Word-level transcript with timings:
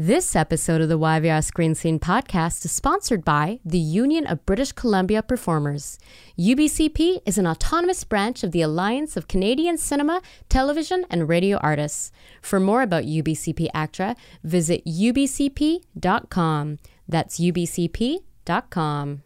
This 0.00 0.34
episode 0.34 0.80
of 0.80 0.88
the 0.88 0.98
YVR 0.98 1.44
Screen 1.44 1.74
Scene 1.74 1.98
podcast 1.98 2.64
is 2.64 2.72
sponsored 2.72 3.22
by 3.22 3.60
the 3.66 3.78
Union 3.78 4.26
of 4.26 4.46
British 4.46 4.72
Columbia 4.72 5.22
Performers. 5.22 5.98
UBCP 6.38 7.20
is 7.26 7.36
an 7.36 7.46
autonomous 7.46 8.02
branch 8.04 8.42
of 8.42 8.52
the 8.52 8.62
Alliance 8.62 9.18
of 9.18 9.28
Canadian 9.28 9.76
Cinema, 9.76 10.22
Television, 10.48 11.04
and 11.10 11.28
Radio 11.28 11.58
Artists. 11.58 12.12
For 12.40 12.58
more 12.58 12.80
about 12.80 13.04
UBCP 13.04 13.68
ACTRA, 13.74 14.16
visit 14.42 14.82
ubcp.com. 14.86 16.78
That's 17.06 17.38
ubcp.com. 17.38 19.22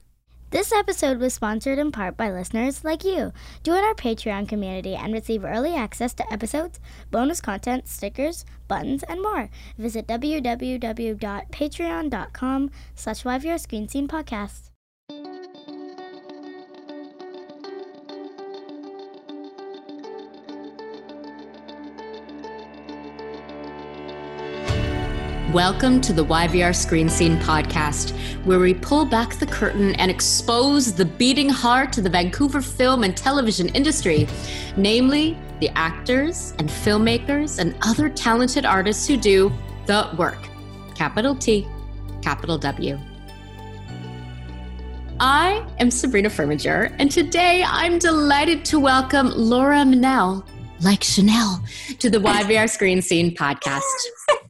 This 0.54 0.70
episode 0.70 1.18
was 1.18 1.34
sponsored 1.34 1.80
in 1.80 1.90
part 1.90 2.16
by 2.16 2.30
listeners 2.30 2.84
like 2.84 3.02
you. 3.02 3.32
Join 3.64 3.82
our 3.82 3.92
Patreon 3.92 4.48
community 4.48 4.94
and 4.94 5.12
receive 5.12 5.44
early 5.44 5.74
access 5.74 6.14
to 6.14 6.32
episodes, 6.32 6.78
bonus 7.10 7.40
content, 7.40 7.88
stickers, 7.88 8.44
buttons, 8.68 9.02
and 9.02 9.20
more. 9.20 9.50
Visit 9.76 10.06
www.patreon.com 10.06 12.70
slash 12.94 13.24
Podcast. 13.24 14.70
Welcome 25.54 26.00
to 26.00 26.12
the 26.12 26.24
YVR 26.24 26.74
Screen 26.74 27.08
Scene 27.08 27.36
podcast, 27.36 28.10
where 28.44 28.58
we 28.58 28.74
pull 28.74 29.04
back 29.04 29.38
the 29.38 29.46
curtain 29.46 29.94
and 30.00 30.10
expose 30.10 30.92
the 30.92 31.04
beating 31.04 31.48
heart 31.48 31.96
of 31.96 32.02
the 32.02 32.10
Vancouver 32.10 32.60
film 32.60 33.04
and 33.04 33.16
television 33.16 33.68
industry, 33.68 34.26
namely 34.76 35.38
the 35.60 35.68
actors 35.78 36.54
and 36.58 36.68
filmmakers 36.68 37.60
and 37.60 37.76
other 37.82 38.08
talented 38.08 38.66
artists 38.66 39.06
who 39.06 39.16
do 39.16 39.52
the 39.86 40.10
work. 40.18 40.48
Capital 40.96 41.36
T, 41.36 41.68
capital 42.20 42.58
W. 42.58 42.98
I 45.20 45.64
am 45.78 45.88
Sabrina 45.88 46.30
Furminger, 46.30 46.92
and 46.98 47.12
today 47.12 47.62
I'm 47.64 48.00
delighted 48.00 48.64
to 48.64 48.80
welcome 48.80 49.30
Laura 49.30 49.84
Mennell, 49.84 50.44
like 50.80 51.04
Chanel, 51.04 51.62
to 52.00 52.10
the 52.10 52.18
YVR 52.18 52.68
Screen 52.68 53.00
Scene 53.00 53.32
podcast. 53.36 53.82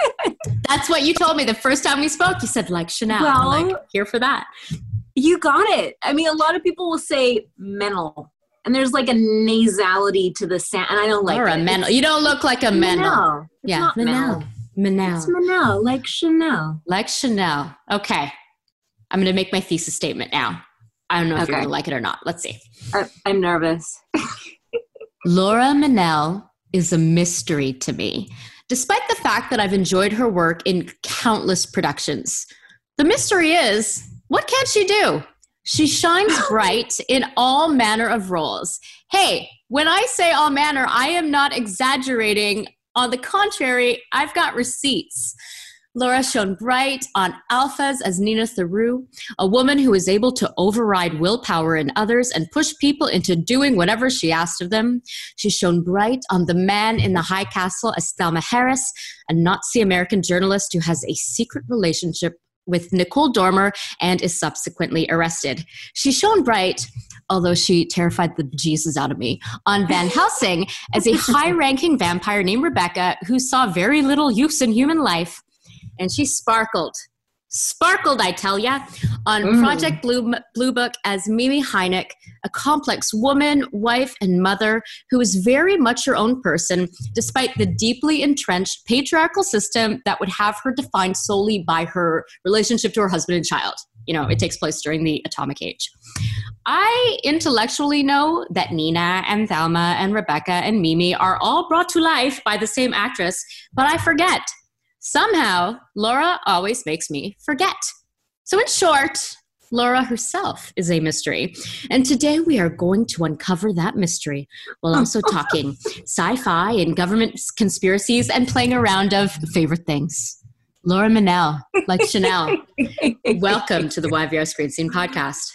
That's 0.69 0.89
what 0.89 1.03
you 1.03 1.14
told 1.14 1.36
me 1.36 1.44
the 1.44 1.55
first 1.55 1.84
time 1.84 2.00
we 2.00 2.08
spoke. 2.08 2.42
You 2.42 2.48
said 2.48 2.70
like 2.70 2.91
Chanel. 2.91 3.22
Well, 3.22 3.50
I'm 3.50 3.69
like, 3.69 3.77
here 3.92 4.06
for 4.06 4.19
that. 4.19 4.47
You 5.14 5.39
got 5.39 5.69
it. 5.69 5.97
I 6.03 6.12
mean, 6.12 6.28
a 6.28 6.33
lot 6.33 6.56
of 6.56 6.62
people 6.62 6.91
will 6.91 6.98
say 6.98 7.47
mental, 7.56 8.33
and 8.64 8.75
there's 8.75 8.92
like 8.92 9.08
a 9.08 9.14
nasality 9.14 10.34
to 10.36 10.47
the 10.47 10.58
sound, 10.58 10.86
and 10.91 10.98
I 10.98 11.06
don't 11.06 11.25
like 11.25 11.39
or 11.39 11.48
it. 11.48 11.55
a 11.55 11.58
mental. 11.58 11.91
You 11.91 12.03
don't 12.03 12.25
look 12.25 12.44
like 12.44 12.62
a 12.62 12.72
mental. 12.72 13.47
It's 13.62 13.70
yeah, 13.70 13.91
Manel. 13.97 14.47
Manel. 14.77 15.16
It's 15.16 15.27
Manel, 15.27 15.83
like 15.84 16.06
Chanel. 16.06 16.83
Like 16.86 17.09
Chanel. 17.09 17.77
Okay. 17.91 18.33
I'm 19.11 19.20
going 19.20 19.27
to 19.27 19.33
make 19.33 19.53
my 19.53 19.61
thesis 19.61 19.94
statement 19.94 20.33
now. 20.33 20.62
I 21.09 21.20
don't 21.20 21.28
know 21.28 21.36
if 21.36 21.42
okay. 21.42 21.53
you're 21.53 21.61
going 21.61 21.69
to 21.69 21.70
like 21.70 21.86
it 21.86 21.94
or 21.94 22.00
not. 22.00 22.19
Let's 22.25 22.42
see. 22.42 22.59
I, 22.92 23.09
I'm 23.25 23.41
nervous. 23.41 23.97
Laura 25.25 25.72
Mennell 25.75 26.50
is 26.72 26.92
a 26.92 26.98
mystery 26.98 27.72
to 27.72 27.92
me 27.92 28.28
despite 28.75 29.06
the 29.08 29.14
fact 29.14 29.50
that 29.50 29.61
I've 29.61 29.72
enjoyed 29.72 30.12
her 30.14 30.28
work 30.28 30.61
in 30.64 30.91
countless 31.05 31.64
productions. 31.64 32.44
The 32.98 33.05
mystery 33.05 33.53
is 33.53 34.03
what 34.27 34.48
can 34.48 34.66
she 34.66 34.84
do? 34.84 35.22
She 35.62 35.86
shines 35.86 36.36
bright 36.48 36.98
in 37.08 37.25
all 37.36 37.69
manner 37.69 38.08
of 38.08 38.33
roles. 38.33 38.81
Hey, 39.12 39.48
when 39.69 39.86
I 39.86 40.03
say 40.08 40.33
all 40.33 40.50
manner, 40.50 40.86
I 40.89 41.06
am 41.11 41.31
not 41.31 41.56
exaggerating. 41.56 42.66
On 42.97 43.11
the 43.11 43.16
contrary, 43.16 44.03
I've 44.11 44.34
got 44.34 44.56
receipts. 44.56 45.36
Laura 45.97 46.25
shone 46.25 46.55
bright 46.56 47.06
on 47.14 47.34
Alphas 47.53 47.98
as 48.05 48.19
Nina 48.19 48.42
Theroux, 48.42 49.06
a 49.39 49.47
woman 49.47 49.78
who 49.78 49.95
is 49.95 50.09
able 50.09 50.33
to 50.33 50.53
override 50.59 51.20
willpower 51.20 51.77
in 51.77 51.92
others 51.95 52.31
and 52.31 52.50
push 52.50 52.75
people 52.81 53.06
into 53.06 53.37
doing 53.37 53.77
whatever 53.77 54.10
she 54.10 54.33
asked 54.33 54.60
of 54.60 54.71
them. 54.71 55.03
She 55.37 55.50
shone 55.50 55.83
bright 55.84 56.21
on 56.31 56.47
The 56.47 56.54
Man 56.54 56.99
in 56.99 57.12
the 57.12 57.22
High 57.22 57.44
Castle 57.44 57.94
as 57.97 58.12
Thelma 58.12 58.41
Harris, 58.41 58.93
a 59.28 59.34
Nazi 59.34 59.81
American 59.81 60.21
journalist 60.21 60.72
who 60.72 60.81
has 60.81 61.04
a 61.04 61.15
secret 61.15 61.65
relationship 61.69 62.34
with 62.66 62.93
Nicole 62.93 63.31
Dormer 63.31 63.72
and 64.00 64.21
is 64.21 64.38
subsequently 64.38 65.06
arrested. 65.10 65.65
She 65.93 66.10
shone 66.10 66.43
bright 66.43 66.87
although 67.31 67.54
she 67.54 67.87
terrified 67.87 68.37
the 68.37 68.44
Jesus 68.54 68.97
out 68.97 69.10
of 69.10 69.19
me, 69.19 69.41
on 69.66 69.87
Van 69.88 70.09
Helsing 70.09 70.66
as 70.94 71.06
a 71.06 71.16
high 71.16 71.50
ranking 71.53 71.99
vampire 71.99 72.43
named 72.43 72.62
Rebecca 72.62 73.16
who 73.27 73.38
saw 73.38 73.66
very 73.66 74.03
little 74.03 74.31
use 74.31 74.60
in 74.60 74.72
human 74.72 74.99
life 74.99 75.43
and 75.99 76.10
she 76.10 76.25
sparkled 76.25 76.94
sparkled, 77.55 78.21
I 78.21 78.32
tell 78.32 78.59
ya, 78.59 78.81
on 79.27 79.43
mm. 79.43 79.60
Project 79.60 80.03
Blue, 80.03 80.34
Blue 80.55 80.72
Book 80.72 80.93
as 81.05 81.28
Mimi 81.28 81.62
Hynek, 81.62 82.10
a 82.44 82.49
complex 82.50 83.15
woman, 83.15 83.65
wife, 83.72 84.15
and 84.21 84.43
mother 84.43 84.83
who 85.10 85.21
is 85.21 85.37
very 85.37 85.77
much 85.77 86.04
her 86.04 86.16
own 86.16 86.43
person, 86.43 86.88
despite 87.15 87.56
the 87.56 87.66
deeply 87.66 88.22
entrenched 88.22 88.84
patriarchal 88.87 89.44
system 89.44 90.03
that 90.04 90.19
would 90.21 90.28
have 90.28 90.56
her 90.65 90.72
defined 90.72 91.16
solely 91.16 91.60
by 91.60 91.84
her 91.84 92.27
relationship 92.44 92.93
to 92.94 93.00
her 93.00 93.09
husband 93.09 93.37
and 93.37 93.47
child. 93.47 93.75
You 94.06 94.15
know, 94.15 94.27
it 94.28 94.38
takes 94.38 94.56
place 94.56 94.83
during 94.83 95.04
the 95.04 95.22
atomic 95.25 95.62
age. 95.62 95.91
I 96.66 97.19
intellectually 97.25 98.03
know 98.03 98.47
that 98.50 98.72
Nina 98.72 99.22
and 99.28 99.49
Thelma 99.49 99.97
and 99.99 100.12
Rebecca 100.12 100.53
and 100.53 100.83
Mimi 100.83 101.15
are 101.15 101.38
all 101.41 101.69
brought 101.69 101.88
to 101.91 102.00
life 102.00 102.43
by 102.44 102.56
the 102.56 102.66
same 102.66 102.93
actress, 102.93 103.43
but 103.72 103.87
I 103.87 103.97
forget 103.99 104.43
Somehow, 105.06 105.81
Laura 105.94 106.41
always 106.47 106.87
makes 106.87 107.10
me 107.10 107.37
forget. 107.44 107.76
So, 108.44 108.59
in 108.59 108.66
short, 108.66 109.37
Laura 109.70 110.03
herself 110.03 110.72
is 110.76 110.91
a 110.91 110.98
mystery. 110.98 111.54
And 111.91 112.06
today 112.06 112.41
we 112.41 112.59
are 112.59 112.70
going 112.70 113.04
to 113.09 113.25
uncover 113.25 113.70
that 113.75 113.97
mystery 113.97 114.48
while 114.81 114.94
also 114.94 115.20
talking 115.31 115.76
sci 116.06 116.37
fi 116.37 116.72
and 116.72 116.97
government 116.97 117.38
conspiracies 117.59 118.31
and 118.31 118.48
playing 118.48 118.72
around 118.72 119.12
of 119.12 119.31
favorite 119.53 119.84
things. 119.84 120.42
Laura 120.87 121.10
Mennell, 121.10 121.60
like 121.86 122.00
Chanel, 122.09 122.56
welcome 123.36 123.91
to 123.91 124.00
the 124.00 124.09
YVR 124.09 124.48
Screen 124.48 124.71
Scene 124.71 124.91
podcast. 124.91 125.50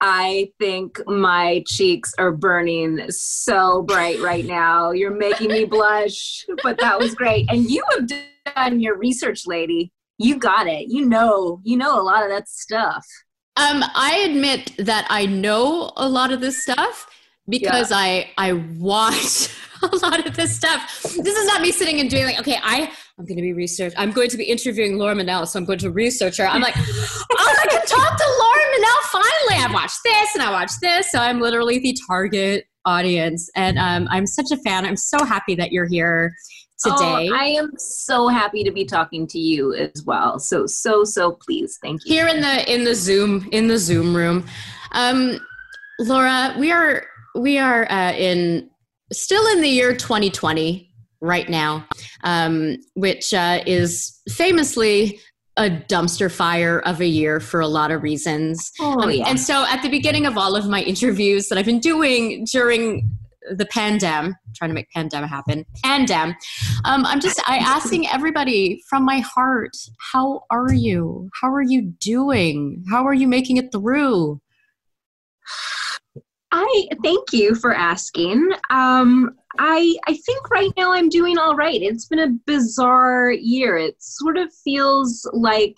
I 0.00 0.50
think 0.58 1.00
my 1.06 1.62
cheeks 1.66 2.14
are 2.18 2.32
burning 2.32 3.10
so 3.10 3.82
bright 3.82 4.18
right 4.20 4.46
now. 4.46 4.92
You're 4.92 5.14
making 5.14 5.48
me 5.48 5.64
blush, 5.66 6.46
but 6.62 6.78
that 6.78 6.98
was 6.98 7.14
great. 7.14 7.46
And 7.50 7.70
you 7.70 7.84
have 7.90 8.10
done 8.54 8.80
your 8.80 8.96
research, 8.96 9.46
lady. 9.46 9.92
You 10.18 10.38
got 10.38 10.66
it. 10.66 10.88
You 10.88 11.04
know, 11.06 11.60
you 11.64 11.76
know 11.76 12.00
a 12.00 12.02
lot 12.02 12.22
of 12.22 12.30
that 12.30 12.48
stuff. 12.48 13.06
Um, 13.56 13.82
I 13.94 14.26
admit 14.30 14.72
that 14.78 15.06
I 15.10 15.26
know 15.26 15.92
a 15.96 16.08
lot 16.08 16.32
of 16.32 16.40
this 16.40 16.62
stuff 16.62 17.06
because 17.48 17.90
yeah. 17.90 17.96
I 17.98 18.30
I 18.38 18.52
watch 18.78 19.48
a 19.82 19.96
lot 19.96 20.26
of 20.26 20.34
this 20.34 20.56
stuff. 20.56 21.02
This 21.02 21.36
is 21.36 21.46
not 21.46 21.60
me 21.60 21.72
sitting 21.72 22.00
and 22.00 22.08
doing 22.08 22.24
like, 22.24 22.40
okay, 22.40 22.58
I 22.62 22.90
I'm 23.20 23.26
going 23.26 23.36
to 23.36 23.42
be 23.42 23.52
research. 23.52 23.92
I'm 23.98 24.12
going 24.12 24.30
to 24.30 24.38
be 24.38 24.44
interviewing 24.44 24.96
Laura 24.96 25.14
Mennell, 25.14 25.44
so 25.44 25.58
I'm 25.58 25.66
going 25.66 25.78
to 25.80 25.90
research 25.90 26.38
her. 26.38 26.46
I'm 26.46 26.62
like, 26.62 26.74
oh, 26.74 27.56
I 27.62 27.66
can 27.68 27.84
talk 27.84 28.16
to 28.16 28.24
Laura 28.40 28.64
Mennell. 28.72 29.02
Finally, 29.12 29.62
I 29.62 29.70
watched 29.70 29.98
this 30.02 30.34
and 30.34 30.42
I 30.42 30.50
watched 30.50 30.80
this. 30.80 31.12
So 31.12 31.18
I'm 31.18 31.38
literally 31.38 31.78
the 31.80 31.94
target 32.08 32.64
audience, 32.86 33.50
and 33.54 33.78
um, 33.78 34.08
I'm 34.10 34.26
such 34.26 34.50
a 34.52 34.56
fan. 34.62 34.86
I'm 34.86 34.96
so 34.96 35.22
happy 35.22 35.54
that 35.56 35.70
you're 35.70 35.86
here 35.86 36.32
today. 36.82 37.28
Oh, 37.30 37.34
I 37.34 37.44
am 37.58 37.72
so 37.76 38.28
happy 38.28 38.64
to 38.64 38.70
be 38.70 38.86
talking 38.86 39.26
to 39.26 39.38
you 39.38 39.74
as 39.74 40.02
well. 40.06 40.38
So 40.38 40.64
so 40.64 41.04
so 41.04 41.32
please, 41.32 41.78
thank 41.82 42.00
you. 42.06 42.14
Here 42.14 42.26
in 42.26 42.40
the 42.40 42.72
in 42.72 42.84
the 42.84 42.94
Zoom 42.94 43.46
in 43.52 43.68
the 43.68 43.76
Zoom 43.76 44.16
room, 44.16 44.46
um, 44.92 45.38
Laura, 45.98 46.56
we 46.58 46.72
are 46.72 47.04
we 47.34 47.58
are 47.58 47.86
uh, 47.92 48.12
in 48.12 48.70
still 49.12 49.46
in 49.48 49.60
the 49.60 49.68
year 49.68 49.94
2020 49.94 50.89
right 51.20 51.48
now, 51.48 51.86
um, 52.24 52.76
which 52.94 53.34
uh, 53.34 53.62
is 53.66 54.20
famously 54.28 55.20
a 55.56 55.68
dumpster 55.68 56.30
fire 56.30 56.80
of 56.80 57.00
a 57.00 57.06
year 57.06 57.40
for 57.40 57.60
a 57.60 57.66
lot 57.66 57.90
of 57.90 58.02
reasons. 58.02 58.72
Oh, 58.80 59.00
um, 59.00 59.10
yeah. 59.10 59.28
And 59.28 59.38
so 59.38 59.66
at 59.66 59.82
the 59.82 59.90
beginning 59.90 60.24
of 60.26 60.38
all 60.38 60.56
of 60.56 60.68
my 60.68 60.80
interviews 60.82 61.48
that 61.48 61.58
I've 61.58 61.66
been 61.66 61.80
doing 61.80 62.46
during 62.50 63.10
the 63.50 63.64
pandem, 63.66 64.34
trying 64.54 64.70
to 64.70 64.74
make 64.74 64.88
pandem 64.96 65.26
happen, 65.26 65.64
pandem. 65.84 66.34
Um, 66.84 67.04
I'm 67.04 67.20
just 67.20 67.40
I 67.48 67.56
asking 67.56 68.06
everybody 68.08 68.82
from 68.88 69.04
my 69.04 69.18
heart, 69.20 69.76
how 70.12 70.44
are 70.50 70.72
you? 70.72 71.30
How 71.40 71.52
are 71.52 71.62
you 71.62 71.82
doing? 72.00 72.84
How 72.88 73.06
are 73.06 73.14
you 73.14 73.26
making 73.26 73.56
it 73.56 73.72
through? 73.72 74.40
I 76.52 76.88
thank 77.02 77.32
you 77.32 77.54
for 77.54 77.74
asking. 77.74 78.50
Um, 78.70 79.36
I 79.58 79.96
I 80.06 80.14
think 80.14 80.50
right 80.50 80.72
now 80.76 80.92
I'm 80.92 81.08
doing 81.08 81.38
all 81.38 81.56
right. 81.56 81.80
It's 81.82 82.06
been 82.06 82.20
a 82.20 82.36
bizarre 82.46 83.30
year. 83.30 83.76
It 83.76 83.96
sort 84.00 84.38
of 84.38 84.52
feels 84.64 85.28
like 85.32 85.76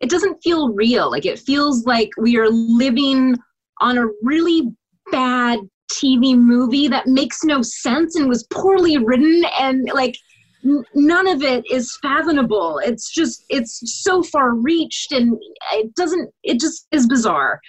it 0.00 0.10
doesn't 0.10 0.42
feel 0.42 0.72
real. 0.72 1.10
Like 1.10 1.26
it 1.26 1.38
feels 1.38 1.84
like 1.84 2.10
we 2.18 2.36
are 2.36 2.50
living 2.50 3.36
on 3.80 3.98
a 3.98 4.06
really 4.22 4.70
bad 5.10 5.60
TV 5.92 6.36
movie 6.36 6.88
that 6.88 7.06
makes 7.06 7.44
no 7.44 7.62
sense 7.62 8.16
and 8.16 8.28
was 8.28 8.46
poorly 8.52 8.98
written 8.98 9.44
and 9.60 9.88
like 9.94 10.16
none 10.94 11.28
of 11.28 11.42
it 11.42 11.64
is 11.70 11.96
fathomable. 12.02 12.78
It's 12.78 13.12
just 13.12 13.44
it's 13.48 13.80
so 14.04 14.22
far 14.22 14.54
reached, 14.54 15.12
and 15.12 15.38
it 15.72 15.94
doesn't. 15.94 16.30
It 16.42 16.60
just 16.60 16.86
is 16.92 17.06
bizarre. 17.06 17.60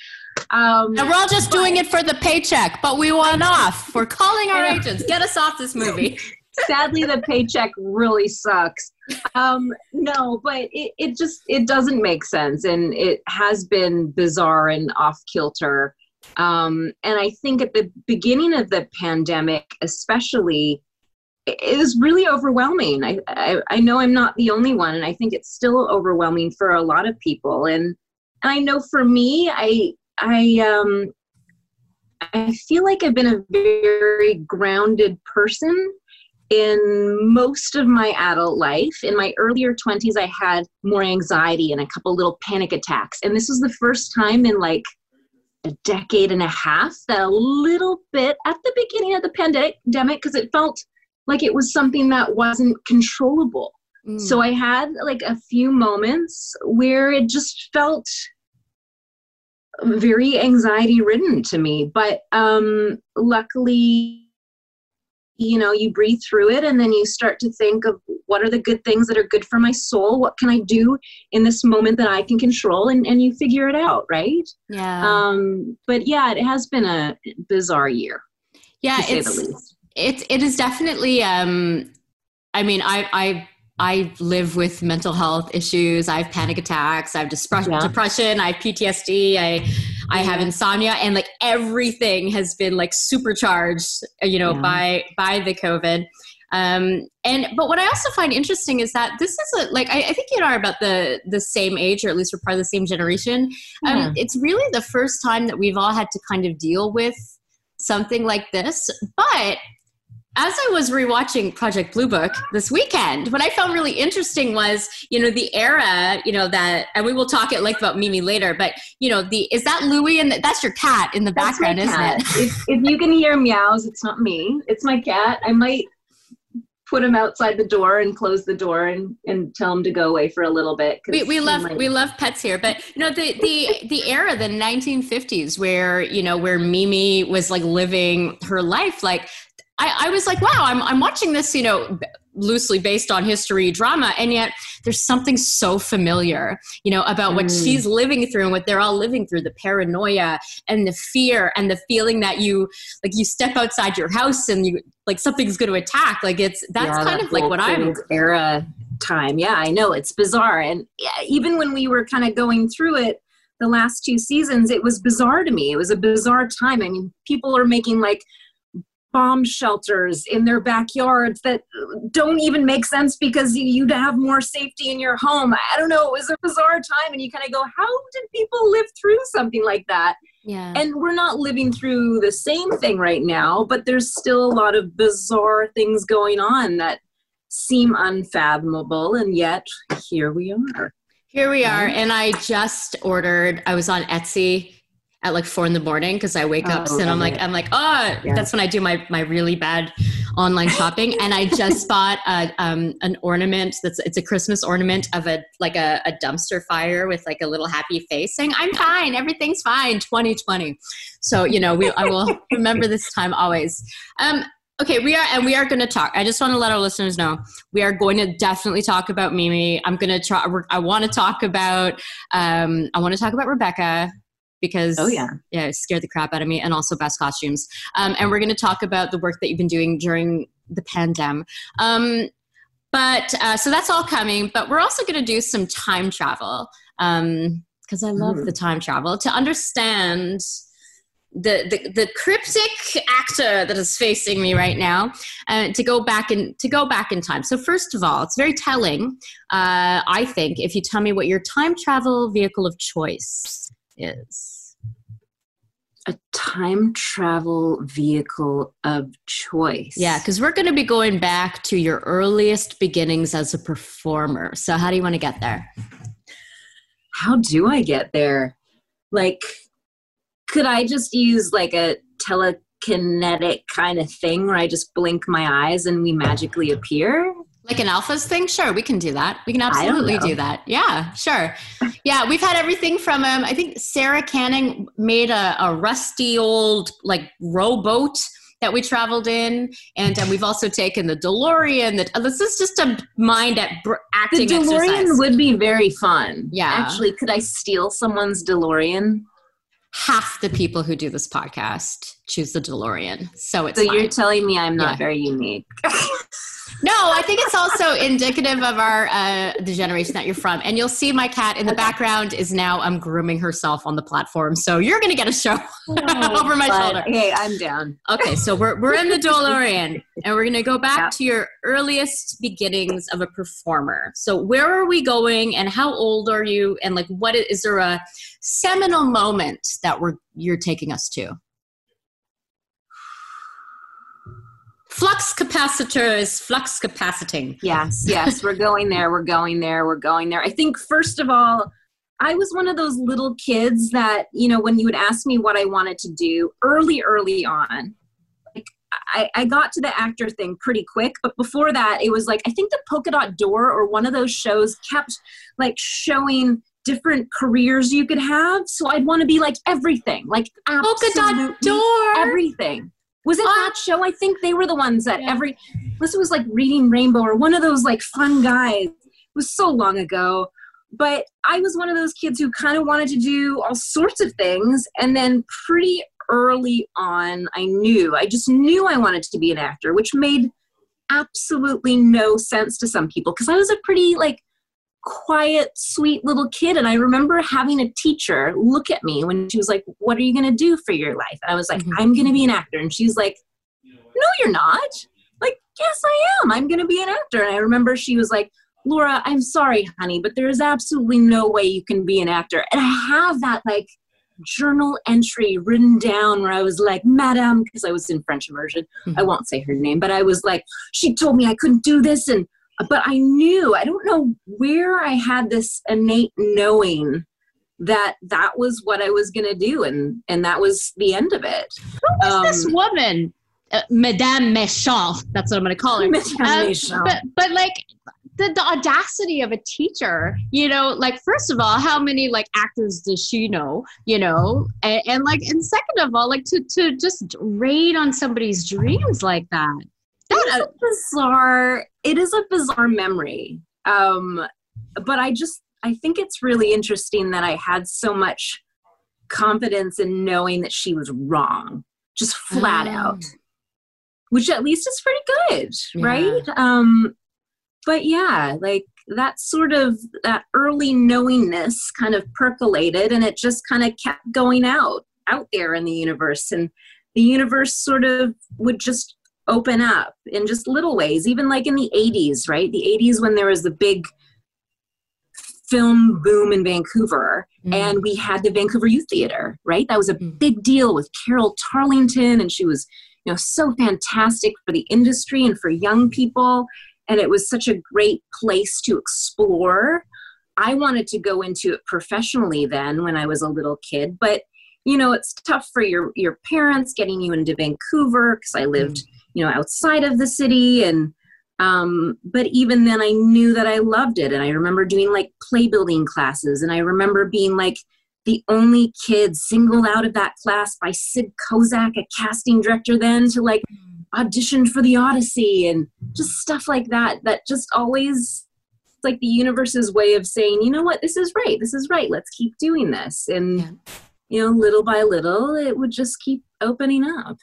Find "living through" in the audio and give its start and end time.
147.86-148.44, 148.96-149.42, 181.40-182.20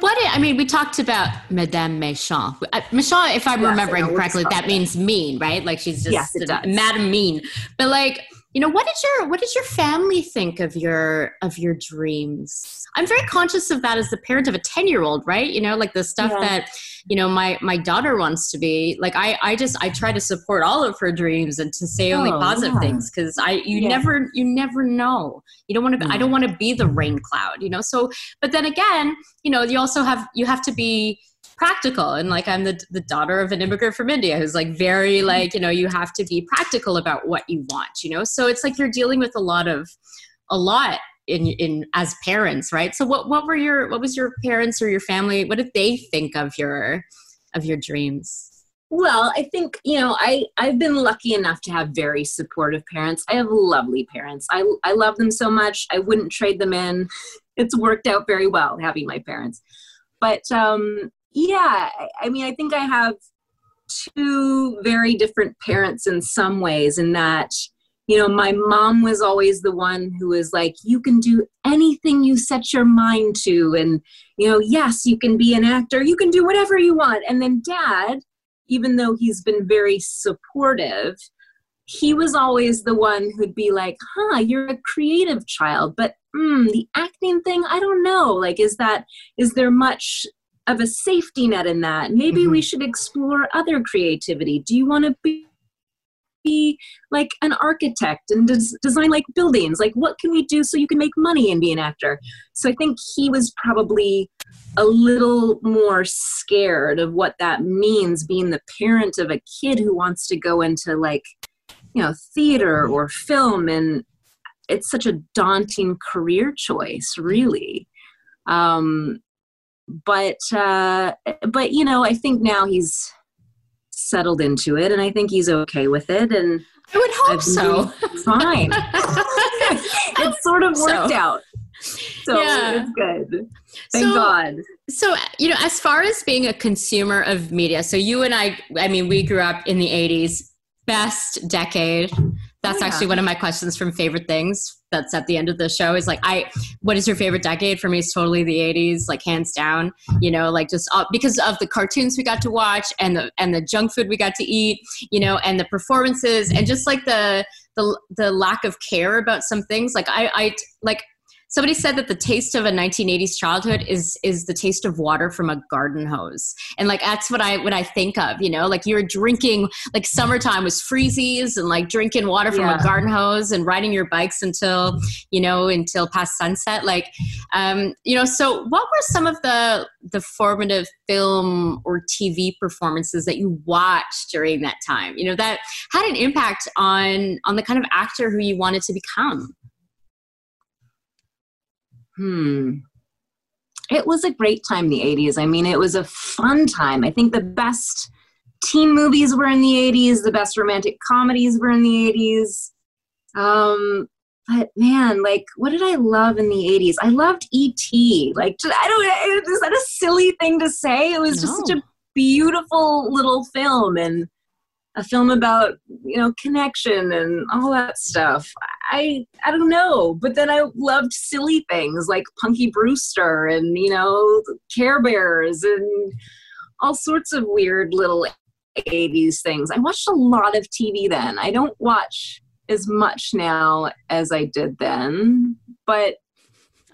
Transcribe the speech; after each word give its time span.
What 0.00 0.18
I 0.26 0.34
I 0.34 0.38
mean, 0.38 0.56
we 0.56 0.66
talked 0.66 0.98
about 0.98 1.28
Madame 1.50 2.00
Méchant. 2.00 2.56
Uh, 2.72 2.80
Méchant, 2.90 3.36
if 3.36 3.46
I'm 3.46 3.62
Yes, 3.62 3.70
remembering 3.70 4.06
correctly, 4.08 4.44
that 4.50 4.66
means 4.66 4.96
mean, 4.96 5.38
right? 5.38 5.64
Like 5.64 5.78
she's 5.78 6.02
just 6.02 6.12
Yes. 6.12 6.34
Madame 6.66 7.10
Mean. 7.10 7.40
But 7.78 7.88
like, 7.88 8.22
you 8.56 8.60
know, 8.60 8.70
what 8.70 8.86
did 8.86 8.94
your 9.04 9.28
what 9.28 9.38
did 9.38 9.54
your 9.54 9.64
family 9.64 10.22
think 10.22 10.60
of 10.60 10.74
your 10.74 11.32
of 11.42 11.58
your 11.58 11.74
dreams? 11.78 12.86
I'm 12.96 13.06
very 13.06 13.20
conscious 13.26 13.70
of 13.70 13.82
that 13.82 13.98
as 13.98 14.08
the 14.08 14.16
parent 14.16 14.48
of 14.48 14.54
a 14.54 14.58
ten 14.58 14.88
year 14.88 15.02
old, 15.02 15.24
right? 15.26 15.50
You 15.50 15.60
know, 15.60 15.76
like 15.76 15.92
the 15.92 16.02
stuff 16.02 16.32
Yeah. 16.32 16.40
that 16.40 16.70
you 17.04 17.16
know 17.16 17.28
my 17.28 17.58
my 17.60 17.76
daughter 17.76 18.16
wants 18.16 18.50
to 18.52 18.58
be. 18.58 18.96
Like 18.98 19.14
I 19.14 19.38
I 19.42 19.56
just 19.56 19.76
I 19.82 19.90
try 19.90 20.10
to 20.10 20.20
support 20.22 20.62
all 20.62 20.82
of 20.82 20.98
her 21.00 21.12
dreams 21.12 21.58
and 21.58 21.70
to 21.74 21.86
say 21.86 22.14
only 22.14 22.30
Oh, 22.32 22.40
positive 22.40 22.72
yeah. 22.72 22.80
things 22.80 23.10
because 23.10 23.36
I 23.38 23.60
you 23.66 23.80
Yeah. 23.80 23.88
never 23.90 24.30
you 24.32 24.46
never 24.46 24.82
know. 24.82 25.42
You 25.68 25.74
don't 25.74 25.84
want 25.84 26.00
to. 26.00 26.08
I 26.08 26.16
don't 26.16 26.30
mm. 26.30 26.40
want 26.40 26.48
to 26.48 26.56
be 26.56 26.72
the 26.72 26.86
rain 26.86 27.18
cloud. 27.18 27.60
You 27.60 27.68
know. 27.68 27.82
So, 27.82 28.08
but 28.40 28.52
then 28.52 28.64
again, 28.64 29.14
you 29.42 29.50
know, 29.50 29.64
you 29.64 29.78
also 29.78 30.02
have 30.02 30.26
you 30.34 30.46
have 30.46 30.62
to 30.62 30.72
be 30.72 31.20
practical 31.56 32.12
and 32.12 32.28
like 32.28 32.46
i'm 32.48 32.64
the, 32.64 32.78
the 32.90 33.00
daughter 33.02 33.40
of 33.40 33.50
an 33.52 33.62
immigrant 33.62 33.94
from 33.94 34.10
india 34.10 34.36
who's 34.38 34.54
like 34.54 34.76
very 34.76 35.22
like 35.22 35.54
you 35.54 35.60
know 35.60 35.70
you 35.70 35.88
have 35.88 36.12
to 36.12 36.24
be 36.24 36.46
practical 36.52 36.96
about 36.96 37.26
what 37.26 37.44
you 37.48 37.64
want 37.70 38.02
you 38.04 38.10
know 38.10 38.24
so 38.24 38.46
it's 38.46 38.62
like 38.62 38.78
you're 38.78 38.90
dealing 38.90 39.18
with 39.18 39.32
a 39.36 39.40
lot 39.40 39.66
of 39.66 39.88
a 40.50 40.58
lot 40.58 40.98
in 41.26 41.46
in 41.46 41.84
as 41.94 42.14
parents 42.24 42.72
right 42.72 42.94
so 42.94 43.04
what 43.06 43.28
what 43.28 43.46
were 43.46 43.56
your 43.56 43.88
what 43.88 44.00
was 44.00 44.16
your 44.16 44.32
parents 44.44 44.80
or 44.82 44.88
your 44.88 45.00
family 45.00 45.44
what 45.44 45.56
did 45.58 45.70
they 45.74 45.96
think 45.96 46.36
of 46.36 46.52
your 46.58 47.02
of 47.54 47.64
your 47.64 47.76
dreams 47.76 48.50
Well, 48.88 49.32
I 49.36 49.48
think, 49.50 49.80
you 49.84 49.98
know, 50.00 50.16
I, 50.20 50.44
I've 50.58 50.78
been 50.78 50.94
lucky 50.94 51.34
enough 51.34 51.60
to 51.62 51.72
have 51.72 51.88
very 51.90 52.24
supportive 52.24 52.84
parents. 52.92 53.24
I 53.28 53.34
have 53.34 53.48
lovely 53.50 54.06
parents. 54.14 54.46
I, 54.48 54.62
I 54.84 54.92
love 54.92 55.16
them 55.16 55.32
so 55.32 55.50
much. 55.50 55.88
I 55.90 55.98
wouldn't 55.98 56.30
trade 56.30 56.60
them 56.60 56.72
in. 56.72 57.08
It's 57.56 57.76
worked 57.76 58.06
out 58.06 58.28
very 58.28 58.46
well 58.46 58.78
having 58.80 59.06
my 59.06 59.18
parents. 59.18 59.60
but 60.20 60.42
um, 60.52 61.10
yeah, 61.36 61.90
I, 62.20 62.30
mean, 62.30 62.44
I 62.44 62.52
think 62.54 62.72
I 62.72 62.86
have 62.86 63.14
two 63.88 64.80
very 64.82 65.14
different 65.14 65.56
parents 65.60 66.06
in 66.06 66.22
some 66.22 66.60
ways, 66.60 66.98
in 66.98 67.12
that 67.12 67.50
you 68.06 68.16
know, 68.16 68.28
my 68.28 68.52
mom 68.52 69.02
was 69.02 69.20
always 69.20 69.62
the 69.62 69.74
one 69.74 70.12
who 70.18 70.28
was 70.28 70.52
like, 70.52 70.76
you 70.84 71.00
can 71.00 71.18
do 71.18 71.46
anything 71.64 72.22
you 72.22 72.36
set 72.36 72.72
your 72.72 72.84
mind 72.84 73.34
to. 73.42 73.74
And, 73.76 74.00
you 74.38 74.48
know, 74.48 74.60
yes, 74.60 75.04
you 75.04 75.18
can 75.18 75.36
be 75.36 75.54
an 75.54 75.64
actor, 75.64 76.02
you 76.02 76.16
can 76.16 76.30
do 76.30 76.44
whatever 76.44 76.78
you 76.78 76.96
want. 76.96 77.24
And 77.28 77.42
then 77.42 77.62
dad, 77.64 78.20
even 78.68 78.94
though 78.94 79.16
he's 79.18 79.42
been 79.42 79.66
very 79.66 79.98
supportive, 79.98 81.16
he 81.86 82.14
was 82.14 82.34
always 82.34 82.84
the 82.84 82.94
one 82.94 83.32
who'd 83.36 83.54
be 83.54 83.72
like, 83.72 83.96
huh, 84.14 84.38
you're 84.38 84.68
a 84.68 84.78
creative 84.84 85.46
child, 85.46 85.94
but 85.96 86.14
mm, 86.34 86.70
the 86.70 86.88
acting 86.94 87.40
thing, 87.42 87.64
I 87.68 87.80
don't 87.80 88.04
know. 88.04 88.32
Like, 88.32 88.60
is 88.60 88.76
that, 88.76 89.04
is 89.36 89.54
there 89.54 89.70
much 89.70 90.26
of 90.66 90.80
a 90.80 90.86
safety 90.86 91.48
net 91.48 91.66
in 91.66 91.80
that? 91.82 92.12
Maybe 92.12 92.42
mm-hmm. 92.42 92.52
we 92.52 92.62
should 92.62 92.82
explore 92.82 93.48
other 93.54 93.80
creativity. 93.82 94.60
Do 94.60 94.76
you 94.76 94.86
want 94.86 95.04
to 95.04 95.16
be 95.22 95.46
be 96.46 96.78
like 97.10 97.30
an 97.42 97.52
architect 97.54 98.30
and 98.30 98.46
des- 98.46 98.78
design 98.80 99.10
like 99.10 99.24
buildings 99.34 99.80
like 99.80 99.92
what 99.94 100.16
can 100.18 100.30
we 100.30 100.44
do 100.44 100.62
so 100.62 100.78
you 100.78 100.86
can 100.86 100.96
make 100.96 101.10
money 101.16 101.50
and 101.50 101.60
be 101.60 101.72
an 101.72 101.78
actor 101.78 102.18
so 102.54 102.70
i 102.70 102.74
think 102.78 102.96
he 103.16 103.28
was 103.28 103.52
probably 103.62 104.30
a 104.78 104.84
little 104.84 105.58
more 105.62 106.04
scared 106.04 107.00
of 107.00 107.12
what 107.12 107.34
that 107.38 107.62
means 107.62 108.24
being 108.24 108.50
the 108.50 108.60
parent 108.78 109.18
of 109.18 109.30
a 109.30 109.42
kid 109.60 109.78
who 109.78 109.94
wants 109.94 110.28
to 110.28 110.36
go 110.36 110.60
into 110.60 110.96
like 110.96 111.24
you 111.92 112.02
know 112.02 112.14
theater 112.34 112.86
or 112.86 113.08
film 113.08 113.68
and 113.68 114.04
it's 114.68 114.90
such 114.90 115.06
a 115.06 115.18
daunting 115.34 115.98
career 116.12 116.52
choice 116.56 117.14
really 117.18 117.88
um 118.46 119.18
but 120.04 120.38
uh 120.52 121.12
but 121.48 121.72
you 121.72 121.84
know 121.84 122.04
i 122.04 122.12
think 122.12 122.42
now 122.42 122.66
he's 122.66 123.12
settled 123.96 124.40
into 124.40 124.76
it 124.76 124.92
and 124.92 125.00
I 125.00 125.10
think 125.10 125.30
he's 125.30 125.48
okay 125.48 125.88
with 125.88 126.10
it 126.10 126.32
and 126.32 126.60
I 126.94 126.98
would 126.98 127.10
hope 127.12 127.42
so. 127.42 127.86
Fine. 128.24 128.70
it 128.74 130.34
sort 130.42 130.62
of 130.62 130.78
worked 130.78 131.10
so. 131.10 131.14
out. 131.14 131.40
So 131.80 132.40
yeah. 132.40 132.82
it's 132.82 132.90
good. 132.92 133.48
Thank 133.92 134.04
so, 134.04 134.14
God. 134.14 134.54
So, 134.88 135.16
you 135.38 135.48
know, 135.48 135.56
as 135.60 135.80
far 135.80 136.02
as 136.02 136.22
being 136.22 136.46
a 136.46 136.52
consumer 136.52 137.22
of 137.22 137.50
media, 137.50 137.82
so 137.82 137.96
you 137.96 138.22
and 138.22 138.34
I, 138.34 138.58
I 138.78 138.88
mean, 138.88 139.08
we 139.08 139.22
grew 139.22 139.40
up 139.40 139.66
in 139.66 139.78
the 139.78 139.88
80s, 139.88 140.50
best 140.86 141.48
decade 141.48 142.12
that's 142.66 142.82
oh, 142.82 142.84
yeah. 142.84 142.92
actually 142.92 143.06
one 143.06 143.18
of 143.20 143.24
my 143.24 143.34
questions 143.34 143.76
from 143.76 143.92
favorite 143.92 144.26
things. 144.26 144.76
That's 144.96 145.12
at 145.12 145.26
the 145.26 145.36
end 145.36 145.50
of 145.50 145.58
the 145.58 145.68
show 145.68 145.94
is 145.94 146.06
like, 146.06 146.20
I, 146.22 146.50
what 146.80 146.96
is 146.96 147.06
your 147.06 147.16
favorite 147.16 147.42
decade? 147.42 147.78
For 147.78 147.88
me, 147.88 147.98
it's 147.98 148.14
totally 148.14 148.44
the 148.44 148.58
80s, 148.58 149.08
like 149.08 149.22
hands 149.22 149.52
down, 149.52 149.92
you 150.22 150.30
know, 150.30 150.50
like 150.50 150.70
just 150.70 150.88
uh, 150.92 151.04
because 151.12 151.38
of 151.40 151.58
the 151.58 151.66
cartoons 151.66 152.16
we 152.16 152.24
got 152.24 152.40
to 152.42 152.50
watch 152.50 152.86
and 152.98 153.14
the, 153.16 153.30
and 153.36 153.54
the 153.54 153.60
junk 153.60 153.92
food 153.92 154.08
we 154.08 154.16
got 154.16 154.34
to 154.36 154.44
eat, 154.44 154.80
you 155.10 155.20
know, 155.20 155.36
and 155.38 155.60
the 155.60 155.66
performances 155.66 156.50
and 156.50 156.66
just 156.66 156.86
like 156.86 157.04
the, 157.04 157.44
the, 157.76 158.00
the 158.16 158.30
lack 158.30 158.64
of 158.64 158.76
care 158.88 159.18
about 159.18 159.42
some 159.42 159.62
things. 159.64 159.92
Like 159.94 160.08
I, 160.08 160.30
I, 160.34 160.54
like 160.82 161.02
somebody 161.48 161.74
said 161.74 161.96
that 161.96 162.08
the 162.08 162.14
taste 162.14 162.54
of 162.54 162.64
a 162.64 162.70
1980s 162.70 163.36
childhood 163.36 163.84
is 163.88 164.18
is 164.22 164.46
the 164.46 164.54
taste 164.54 164.84
of 164.84 164.98
water 164.98 165.30
from 165.30 165.50
a 165.50 165.62
garden 165.70 166.06
hose. 166.06 166.54
And 166.78 166.88
like 166.88 167.00
that's 167.00 167.30
what 167.30 167.40
i 167.40 167.56
what 167.58 167.72
i 167.72 167.82
think 167.82 168.18
of 168.18 168.40
you 168.40 168.50
know? 168.50 168.66
Like 168.66 168.86
you're 168.86 169.02
drinking 169.02 169.68
like 169.94 170.06
summertime 170.06 170.64
was 170.64 170.80
freezies 170.80 171.56
and 171.56 171.68
like 171.68 171.88
drinking 171.88 172.26
water 172.26 172.50
from 172.50 172.62
yeah. 172.62 172.78
a 172.78 172.82
garden 172.82 173.10
hose 173.10 173.52
and 173.52 173.64
riding 173.66 173.92
your 173.92 174.06
bikes 174.06 174.42
until 174.42 175.00
you 175.30 175.40
know 175.40 175.68
until 175.68 176.08
past 176.08 176.36
sunset. 176.38 176.84
Like 176.84 177.06
um 177.54 177.94
you 178.04 178.16
know 178.16 178.24
so 178.24 178.64
what 178.68 178.82
were 178.82 179.02
some 179.02 179.26
of 179.26 179.40
the 179.42 179.88
the 180.12 180.20
formative 180.20 180.86
film 181.08 181.80
or 181.84 182.02
tv 182.10 182.52
performances 182.60 183.24
that 183.24 183.38
you 183.38 183.60
watched 183.64 184.30
during 184.30 184.60
that 184.62 184.76
time? 184.86 185.16
You 185.16 185.26
know 185.26 185.36
that 185.36 185.60
had 185.92 186.08
an 186.08 186.16
impact 186.16 186.68
on 186.76 187.38
on 187.44 187.56
the 187.56 187.62
kind 187.62 187.78
of 187.78 187.84
actor 187.92 188.30
who 188.30 188.38
you 188.38 188.56
wanted 188.56 188.82
to 188.82 188.92
become 188.92 189.54
Hmm. 192.16 192.78
It 193.90 194.06
was 194.06 194.24
a 194.24 194.32
great 194.32 194.62
time, 194.68 194.88
the 194.88 195.00
80s. 195.00 195.38
I 195.40 195.46
mean, 195.46 195.64
it 195.66 195.78
was 195.78 195.94
a 195.94 196.04
fun 196.04 196.66
time. 196.66 197.04
I 197.04 197.10
think 197.10 197.32
the 197.32 197.40
best 197.40 198.10
teen 198.64 198.92
movies 198.92 199.36
were 199.36 199.46
in 199.46 199.60
the 199.60 199.92
80s, 199.92 200.22
the 200.22 200.32
best 200.32 200.56
romantic 200.56 200.98
comedies 201.06 201.58
were 201.60 201.70
in 201.70 201.82
the 201.82 202.12
80s. 202.12 202.72
Um, 203.40 204.08
but 204.48 204.70
man, 204.76 205.22
like, 205.22 205.44
what 205.56 205.70
did 205.70 205.82
I 205.82 205.96
love 205.96 206.38
in 206.38 206.48
the 206.48 206.54
80s? 206.54 206.94
I 207.00 207.08
loved 207.08 207.48
E.T. 207.52 208.32
Like, 208.36 208.56
I 208.64 208.88
don't, 208.88 209.52
is 209.52 209.60
that 209.60 209.72
a 209.72 209.84
silly 209.86 210.32
thing 210.40 210.58
to 210.60 210.70
say? 210.70 211.12
It 211.12 211.20
was 211.20 211.42
no. 211.42 211.48
just 211.48 211.66
such 211.66 211.76
a 211.76 211.82
beautiful 212.14 213.12
little 213.12 213.44
film. 213.46 213.96
And 213.96 214.28
a 214.96 215.04
film 215.04 215.30
about 215.30 215.74
you 216.04 216.16
know 216.16 216.32
connection 216.40 217.12
and 217.12 217.46
all 217.52 217.70
that 217.70 217.98
stuff 217.98 218.50
i 218.90 219.24
i 219.44 219.50
don't 219.50 219.68
know 219.68 220.14
but 220.14 220.34
then 220.34 220.50
i 220.50 220.64
loved 220.74 221.12
silly 221.12 221.64
things 221.70 222.06
like 222.08 222.24
punky 222.40 222.70
brewster 222.70 223.46
and 223.46 223.76
you 223.78 223.90
know 223.90 224.42
care 224.74 225.00
bears 225.00 225.62
and 225.62 226.12
all 226.80 226.94
sorts 226.94 227.32
of 227.32 227.44
weird 227.46 227.92
little 227.92 228.26
80s 228.78 229.40
things 229.42 229.70
i 229.70 229.78
watched 229.78 230.08
a 230.08 230.14
lot 230.14 230.56
of 230.56 230.66
tv 230.68 231.08
then 231.08 231.38
i 231.38 231.50
don't 231.50 231.74
watch 231.78 232.40
as 232.68 232.88
much 232.88 233.30
now 233.34 233.90
as 234.08 234.32
i 234.32 234.46
did 234.46 234.76
then 234.78 235.56
but 235.86 236.16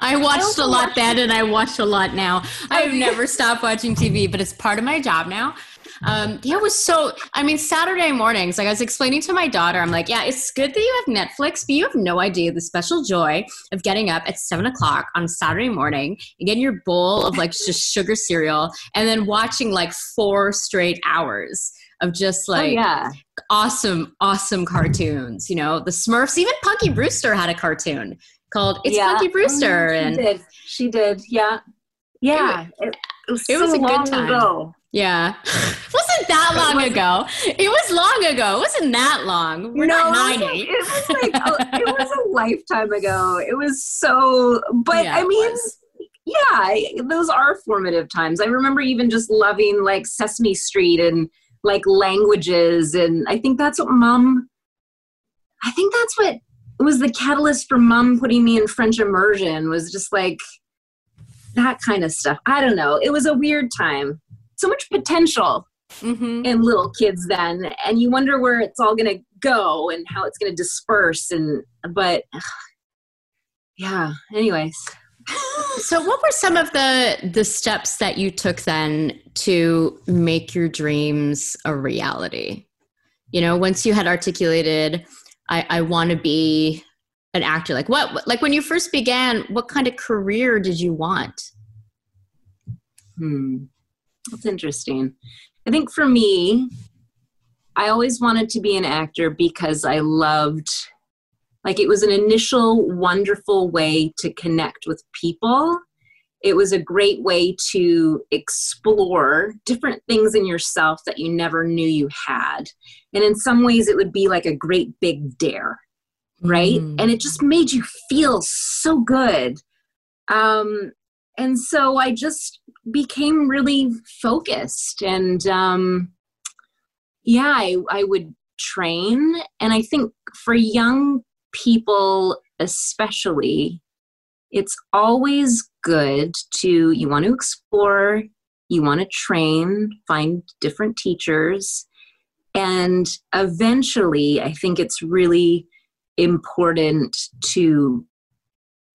I 0.03 0.17
watched 0.17 0.59
I 0.59 0.65
a 0.65 0.67
lot 0.67 0.95
then 0.97 1.19
and 1.19 1.33
I 1.33 1.45
watch 1.45 1.79
a 1.79 1.85
lot 1.85 2.13
now. 2.13 2.43
I've 2.71 2.93
never 3.07 3.27
stopped 3.27 3.63
watching 3.63 3.95
TV, 3.95 4.29
but 4.29 4.41
it's 4.41 4.53
part 4.53 4.79
of 4.81 4.85
my 4.85 5.01
job 5.01 5.29
now. 5.29 5.55
Um, 6.05 6.41
yeah, 6.43 6.57
it 6.57 6.63
was 6.63 6.79
so. 6.79 7.13
I 7.35 7.43
mean, 7.43 7.59
Saturday 7.59 8.13
mornings, 8.13 8.59
like 8.59 8.67
I 8.67 8.71
was 8.71 8.81
explaining 8.81 9.21
to 9.23 9.33
my 9.33 9.49
daughter, 9.49 9.79
I'm 9.79 9.91
like, 9.91 10.09
yeah, 10.09 10.25
it's 10.25 10.51
good 10.51 10.73
that 10.75 10.81
you 10.81 11.03
have 11.07 11.15
Netflix, 11.15 11.67
but 11.67 11.75
you 11.75 11.85
have 11.85 11.95
no 11.95 12.21
idea 12.21 12.53
the 12.53 12.61
special 12.61 13.03
joy 13.03 13.45
of 13.73 13.83
getting 13.83 14.11
up 14.11 14.23
at 14.27 14.39
seven 14.39 14.67
o'clock 14.67 15.07
on 15.15 15.29
Saturday 15.29 15.69
morning 15.69 16.17
and 16.41 16.47
getting 16.47 16.63
your 16.63 16.81
bowl 16.85 17.25
of 17.27 17.37
like 17.37 17.53
just 17.53 17.81
sugar 17.93 18.15
cereal 18.15 18.71
and 18.95 19.07
then 19.07 19.27
watching 19.27 19.71
like 19.71 19.93
four 20.15 20.53
straight 20.53 21.01
hours 21.07 21.73
of 22.01 22.13
just 22.13 22.49
oh, 22.49 22.53
like 22.53 22.71
oh, 22.71 22.73
yeah. 22.73 23.11
awesome, 23.51 24.15
awesome 24.21 24.65
cartoons. 24.65 25.49
You 25.49 25.57
know, 25.57 25.81
the 25.81 25.91
Smurfs, 25.91 26.37
even 26.37 26.53
Punky 26.63 26.91
Brewster 26.91 27.35
had 27.35 27.49
a 27.49 27.55
cartoon 27.55 28.19
called 28.53 28.81
It's 28.85 28.97
yeah. 28.97 29.13
Punky 29.13 29.29
Brewster. 29.29 29.89
Oh, 29.89 29.93
she 29.93 29.99
and 29.99 30.17
did. 30.17 30.41
She 30.51 30.91
did. 30.91 31.23
Yeah. 31.29 31.61
Yeah. 32.21 32.67
It, 32.81 32.89
it, 32.89 32.97
it 33.29 33.33
was, 33.33 33.45
it 33.49 33.61
was 33.61 33.71
so 33.71 33.77
a 33.77 33.87
good 33.87 34.07
time. 34.07 34.27
Ago. 34.27 34.75
Yeah. 34.93 35.35
it 35.43 35.47
wasn't 35.95 36.29
that 36.29 36.53
long 36.55 36.83
it 36.83 36.93
ago. 36.93 37.27
It 37.47 37.69
was 37.69 37.91
long 37.91 38.33
ago. 38.33 38.57
It 38.57 38.61
wasn't 38.61 38.93
that 38.93 39.23
long. 39.25 39.73
We're 39.73 39.87
no, 39.87 40.11
not 40.11 40.39
90. 40.39 40.45
It 40.45 40.69
was 40.69 41.09
like 41.23 41.35
a, 41.35 41.81
it 41.81 41.99
was 41.99 42.11
a 42.11 42.29
lifetime 42.29 42.93
ago. 42.93 43.39
It 43.39 43.57
was 43.57 43.83
so 43.83 44.61
but 44.85 45.05
yeah, 45.05 45.17
I 45.17 45.25
mean 45.27 45.57
yeah, 46.25 47.03
those 47.09 47.29
are 47.29 47.57
formative 47.65 48.09
times. 48.15 48.41
I 48.41 48.45
remember 48.45 48.81
even 48.81 49.11
just 49.11 49.31
loving 49.31 49.83
like 49.83 50.07
Sesame 50.07 50.55
Street 50.55 51.01
and 51.01 51.29
like 51.65 51.83
languages 51.87 52.95
and 52.95 53.27
I 53.29 53.39
think 53.39 53.59
that's 53.59 53.79
what 53.79 53.91
mom 53.91 54.49
I 55.65 55.71
think 55.71 55.95
that's 55.95 56.19
what 56.19 56.37
was 56.81 56.99
the 56.99 57.11
catalyst 57.11 57.67
for 57.69 57.79
mom 57.79 58.21
putting 58.21 58.45
me 58.45 58.59
in 58.59 58.67
French 58.67 58.99
immersion 58.99 59.71
was 59.71 59.91
just 59.91 60.13
like 60.13 60.39
that 61.55 61.79
kind 61.81 62.05
of 62.05 62.13
stuff. 62.13 62.39
I 62.47 62.61
don't 62.61 62.77
know. 62.77 62.99
It 63.03 63.11
was 63.11 63.27
a 63.27 63.35
weird 63.35 63.71
time 63.77 64.21
so 64.63 64.69
much 64.69 64.89
potential 64.91 65.67
mm-hmm. 66.01 66.45
in 66.45 66.63
little 66.63 66.91
kids 66.91 67.27
then 67.27 67.73
and 67.85 68.01
you 68.01 68.11
wonder 68.11 68.41
where 68.41 68.61
it's 68.61 68.81
all 68.81 68.95
going 68.95 69.19
to 69.19 69.23
go 69.41 69.91
and 69.91 70.07
how 70.09 70.25
it's 70.25 70.39
going 70.39 70.51
to 70.51 70.57
disperse 70.57 71.31
and 71.31 71.63
but 71.91 72.25
yeah 73.77 74.13
anyways. 74.35 74.77
So 75.79 76.01
what 76.01 76.21
were 76.21 76.31
some 76.31 76.57
of 76.57 76.71
the 76.73 77.17
the 77.33 77.45
steps 77.45 77.97
that 77.97 78.19
you 78.19 78.31
took 78.31 78.63
then 78.63 79.19
to 79.35 79.99
make 80.07 80.55
your 80.55 80.69
dreams 80.69 81.57
a 81.65 81.75
reality? 81.75 82.67
You 83.31 83.41
know 83.41 83.57
once 83.57 83.87
you 83.87 83.95
had 83.95 84.07
articulated 84.07 85.07
i 85.49 85.65
i 85.71 85.81
want 85.81 86.11
to 86.11 86.17
be 86.17 86.85
an 87.35 87.43
actor 87.43 87.73
like 87.73 87.89
what 87.89 88.27
like 88.27 88.43
when 88.43 88.53
you 88.53 88.61
first 88.61 88.93
began 88.93 89.43
what 89.49 89.69
kind 89.69 89.89
of 89.89 89.97
career 89.97 90.61
did 90.61 90.79
you 90.79 90.93
want? 90.93 91.41
Hmm 93.17 93.65
that's 94.33 94.47
interesting. 94.47 95.15
I 95.67 95.71
think 95.71 95.93
for 95.93 96.07
me, 96.07 96.69
I 97.77 97.89
always 97.89 98.21
wanted 98.21 98.49
to 98.51 98.61
be 98.61 98.77
an 98.77 98.85
actor 98.85 99.31
because 99.31 99.85
I 99.85 100.01
loved, 100.01 100.69
like, 101.65 101.79
it 101.79 101.89
was 101.89 102.03
an 102.03 102.11
initial 102.11 102.91
wonderful 102.91 103.71
way 103.71 104.13
to 104.19 104.33
connect 104.33 104.87
with 104.87 105.05
people. 105.19 105.79
It 106.43 106.57
was 106.57 106.73
a 106.73 106.79
great 106.79 107.23
way 107.23 107.57
to 107.71 108.23
explore 108.33 109.55
different 109.65 110.03
things 110.09 110.35
in 110.35 110.45
yourself 110.45 111.01
that 111.07 111.19
you 111.19 111.31
never 111.33 111.63
knew 111.63 111.87
you 111.87 112.09
had. 112.27 112.65
And 113.15 113.23
in 113.23 113.37
some 113.37 113.63
ways, 113.63 113.87
it 113.87 113.97
would 113.97 114.13
be 114.13 114.27
like 114.27 114.45
a 114.45 114.57
great 114.57 114.91
big 115.01 115.39
dare, 115.39 115.79
right? 116.43 116.81
Mm. 116.81 117.01
And 117.01 117.11
it 117.13 117.21
just 117.21 117.43
made 117.43 117.71
you 117.71 117.85
feel 118.11 118.43
so 118.43 119.01
good. 119.01 119.59
Um, 120.29 120.93
and 121.39 121.59
so 121.59 121.97
I 121.97 122.13
just 122.13 122.61
became 122.91 123.49
really 123.49 123.91
focused 124.21 125.03
and 125.03 125.47
um, 125.47 126.13
yeah, 127.25 127.55
I, 127.57 127.77
I 127.91 128.05
would 128.05 128.35
train. 128.59 129.35
And 129.61 129.73
I 129.73 129.83
think 129.83 130.13
for 130.45 130.55
young 130.55 131.23
people, 131.53 132.39
especially, 132.59 133.81
it's 134.51 134.77
always 134.93 135.69
good 135.83 136.33
to, 136.57 136.91
you 136.93 137.09
want 137.09 137.25
to 137.25 137.35
explore, 137.35 138.23
you 138.69 138.83
want 138.83 139.01
to 139.01 139.07
train, 139.07 139.91
find 140.07 140.43
different 140.61 140.97
teachers. 140.97 141.87
And 142.55 143.09
eventually, 143.35 144.41
I 144.41 144.53
think 144.53 144.79
it's 144.79 145.03
really 145.03 145.67
important 146.19 147.17
to 147.53 148.05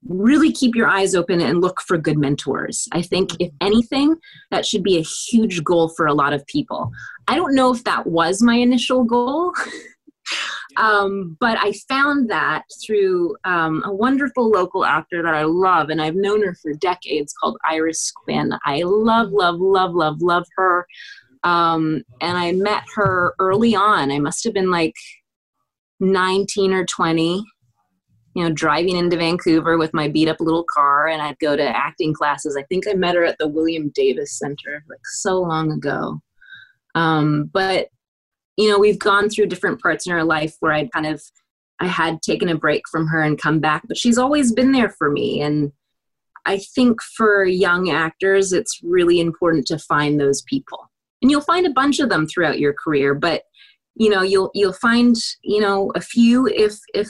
really 0.05 0.51
keep 0.51 0.75
your 0.75 0.87
eyes 0.87 1.15
open 1.15 1.41
and 1.41 1.61
look 1.61 1.81
for 1.81 1.97
good 1.97 2.17
mentors. 2.17 2.87
I 2.91 3.01
think, 3.01 3.31
if 3.39 3.51
anything, 3.61 4.15
that 4.51 4.65
should 4.65 4.83
be 4.83 4.97
a 4.97 5.01
huge 5.01 5.63
goal 5.63 5.89
for 5.89 6.05
a 6.05 6.13
lot 6.13 6.33
of 6.33 6.45
people. 6.47 6.91
I 7.27 7.35
don't 7.35 7.55
know 7.55 7.73
if 7.73 7.83
that 7.83 8.07
was 8.07 8.41
my 8.41 8.55
initial 8.55 9.03
goal. 9.03 9.53
um, 10.77 11.37
but 11.39 11.57
I 11.59 11.73
found 11.89 12.29
that 12.29 12.63
through 12.85 13.35
um, 13.43 13.81
a 13.85 13.93
wonderful 13.93 14.49
local 14.49 14.85
actor 14.85 15.23
that 15.23 15.33
I 15.33 15.43
love, 15.43 15.89
and 15.89 16.01
I've 16.01 16.15
known 16.15 16.43
her 16.43 16.55
for 16.61 16.73
decades 16.73 17.33
called 17.33 17.57
Iris 17.65 18.11
Quinn. 18.11 18.53
I 18.65 18.83
love, 18.83 19.31
love, 19.31 19.59
love, 19.59 19.93
love, 19.93 20.21
love 20.21 20.45
her. 20.55 20.85
Um, 21.43 22.03
and 22.21 22.37
I 22.37 22.51
met 22.51 22.83
her 22.95 23.33
early 23.39 23.75
on. 23.75 24.11
I 24.11 24.19
must 24.19 24.43
have 24.43 24.53
been 24.53 24.71
like 24.71 24.95
19 25.99 26.73
or 26.73 26.85
20 26.85 27.43
you 28.37 28.43
know, 28.43 28.51
driving 28.51 28.95
into 28.95 29.17
Vancouver 29.17 29.79
with 29.79 29.95
my 29.95 30.07
beat 30.07 30.27
up 30.27 30.39
little 30.39 30.63
car 30.63 31.07
and 31.07 31.23
I'd 31.23 31.39
go 31.39 31.55
to 31.55 31.75
acting 31.75 32.13
classes. 32.13 32.55
I 32.55 32.61
think 32.65 32.87
I 32.87 32.93
met 32.93 33.15
her 33.15 33.25
at 33.25 33.39
the 33.39 33.47
William 33.47 33.89
Davis 33.95 34.37
Center 34.37 34.83
like 34.87 34.99
so 35.05 35.41
long 35.41 35.71
ago. 35.71 36.21
Um, 36.93 37.49
but, 37.51 37.87
you 38.55 38.69
know, 38.69 38.77
we've 38.77 38.99
gone 38.99 39.29
through 39.29 39.47
different 39.47 39.81
parts 39.81 40.05
in 40.05 40.13
her 40.13 40.23
life 40.23 40.55
where 40.59 40.71
I'd 40.71 40.91
kind 40.91 41.07
of, 41.07 41.19
I 41.79 41.87
had 41.87 42.21
taken 42.21 42.47
a 42.47 42.55
break 42.55 42.83
from 42.91 43.07
her 43.07 43.23
and 43.23 43.41
come 43.41 43.59
back, 43.59 43.87
but 43.87 43.97
she's 43.97 44.19
always 44.19 44.53
been 44.53 44.71
there 44.71 44.91
for 44.91 45.09
me. 45.09 45.41
And 45.41 45.71
I 46.45 46.59
think 46.59 47.01
for 47.01 47.43
young 47.43 47.89
actors, 47.89 48.53
it's 48.53 48.79
really 48.83 49.19
important 49.19 49.65
to 49.65 49.79
find 49.79 50.19
those 50.19 50.43
people. 50.43 50.91
And 51.23 51.31
you'll 51.31 51.41
find 51.41 51.65
a 51.65 51.71
bunch 51.71 51.99
of 51.99 52.09
them 52.09 52.27
throughout 52.27 52.59
your 52.59 52.73
career, 52.73 53.15
but 53.15 53.45
you 53.99 54.11
know 54.11 54.21
you'll 54.21 54.51
you'll 54.53 54.73
find 54.73 55.15
you 55.41 55.59
know 55.59 55.91
a 55.95 56.01
few 56.01 56.45
if 56.45 56.77
if 56.93 57.09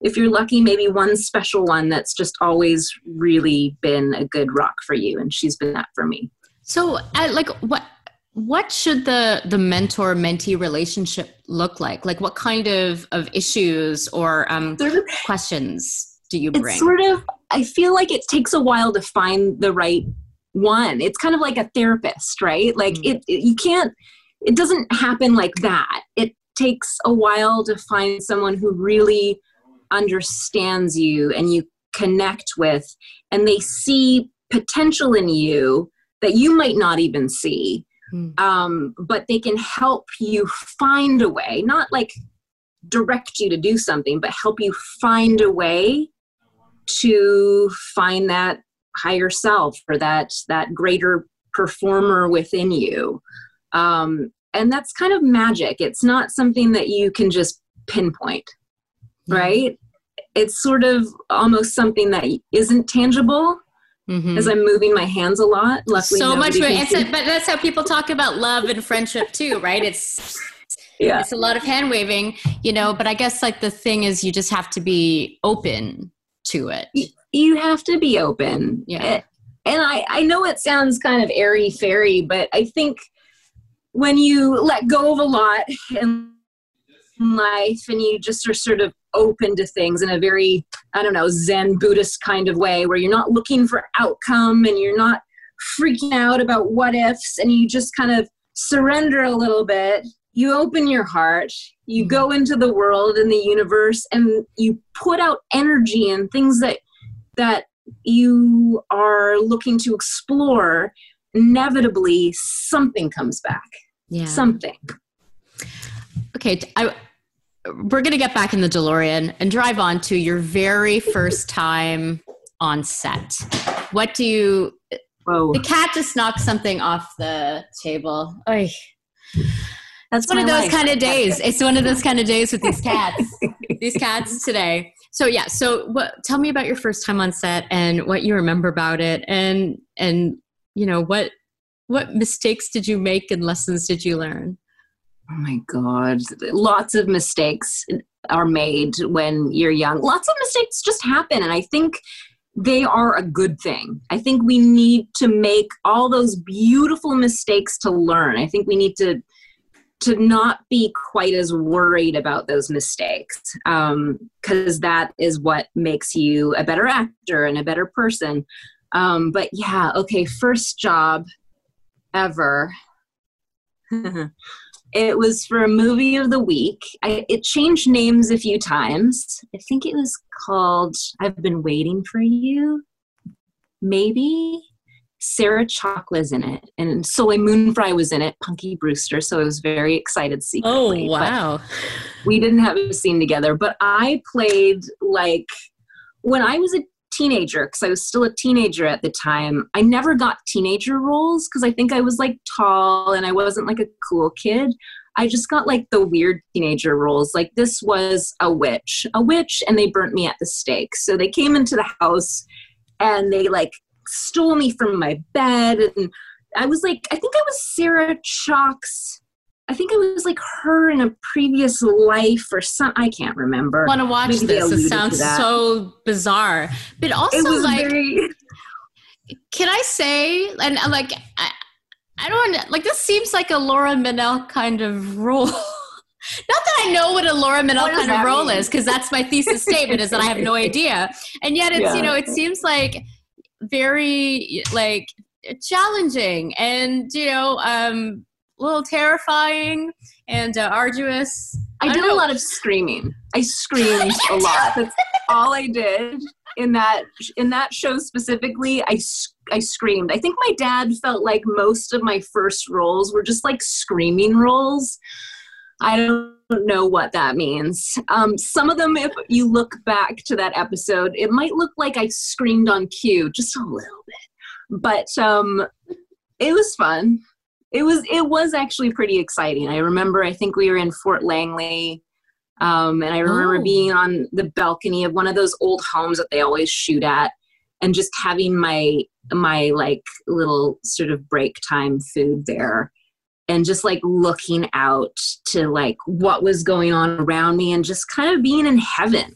if 0.00 0.16
you're 0.16 0.30
lucky, 0.30 0.60
maybe 0.60 0.88
one 0.88 1.16
special 1.16 1.64
one 1.64 1.88
that's 1.88 2.14
just 2.14 2.36
always 2.40 2.92
really 3.06 3.76
been 3.80 4.14
a 4.14 4.24
good 4.24 4.48
rock 4.56 4.74
for 4.86 4.94
you, 4.94 5.18
and 5.18 5.32
she's 5.32 5.56
been 5.56 5.72
that 5.72 5.88
for 5.94 6.06
me. 6.06 6.30
So, 6.62 6.98
uh, 7.14 7.28
like, 7.32 7.48
what 7.62 7.82
what 8.34 8.70
should 8.70 9.04
the 9.04 9.42
the 9.44 9.58
mentor 9.58 10.14
mentee 10.14 10.58
relationship 10.58 11.34
look 11.48 11.80
like? 11.80 12.04
Like, 12.04 12.20
what 12.20 12.36
kind 12.36 12.68
of 12.68 13.06
of 13.10 13.28
issues 13.32 14.08
or 14.08 14.50
um, 14.52 14.78
sort 14.78 14.94
of, 14.94 15.04
questions 15.24 16.18
do 16.30 16.38
you 16.38 16.52
bring? 16.52 16.74
It's 16.74 16.78
sort 16.78 17.00
of. 17.00 17.24
I 17.50 17.64
feel 17.64 17.94
like 17.94 18.12
it 18.12 18.22
takes 18.28 18.52
a 18.52 18.60
while 18.60 18.92
to 18.92 19.02
find 19.02 19.60
the 19.60 19.72
right 19.72 20.04
one. 20.52 21.00
It's 21.00 21.18
kind 21.18 21.34
of 21.34 21.40
like 21.40 21.56
a 21.56 21.70
therapist, 21.74 22.40
right? 22.40 22.76
Like, 22.76 22.94
mm-hmm. 22.94 23.16
it, 23.16 23.24
it 23.26 23.42
you 23.44 23.56
can't. 23.56 23.92
It 24.42 24.54
doesn't 24.54 24.92
happen 24.92 25.34
like 25.34 25.54
that. 25.62 26.02
It 26.14 26.36
takes 26.56 26.96
a 27.04 27.12
while 27.12 27.64
to 27.64 27.76
find 27.76 28.22
someone 28.22 28.56
who 28.56 28.72
really 28.72 29.40
understands 29.90 30.98
you 30.98 31.32
and 31.32 31.52
you 31.52 31.64
connect 31.94 32.52
with, 32.56 32.84
and 33.30 33.46
they 33.46 33.58
see 33.58 34.30
potential 34.50 35.14
in 35.14 35.28
you 35.28 35.90
that 36.22 36.34
you 36.34 36.56
might 36.56 36.76
not 36.76 36.98
even 36.98 37.28
see. 37.28 37.84
Mm. 38.14 38.38
Um, 38.40 38.94
but 38.98 39.26
they 39.28 39.38
can 39.38 39.56
help 39.56 40.06
you 40.18 40.46
find 40.78 41.20
a 41.20 41.28
way, 41.28 41.62
not 41.66 41.88
like 41.92 42.12
direct 42.88 43.38
you 43.38 43.50
to 43.50 43.56
do 43.56 43.76
something, 43.76 44.20
but 44.20 44.30
help 44.42 44.60
you 44.60 44.72
find 45.00 45.40
a 45.40 45.50
way 45.50 46.08
to 47.00 47.70
find 47.94 48.30
that 48.30 48.60
higher 48.96 49.30
self 49.30 49.78
or 49.88 49.98
that 49.98 50.32
that 50.48 50.74
greater 50.74 51.26
performer 51.52 52.28
within 52.28 52.70
you. 52.70 53.20
Um, 53.72 54.32
and 54.54 54.72
that's 54.72 54.92
kind 54.92 55.12
of 55.12 55.22
magic. 55.22 55.76
It's 55.80 56.02
not 56.02 56.30
something 56.30 56.72
that 56.72 56.88
you 56.88 57.10
can 57.10 57.30
just 57.30 57.60
pinpoint 57.86 58.48
right? 59.28 59.78
It's 60.34 60.62
sort 60.62 60.84
of 60.84 61.06
almost 61.30 61.74
something 61.74 62.10
that 62.10 62.24
isn't 62.52 62.88
tangible. 62.88 63.60
Mm-hmm. 64.08 64.38
As 64.38 64.48
I'm 64.48 64.64
moving 64.64 64.94
my 64.94 65.04
hands 65.04 65.38
a 65.38 65.44
lot, 65.44 65.82
luckily 65.86 66.18
so 66.18 66.34
much. 66.34 66.54
It's 66.56 66.94
a, 66.94 67.04
but 67.04 67.26
that's 67.26 67.46
how 67.46 67.58
people 67.58 67.84
talk 67.84 68.08
about 68.08 68.38
love 68.38 68.64
and 68.64 68.82
friendship 68.82 69.32
too, 69.32 69.58
right? 69.58 69.84
It's 69.84 70.40
yeah, 70.98 71.20
it's 71.20 71.32
a 71.32 71.36
lot 71.36 71.58
of 71.58 71.62
hand 71.62 71.90
waving, 71.90 72.36
you 72.62 72.72
know. 72.72 72.94
But 72.94 73.06
I 73.06 73.12
guess 73.12 73.42
like 73.42 73.60
the 73.60 73.70
thing 73.70 74.04
is, 74.04 74.24
you 74.24 74.32
just 74.32 74.48
have 74.48 74.70
to 74.70 74.80
be 74.80 75.38
open 75.44 76.10
to 76.44 76.70
it. 76.70 76.88
You 77.32 77.56
have 77.56 77.84
to 77.84 77.98
be 77.98 78.18
open. 78.18 78.82
Yeah. 78.86 79.20
And 79.66 79.82
I, 79.82 80.06
I 80.08 80.22
know 80.22 80.46
it 80.46 80.58
sounds 80.58 80.98
kind 80.98 81.22
of 81.22 81.30
airy 81.34 81.68
fairy, 81.68 82.22
but 82.22 82.48
I 82.54 82.64
think 82.64 82.96
when 83.92 84.16
you 84.16 84.54
let 84.56 84.86
go 84.86 85.12
of 85.12 85.18
a 85.18 85.24
lot 85.24 85.66
and 86.00 86.30
life 87.20 87.82
and 87.88 88.00
you 88.00 88.18
just 88.18 88.48
are 88.48 88.54
sort 88.54 88.80
of 88.80 88.94
open 89.14 89.56
to 89.56 89.66
things 89.66 90.02
in 90.02 90.10
a 90.10 90.18
very 90.18 90.64
i 90.94 91.02
don't 91.02 91.14
know 91.14 91.28
zen 91.28 91.76
buddhist 91.78 92.20
kind 92.20 92.48
of 92.48 92.56
way 92.56 92.86
where 92.86 92.98
you're 92.98 93.10
not 93.10 93.30
looking 93.32 93.66
for 93.66 93.84
outcome 93.98 94.64
and 94.64 94.78
you're 94.78 94.96
not 94.96 95.22
freaking 95.80 96.12
out 96.12 96.40
about 96.40 96.72
what 96.72 96.94
ifs 96.94 97.38
and 97.38 97.52
you 97.52 97.66
just 97.66 97.94
kind 97.96 98.10
of 98.10 98.28
surrender 98.54 99.22
a 99.22 99.30
little 99.30 99.64
bit. 99.64 100.06
You 100.32 100.52
open 100.52 100.88
your 100.88 101.04
heart 101.04 101.52
you 101.88 102.04
go 102.04 102.28
mm-hmm. 102.28 102.36
into 102.36 102.54
the 102.54 102.72
world 102.72 103.16
and 103.16 103.32
the 103.32 103.36
universe 103.36 104.06
and 104.12 104.46
you 104.56 104.78
put 104.94 105.18
out 105.18 105.38
energy 105.52 106.10
and 106.10 106.30
things 106.30 106.60
that 106.60 106.78
that 107.36 107.64
you 108.04 108.82
are 108.90 109.38
looking 109.38 109.78
to 109.78 109.94
explore. 109.94 110.92
Inevitably 111.32 112.34
something 112.34 113.10
comes 113.10 113.40
back. 113.40 113.68
Yeah. 114.10 114.26
Something. 114.26 114.76
Okay 116.36 116.60
I, 116.76 116.94
we're 117.74 118.02
going 118.02 118.12
to 118.12 118.18
get 118.18 118.34
back 118.34 118.52
in 118.52 118.60
the 118.60 118.68
DeLorean 118.68 119.34
and 119.40 119.50
drive 119.50 119.78
on 119.78 120.00
to 120.02 120.16
your 120.16 120.38
very 120.38 121.00
first 121.00 121.48
time 121.48 122.20
on 122.60 122.84
set. 122.84 123.34
What 123.92 124.14
do 124.14 124.24
you? 124.24 124.72
Whoa. 125.24 125.52
The 125.52 125.60
cat 125.60 125.90
just 125.94 126.16
knocked 126.16 126.40
something 126.40 126.80
off 126.80 127.12
the 127.18 127.64
table. 127.82 128.34
Oy. 128.48 128.70
That's 130.10 130.26
one 130.28 130.38
of 130.38 130.46
those 130.46 130.62
life. 130.62 130.70
kind 130.70 130.88
of 130.88 130.98
days. 130.98 131.38
It's 131.40 131.62
one 131.62 131.76
of 131.76 131.84
those 131.84 132.02
kind 132.02 132.18
of 132.18 132.26
days 132.26 132.52
with 132.52 132.62
these 132.62 132.80
cats. 132.80 133.22
these 133.80 133.96
cats 133.96 134.44
today. 134.44 134.94
So 135.12 135.26
yeah. 135.26 135.46
So 135.46 135.86
what? 135.88 136.14
Tell 136.24 136.38
me 136.38 136.48
about 136.48 136.66
your 136.66 136.76
first 136.76 137.04
time 137.04 137.20
on 137.20 137.32
set 137.32 137.66
and 137.70 138.06
what 138.06 138.22
you 138.22 138.34
remember 138.34 138.68
about 138.68 139.00
it, 139.00 139.24
and 139.28 139.78
and 139.98 140.38
you 140.74 140.86
know 140.86 141.02
what 141.02 141.32
what 141.88 142.14
mistakes 142.14 142.70
did 142.70 142.86
you 142.86 142.98
make 142.98 143.30
and 143.30 143.42
lessons 143.42 143.86
did 143.86 144.04
you 144.04 144.16
learn? 144.16 144.58
Oh 145.30 145.36
my 145.36 145.60
God. 145.66 146.20
Lots 146.40 146.94
of 146.94 147.06
mistakes 147.06 147.84
are 148.30 148.46
made 148.46 148.94
when 149.04 149.52
you're 149.52 149.70
young. 149.70 150.00
Lots 150.00 150.28
of 150.28 150.34
mistakes 150.40 150.82
just 150.82 151.04
happen. 151.04 151.42
And 151.42 151.52
I 151.52 151.60
think 151.60 151.98
they 152.56 152.82
are 152.82 153.14
a 153.14 153.22
good 153.22 153.60
thing. 153.60 154.00
I 154.10 154.18
think 154.18 154.42
we 154.42 154.58
need 154.58 155.08
to 155.16 155.28
make 155.28 155.68
all 155.84 156.08
those 156.08 156.34
beautiful 156.34 157.14
mistakes 157.14 157.78
to 157.78 157.90
learn. 157.90 158.36
I 158.36 158.46
think 158.46 158.66
we 158.66 158.76
need 158.76 158.96
to 158.96 159.22
to 160.00 160.14
not 160.14 160.60
be 160.70 160.94
quite 161.10 161.34
as 161.34 161.52
worried 161.52 162.14
about 162.14 162.46
those 162.46 162.70
mistakes 162.70 163.42
because 163.64 164.76
um, 164.76 164.80
that 164.80 165.12
is 165.18 165.40
what 165.40 165.66
makes 165.74 166.14
you 166.14 166.54
a 166.54 166.62
better 166.62 166.86
actor 166.86 167.46
and 167.46 167.58
a 167.58 167.64
better 167.64 167.86
person. 167.86 168.46
Um, 168.92 169.32
but 169.32 169.48
yeah, 169.52 169.90
okay, 169.96 170.24
first 170.24 170.78
job 170.78 171.26
ever. 172.14 172.72
It 174.94 175.18
was 175.18 175.44
for 175.44 175.64
a 175.64 175.68
movie 175.68 176.16
of 176.16 176.30
the 176.30 176.40
week. 176.40 176.80
I, 177.02 177.24
it 177.28 177.42
changed 177.42 177.88
names 177.88 178.30
a 178.30 178.38
few 178.38 178.58
times. 178.58 179.40
I 179.54 179.58
think 179.68 179.84
it 179.84 179.94
was 179.94 180.18
called 180.46 180.96
I've 181.20 181.36
Been 181.42 181.62
Waiting 181.62 182.04
for 182.10 182.20
You. 182.20 182.82
Maybe. 183.82 184.62
Sarah 185.20 185.66
Chalke's 185.66 186.30
in 186.30 186.44
it, 186.44 186.70
and 186.78 187.04
Soleil 187.04 187.40
Moon 187.40 187.74
Frye 187.74 187.92
was 187.92 188.12
in 188.12 188.22
it, 188.22 188.36
Punky 188.40 188.76
Brewster. 188.76 189.20
So 189.20 189.40
I 189.40 189.44
was 189.44 189.58
very 189.58 189.96
excited 189.96 190.44
secretly. 190.44 191.08
Oh, 191.08 191.10
wow. 191.10 191.60
We 192.24 192.38
didn't 192.38 192.60
have 192.60 192.76
a 192.76 192.94
scene 192.94 193.18
together, 193.18 193.56
but 193.56 193.76
I 193.80 194.22
played 194.30 194.80
like 195.00 195.46
when 196.22 196.42
I 196.42 196.58
was 196.58 196.72
a 196.74 196.84
teenager 197.18 197.66
because 197.66 197.82
I 197.82 197.88
was 197.88 198.06
still 198.06 198.22
a 198.22 198.34
teenager 198.34 198.86
at 198.86 199.02
the 199.02 199.10
time. 199.10 199.68
I 199.74 199.82
never 199.82 200.14
got 200.14 200.38
teenager 200.46 200.98
roles 200.98 201.48
because 201.48 201.64
I 201.64 201.72
think 201.72 201.92
I 201.92 202.00
was 202.00 202.18
like 202.18 202.38
tall 202.56 203.12
and 203.12 203.26
I 203.26 203.32
wasn't 203.32 203.66
like 203.66 203.80
a 203.80 203.88
cool 204.08 204.30
kid. 204.30 204.72
I 205.16 205.26
just 205.26 205.48
got 205.48 205.66
like 205.66 205.86
the 205.90 206.06
weird 206.06 206.40
teenager 206.54 206.96
roles. 206.96 207.34
Like 207.34 207.50
this 207.56 207.82
was 207.82 208.32
a 208.40 208.52
witch, 208.52 209.04
a 209.14 209.20
witch, 209.20 209.64
and 209.66 209.76
they 209.76 209.90
burnt 209.90 210.14
me 210.14 210.28
at 210.28 210.36
the 210.38 210.46
stake. 210.46 210.94
So 210.94 211.16
they 211.16 211.28
came 211.28 211.56
into 211.56 211.74
the 211.74 211.90
house 212.00 212.46
and 213.00 213.32
they 213.32 213.48
like 213.48 213.72
stole 214.06 214.54
me 214.54 214.70
from 214.70 214.98
my 214.98 215.20
bed 215.34 215.80
and 215.96 216.10
I 216.56 216.66
was 216.66 216.82
like, 216.82 217.06
I 217.10 217.16
think 217.16 217.34
I 217.36 217.42
was 217.46 217.74
Sarah 217.74 218.16
Chalke's. 218.22 219.20
I 219.68 219.74
think 219.74 219.92
it 219.92 219.98
was 219.98 220.24
like 220.24 220.38
her 220.62 220.90
in 220.90 221.00
a 221.02 221.10
previous 221.32 221.82
life 221.82 222.46
or 222.52 222.60
some. 222.62 222.92
I 222.96 223.10
can't 223.10 223.36
remember. 223.36 223.84
I 223.84 223.86
want 223.86 224.00
to 224.00 224.06
watch 224.06 224.30
Maybe 224.30 224.46
this. 224.46 224.72
It 224.72 224.88
sounds 224.88 225.18
so 225.18 225.92
bizarre, 226.06 226.70
but 226.98 227.12
also 227.12 227.42
like, 227.60 227.88
very... 227.88 228.30
can 229.52 229.68
I 229.68 229.82
say? 229.84 230.48
And 230.48 230.78
uh, 230.78 230.88
like, 230.88 231.12
I, 231.36 231.50
I 232.18 232.28
don't 232.30 232.52
want 232.52 232.70
like 232.70 232.82
this. 232.82 232.98
Seems 232.98 233.34
like 233.34 233.50
a 233.50 233.58
Laura 233.58 233.94
Mennell 233.94 234.46
kind 234.46 234.80
of 234.80 235.18
role. 235.18 235.46
Not 236.48 236.64
that 236.64 236.84
I 236.86 236.92
know 236.92 237.12
what 237.12 237.26
a 237.26 237.34
Laura 237.34 237.62
Mennell 237.62 237.88
kind 237.88 238.10
of 238.10 238.24
role 238.24 238.46
mean? 238.46 238.58
is, 238.58 238.68
because 238.68 238.84
that's 238.84 239.12
my 239.12 239.22
thesis 239.22 239.62
statement 239.62 240.00
is 240.00 240.10
that 240.10 240.20
I 240.20 240.24
have 240.24 240.38
no 240.38 240.54
idea. 240.54 241.10
And 241.42 241.56
yet, 241.56 241.72
it's 241.72 241.82
yeah. 241.82 241.94
you 241.94 242.02
know, 242.02 242.14
it 242.14 242.28
seems 242.28 242.62
like 242.62 243.02
very 243.60 244.62
like 244.72 245.08
challenging 245.62 246.54
and 246.54 247.12
you 247.12 247.26
know 247.26 247.58
um, 247.58 248.24
a 248.58 248.64
little 248.64 248.82
terrifying 248.82 249.92
and 250.28 250.56
uh, 250.56 250.70
arduous. 250.72 251.56
I, 251.80 251.88
I 251.88 251.92
did 251.92 252.02
know. 252.02 252.14
a 252.14 252.16
lot 252.16 252.30
of 252.30 252.40
screaming. 252.40 253.14
I 253.34 253.42
screamed 253.42 254.12
a 254.30 254.36
lot. 254.36 254.74
That's 254.76 254.94
all 255.28 255.54
I 255.54 255.66
did 255.68 256.22
in 256.56 256.72
that 256.72 257.04
in 257.36 257.50
that 257.50 257.72
show 257.72 257.98
specifically. 257.98 258.82
I 258.82 258.98
I 259.52 259.60
screamed. 259.60 260.12
I 260.12 260.18
think 260.18 260.36
my 260.46 260.54
dad 260.56 260.92
felt 261.02 261.22
like 261.22 261.42
most 261.44 261.92
of 261.92 262.02
my 262.02 262.20
first 262.32 262.68
roles 262.68 263.12
were 263.12 263.22
just 263.22 263.44
like 263.44 263.62
screaming 263.62 264.36
roles. 264.36 264.98
I 265.80 265.96
don't 265.96 266.66
know 266.66 266.86
what 266.86 267.12
that 267.12 267.36
means. 267.36 267.96
Um, 268.08 268.36
some 268.36 268.68
of 268.68 268.78
them, 268.78 268.96
if 268.96 269.12
you 269.28 269.46
look 269.46 269.76
back 269.84 270.16
to 270.26 270.34
that 270.34 270.56
episode, 270.56 271.12
it 271.14 271.30
might 271.30 271.52
look 271.52 271.70
like 271.76 271.96
I 271.96 272.08
screamed 272.08 272.68
on 272.68 272.88
cue 272.88 273.30
just 273.30 273.54
a 273.54 273.60
little 273.60 274.02
bit 274.04 274.28
but 274.70 275.06
um, 275.18 275.66
it 276.38 276.52
was 276.52 276.74
fun. 276.74 277.20
It 277.72 277.82
was 277.82 278.04
it 278.10 278.28
was 278.28 278.54
actually 278.54 278.92
pretty 278.92 279.18
exciting. 279.18 279.68
I 279.68 279.78
remember 279.78 280.24
I 280.24 280.32
think 280.32 280.56
we 280.56 280.70
were 280.70 280.76
in 280.76 280.92
Fort 280.92 281.22
Langley, 281.22 282.02
um, 282.60 283.02
and 283.02 283.14
I 283.14 283.18
remember 283.18 283.56
oh. 283.56 283.62
being 283.62 283.92
on 283.92 284.26
the 284.32 284.44
balcony 284.44 285.04
of 285.04 285.12
one 285.12 285.26
of 285.26 285.34
those 285.34 285.56
old 285.60 285.82
homes 285.92 286.18
that 286.18 286.28
they 286.30 286.40
always 286.40 286.70
shoot 286.70 287.04
at, 287.04 287.32
and 287.82 287.94
just 287.94 288.10
having 288.22 288.56
my 288.56 289.02
my 289.32 289.70
like 289.74 290.02
little 290.26 290.78
sort 290.84 291.10
of 291.10 291.28
break 291.28 291.56
time 291.68 292.00
food 292.00 292.46
there 292.46 292.90
and 293.48 293.64
just 293.64 293.84
like 293.84 294.00
looking 294.02 294.68
out 294.72 295.16
to 295.46 295.68
like 295.68 295.96
what 296.06 296.42
was 296.42 296.62
going 296.62 296.92
on 296.92 297.20
around 297.20 297.56
me 297.56 297.72
and 297.72 297.84
just 297.84 298.06
kind 298.08 298.34
of 298.34 298.42
being 298.42 298.64
in 298.64 298.78
heaven 298.78 299.34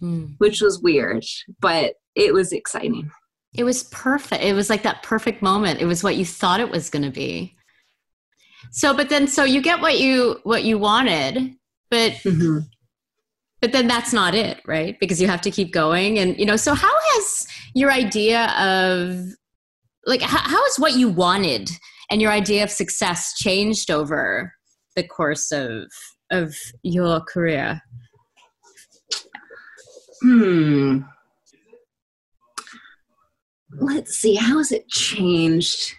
hmm. 0.00 0.28
which 0.38 0.62
was 0.62 0.80
weird 0.80 1.22
but 1.60 1.96
it 2.14 2.32
was 2.32 2.52
exciting 2.52 3.10
it 3.54 3.64
was 3.64 3.84
perfect. 3.84 4.42
It 4.42 4.52
was 4.52 4.68
like 4.68 4.82
that 4.82 5.02
perfect 5.02 5.40
moment. 5.40 5.80
It 5.80 5.86
was 5.86 6.02
what 6.02 6.16
you 6.16 6.24
thought 6.24 6.60
it 6.60 6.70
was 6.70 6.90
going 6.90 7.04
to 7.04 7.10
be. 7.10 7.56
So, 8.70 8.94
but 8.94 9.08
then, 9.08 9.26
so 9.26 9.44
you 9.44 9.60
get 9.60 9.80
what 9.80 9.98
you 9.98 10.40
what 10.44 10.64
you 10.64 10.78
wanted, 10.78 11.54
but 11.90 12.12
mm-hmm. 12.12 12.58
but 13.60 13.72
then 13.72 13.86
that's 13.86 14.12
not 14.12 14.34
it, 14.34 14.60
right? 14.66 14.98
Because 15.00 15.20
you 15.20 15.28
have 15.28 15.40
to 15.42 15.50
keep 15.50 15.72
going, 15.72 16.18
and 16.18 16.38
you 16.38 16.46
know. 16.46 16.56
So, 16.56 16.74
how 16.74 16.92
has 16.92 17.46
your 17.74 17.92
idea 17.92 18.46
of 18.58 19.26
like 20.06 20.22
how, 20.22 20.38
how 20.38 20.62
has 20.64 20.76
what 20.76 20.94
you 20.94 21.08
wanted 21.08 21.70
and 22.10 22.20
your 22.20 22.32
idea 22.32 22.64
of 22.64 22.70
success 22.70 23.34
changed 23.36 23.90
over 23.90 24.52
the 24.96 25.06
course 25.06 25.52
of 25.52 25.90
of 26.30 26.54
your 26.82 27.20
career? 27.20 27.80
Hmm 30.22 31.02
let's 33.78 34.16
see, 34.16 34.34
how 34.34 34.58
has 34.58 34.72
it 34.72 34.88
changed? 34.88 35.94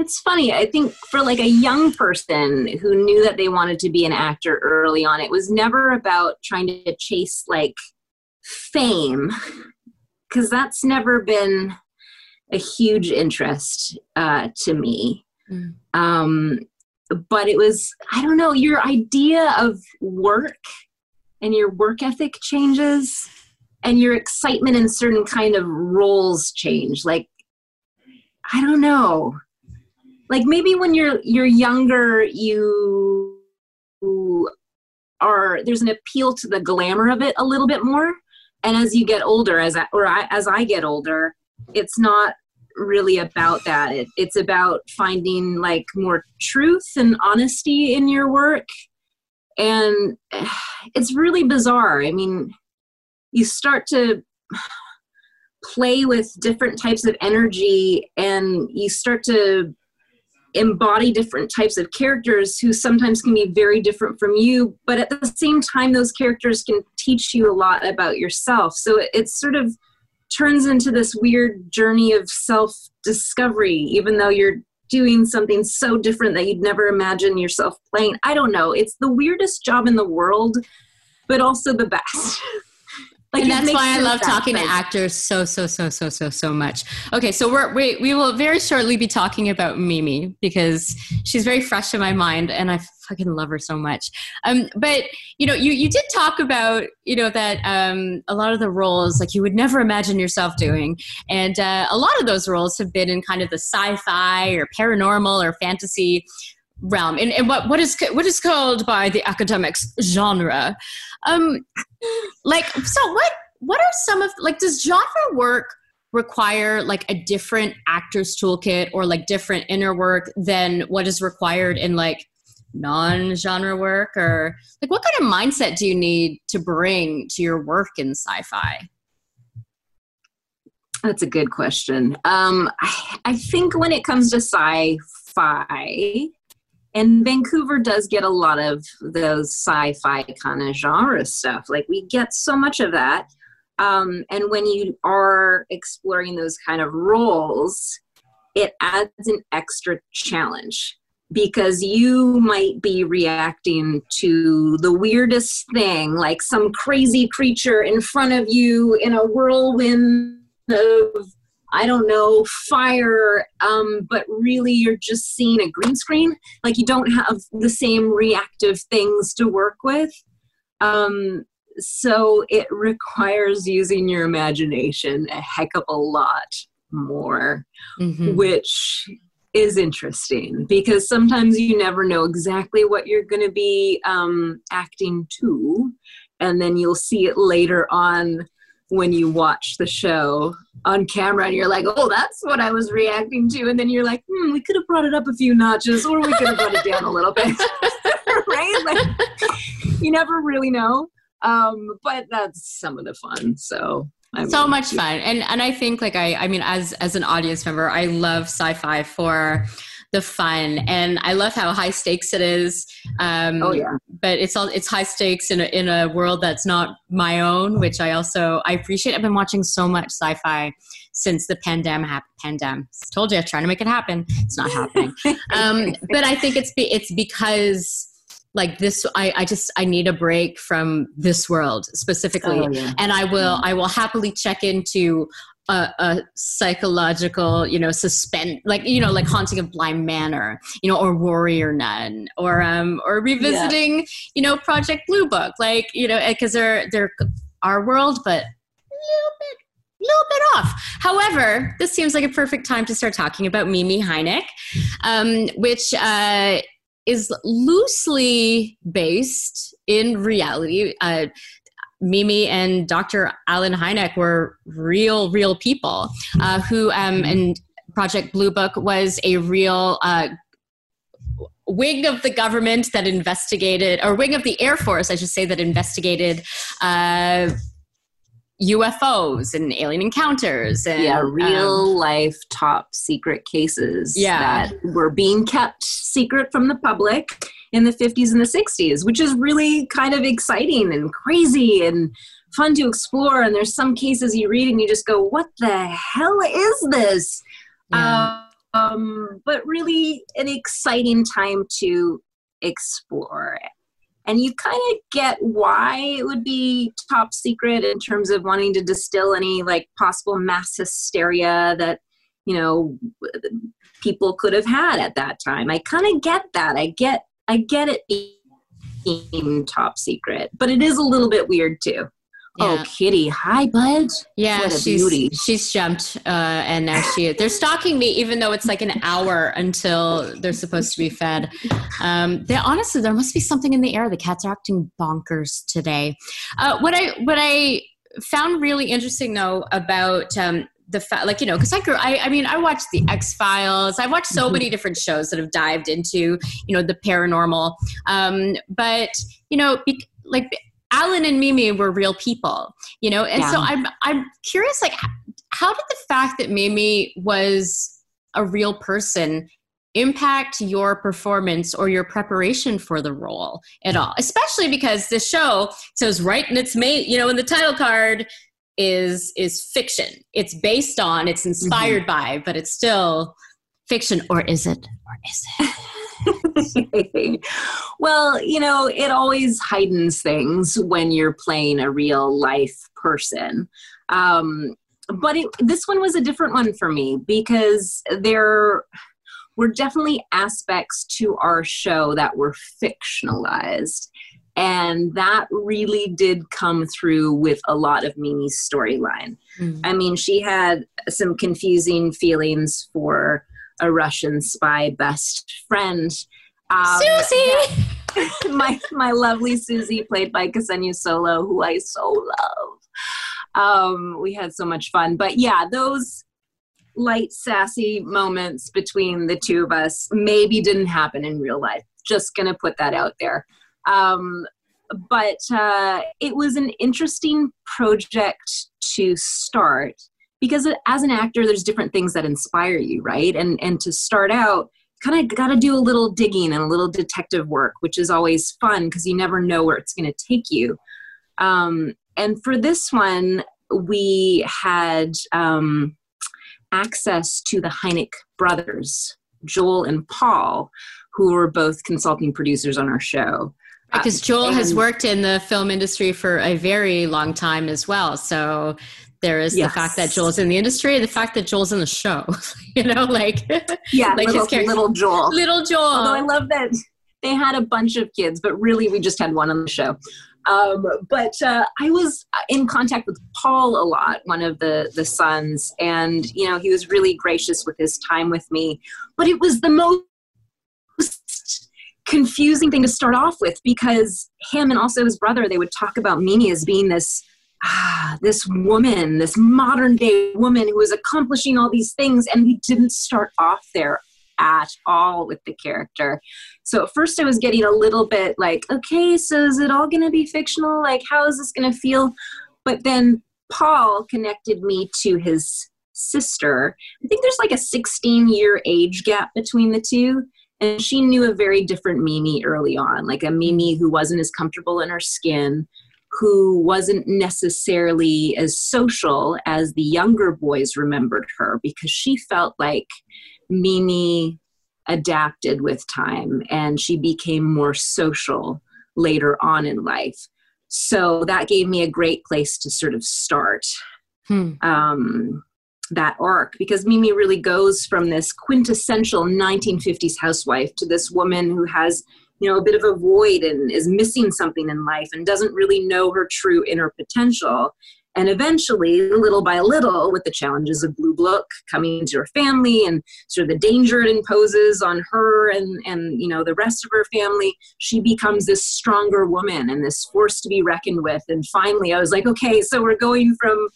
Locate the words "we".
87.72-87.96, 88.00-88.12, 141.88-142.02, 194.52-194.60, 196.20-196.32, 414.20-414.34, 443.74-444.44, 468.88-469.00, 492.44-492.58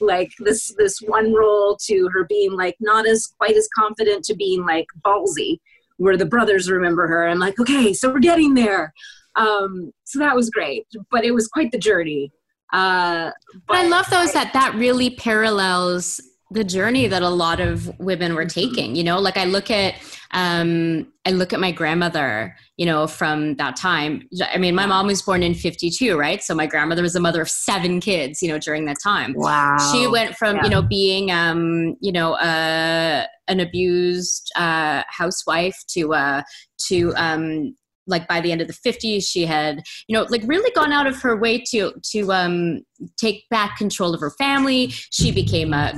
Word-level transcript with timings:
like 0.00 0.30
this 0.38 0.74
this 0.78 0.98
one 1.00 1.32
role 1.34 1.76
to 1.86 2.08
her 2.12 2.24
being 2.24 2.52
like 2.52 2.76
not 2.80 3.06
as 3.06 3.32
quite 3.38 3.56
as 3.56 3.68
confident 3.76 4.24
to 4.24 4.34
being 4.34 4.64
like 4.64 4.86
ballsy, 5.04 5.58
where 5.96 6.16
the 6.16 6.26
brothers 6.26 6.70
remember 6.70 7.06
her. 7.06 7.28
I'm 7.28 7.38
like, 7.38 7.58
okay, 7.60 7.92
so 7.92 8.10
we're 8.10 8.20
getting 8.20 8.54
there. 8.54 8.92
Um, 9.36 9.92
so 10.04 10.18
that 10.18 10.34
was 10.34 10.50
great, 10.50 10.86
but 11.10 11.24
it 11.24 11.30
was 11.30 11.48
quite 11.48 11.70
the 11.70 11.78
journey 11.78 12.32
uh, 12.72 13.30
but 13.66 13.76
I 13.76 13.88
love 13.88 14.08
those 14.10 14.32
that 14.32 14.52
that 14.52 14.74
really 14.76 15.10
parallels 15.10 16.20
the 16.50 16.64
journey 16.64 17.06
that 17.06 17.22
a 17.22 17.28
lot 17.28 17.60
of 17.60 17.98
women 18.00 18.34
were 18.34 18.44
mm-hmm. 18.44 18.74
taking 18.74 18.96
you 18.96 19.04
know? 19.04 19.18
Like 19.18 19.36
i 19.36 19.44
look 19.44 19.70
at 19.70 19.94
um 20.32 21.06
i 21.26 21.30
look 21.30 21.52
at 21.52 21.60
my 21.60 21.72
grandmother 21.72 22.56
you 22.76 22.86
know 22.86 23.06
from 23.06 23.56
that 23.56 23.76
time. 23.76 24.28
I 24.42 24.58
mean 24.58 24.74
my 24.74 24.86
mom 24.86 25.06
was 25.06 25.22
born 25.22 25.42
in 25.42 25.54
52 25.54 26.16
right? 26.16 26.42
So 26.42 26.54
my 26.54 26.66
grandmother 26.66 27.02
was 27.02 27.14
a 27.14 27.20
mother 27.20 27.42
of 27.42 27.50
seven 27.50 28.00
kids 28.00 28.42
you 28.42 28.48
know 28.48 28.58
during 28.58 28.84
that 28.86 28.96
time. 29.02 29.34
Wow. 29.36 29.76
she 29.92 30.06
went 30.06 30.36
from 30.36 30.56
yeah. 30.56 30.64
you 30.64 30.70
know 30.70 30.82
being 30.82 31.30
um 31.30 31.96
you 32.00 32.12
know 32.12 32.34
uh 32.34 33.26
an 33.48 33.60
abused 33.60 34.50
uh 34.56 35.02
housewife 35.08 35.78
to 35.88 36.14
uh 36.14 36.42
to 36.88 37.12
um 37.16 37.74
like 38.06 38.26
by 38.26 38.40
the 38.40 38.50
end 38.50 38.60
of 38.60 38.66
the 38.66 38.72
50s 38.72 39.24
she 39.24 39.44
had 39.44 39.82
you 40.08 40.16
know 40.16 40.26
like 40.30 40.42
really 40.46 40.70
gone 40.72 40.92
out 40.92 41.06
of 41.06 41.20
her 41.22 41.36
way 41.36 41.58
to 41.58 41.92
to 42.02 42.32
um 42.32 42.80
take 43.16 43.48
back 43.50 43.76
control 43.76 44.14
of 44.14 44.20
her 44.20 44.30
family. 44.30 44.88
She 44.88 45.30
became 45.32 45.72
a 45.72 45.92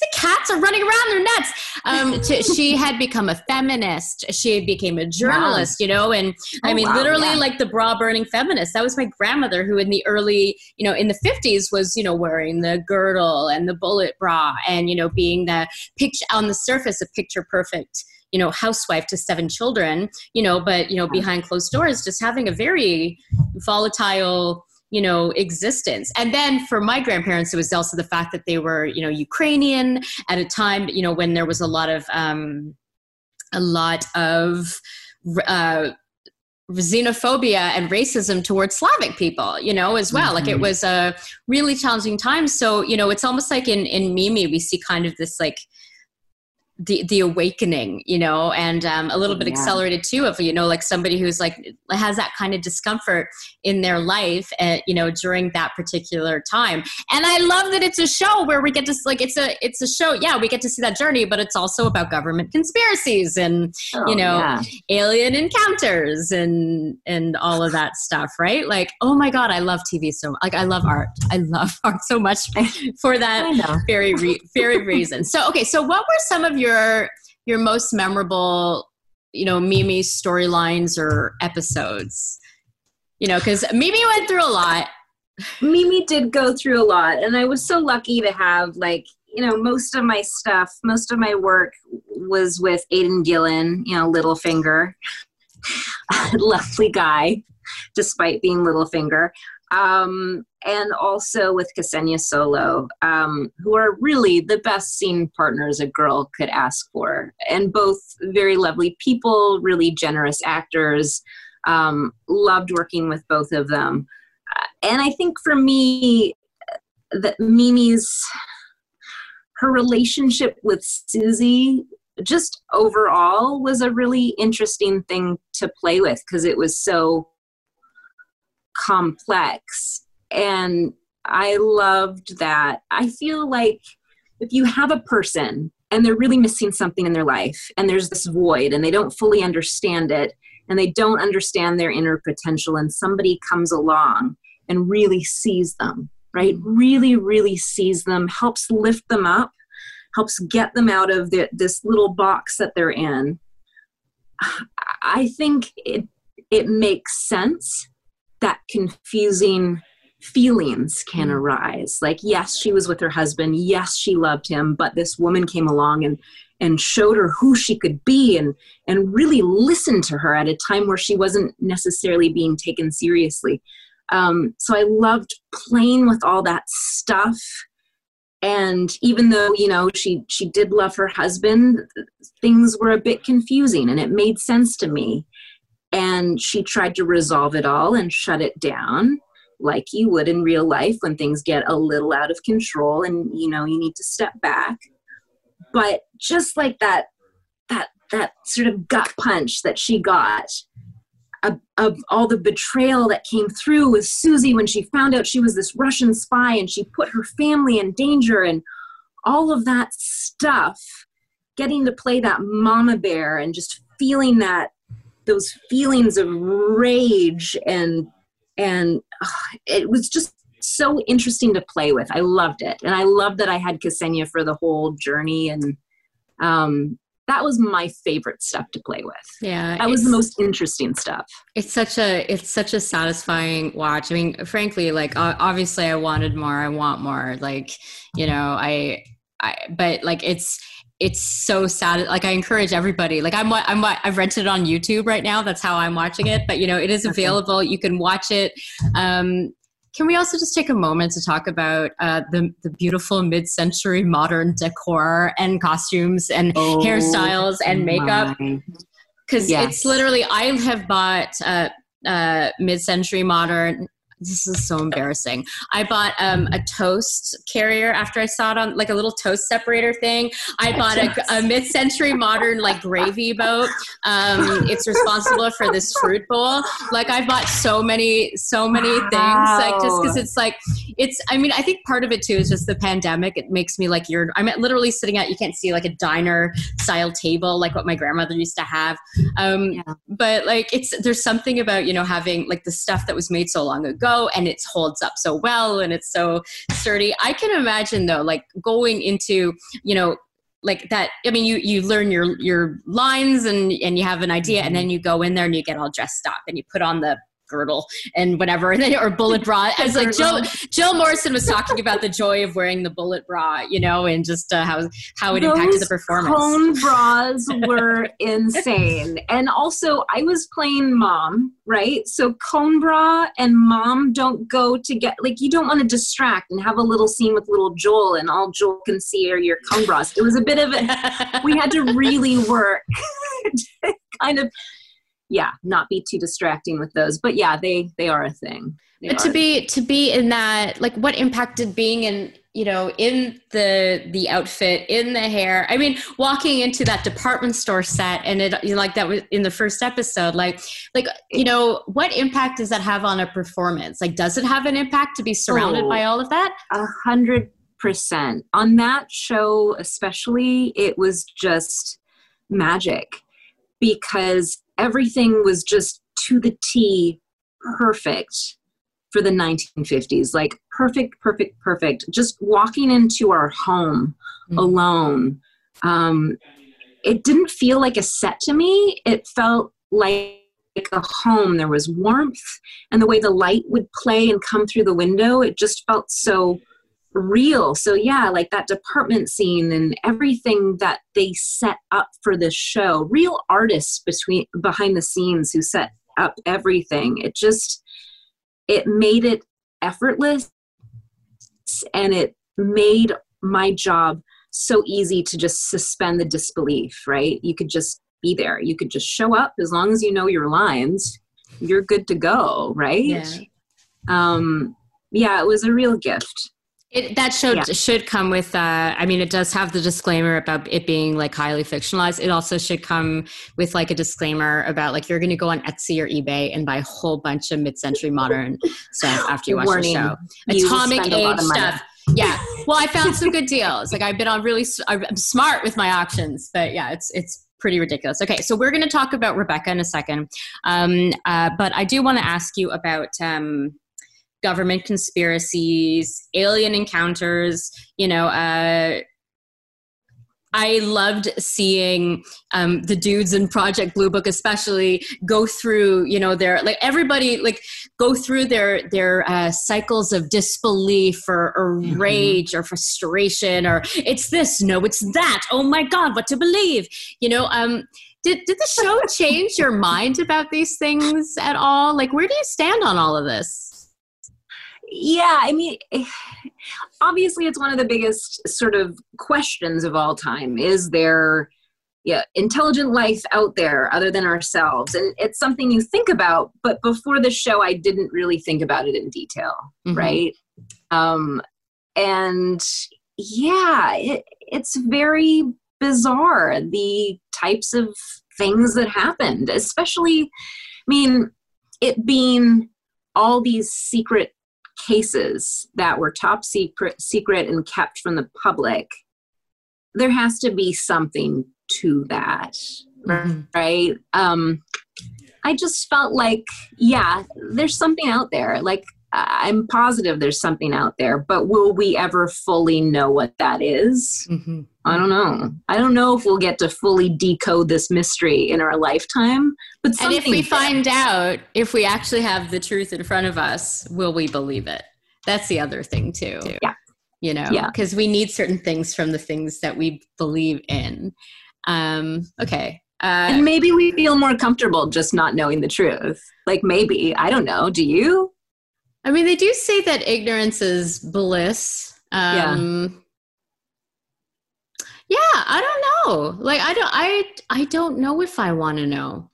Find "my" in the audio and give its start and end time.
8.96-9.08, 26.80-27.00, 69.14-69.30, 90.04-90.22, 91.18-91.34, 227.58-227.88, 287.86-287.94, 403.42-403.72, 435.76-435.92, 465.62-465.84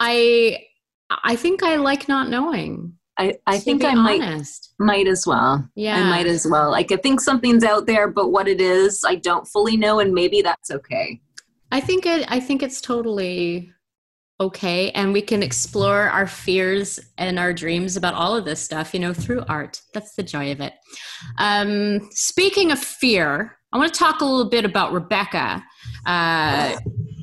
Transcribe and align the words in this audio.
I 0.00 0.64
I 1.10 1.36
think 1.36 1.62
I 1.62 1.76
like 1.76 2.08
not 2.08 2.30
knowing. 2.30 2.94
I, 3.18 3.34
I 3.46 3.58
think 3.58 3.84
I 3.84 3.94
honest. 3.96 4.74
might 4.78 4.86
might 4.86 5.06
as 5.08 5.26
well. 5.26 5.68
Yeah. 5.74 5.96
I 5.96 6.08
might 6.08 6.26
as 6.26 6.46
well. 6.48 6.70
Like 6.70 6.92
I 6.92 6.96
think 6.96 7.20
something's 7.20 7.64
out 7.64 7.86
there, 7.86 8.08
but 8.08 8.28
what 8.28 8.46
it 8.48 8.60
is, 8.60 9.04
I 9.06 9.16
don't 9.16 9.46
fully 9.46 9.76
know, 9.76 9.98
and 9.98 10.14
maybe 10.14 10.40
that's 10.40 10.70
okay. 10.70 11.20
I 11.72 11.80
think 11.80 12.06
it 12.06 12.24
I 12.30 12.40
think 12.40 12.62
it's 12.62 12.80
totally 12.80 13.72
okay 14.40 14.90
and 14.92 15.12
we 15.12 15.20
can 15.20 15.42
explore 15.42 16.08
our 16.10 16.26
fears 16.26 17.00
and 17.18 17.38
our 17.38 17.52
dreams 17.52 17.96
about 17.96 18.14
all 18.14 18.36
of 18.36 18.44
this 18.44 18.60
stuff 18.60 18.94
you 18.94 19.00
know 19.00 19.12
through 19.12 19.42
art. 19.48 19.80
That's 19.94 20.14
the 20.14 20.22
joy 20.22 20.52
of 20.52 20.60
it. 20.60 20.74
Um, 21.38 22.08
speaking 22.12 22.70
of 22.72 22.78
fear 22.78 23.58
i 23.72 23.78
want 23.78 23.92
to 23.92 23.98
talk 23.98 24.20
a 24.20 24.24
little 24.24 24.48
bit 24.48 24.64
about 24.64 24.92
rebecca. 24.92 25.62
Uh, 26.06 26.76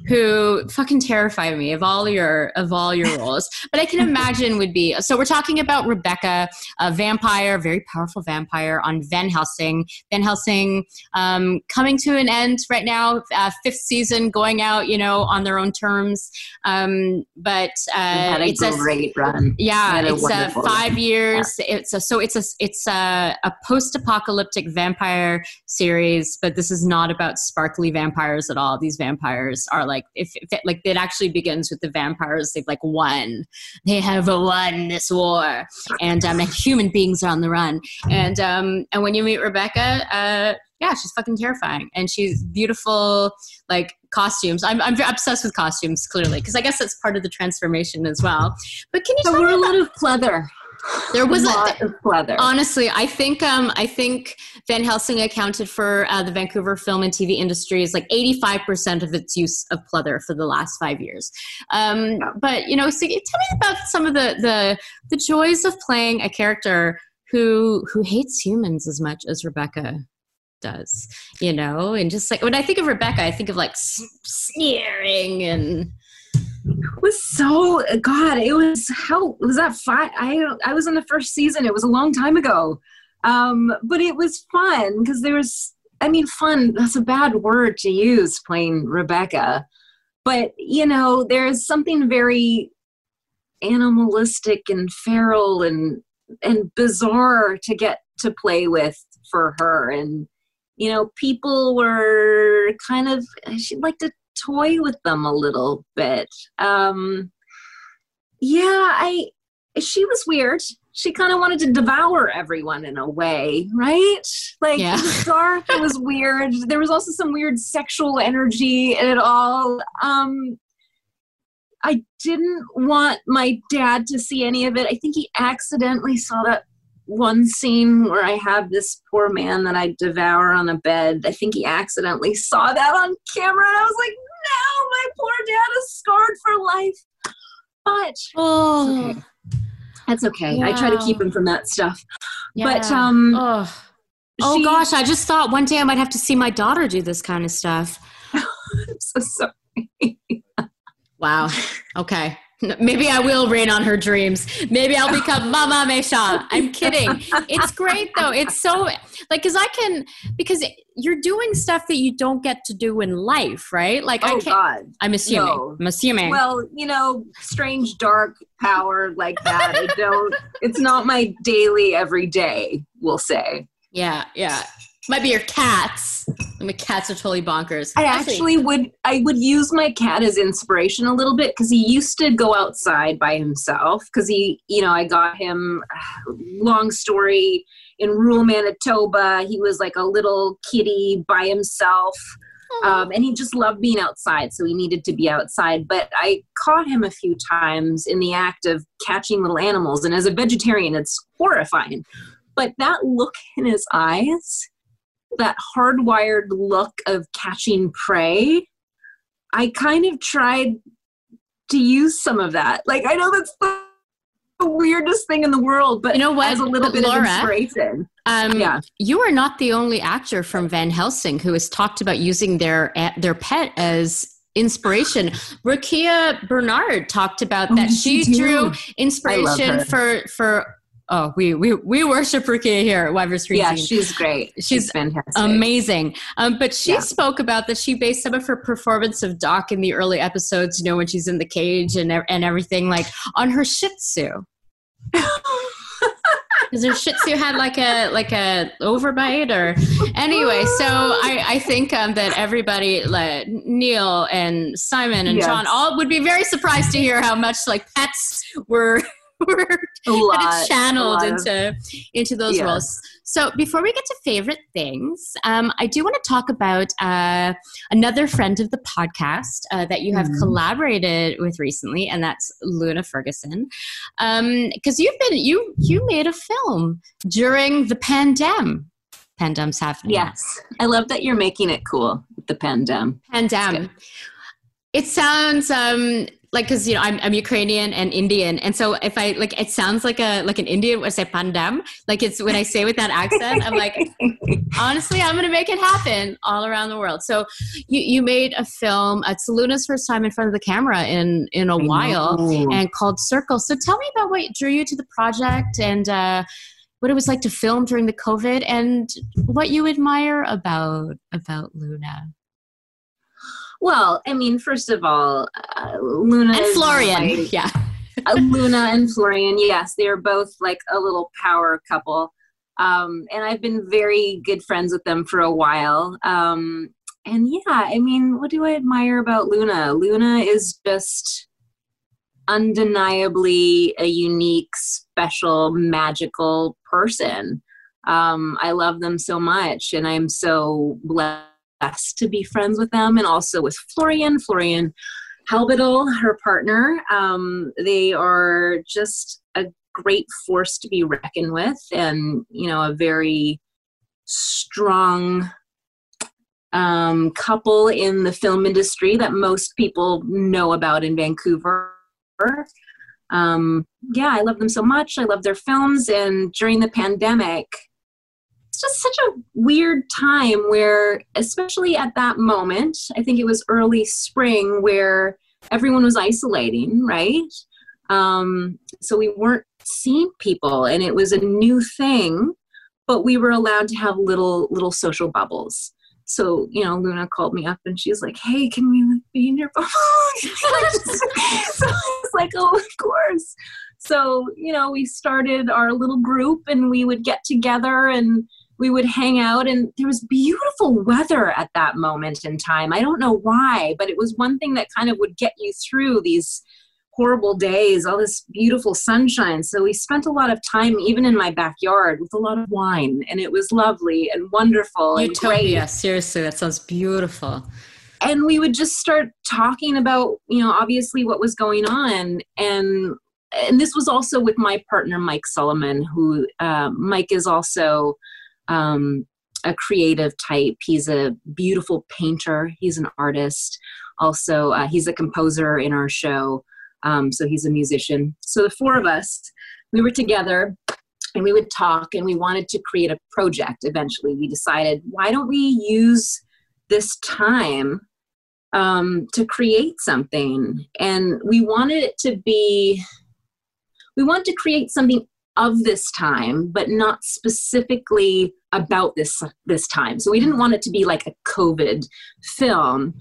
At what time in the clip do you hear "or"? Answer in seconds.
249.51-249.76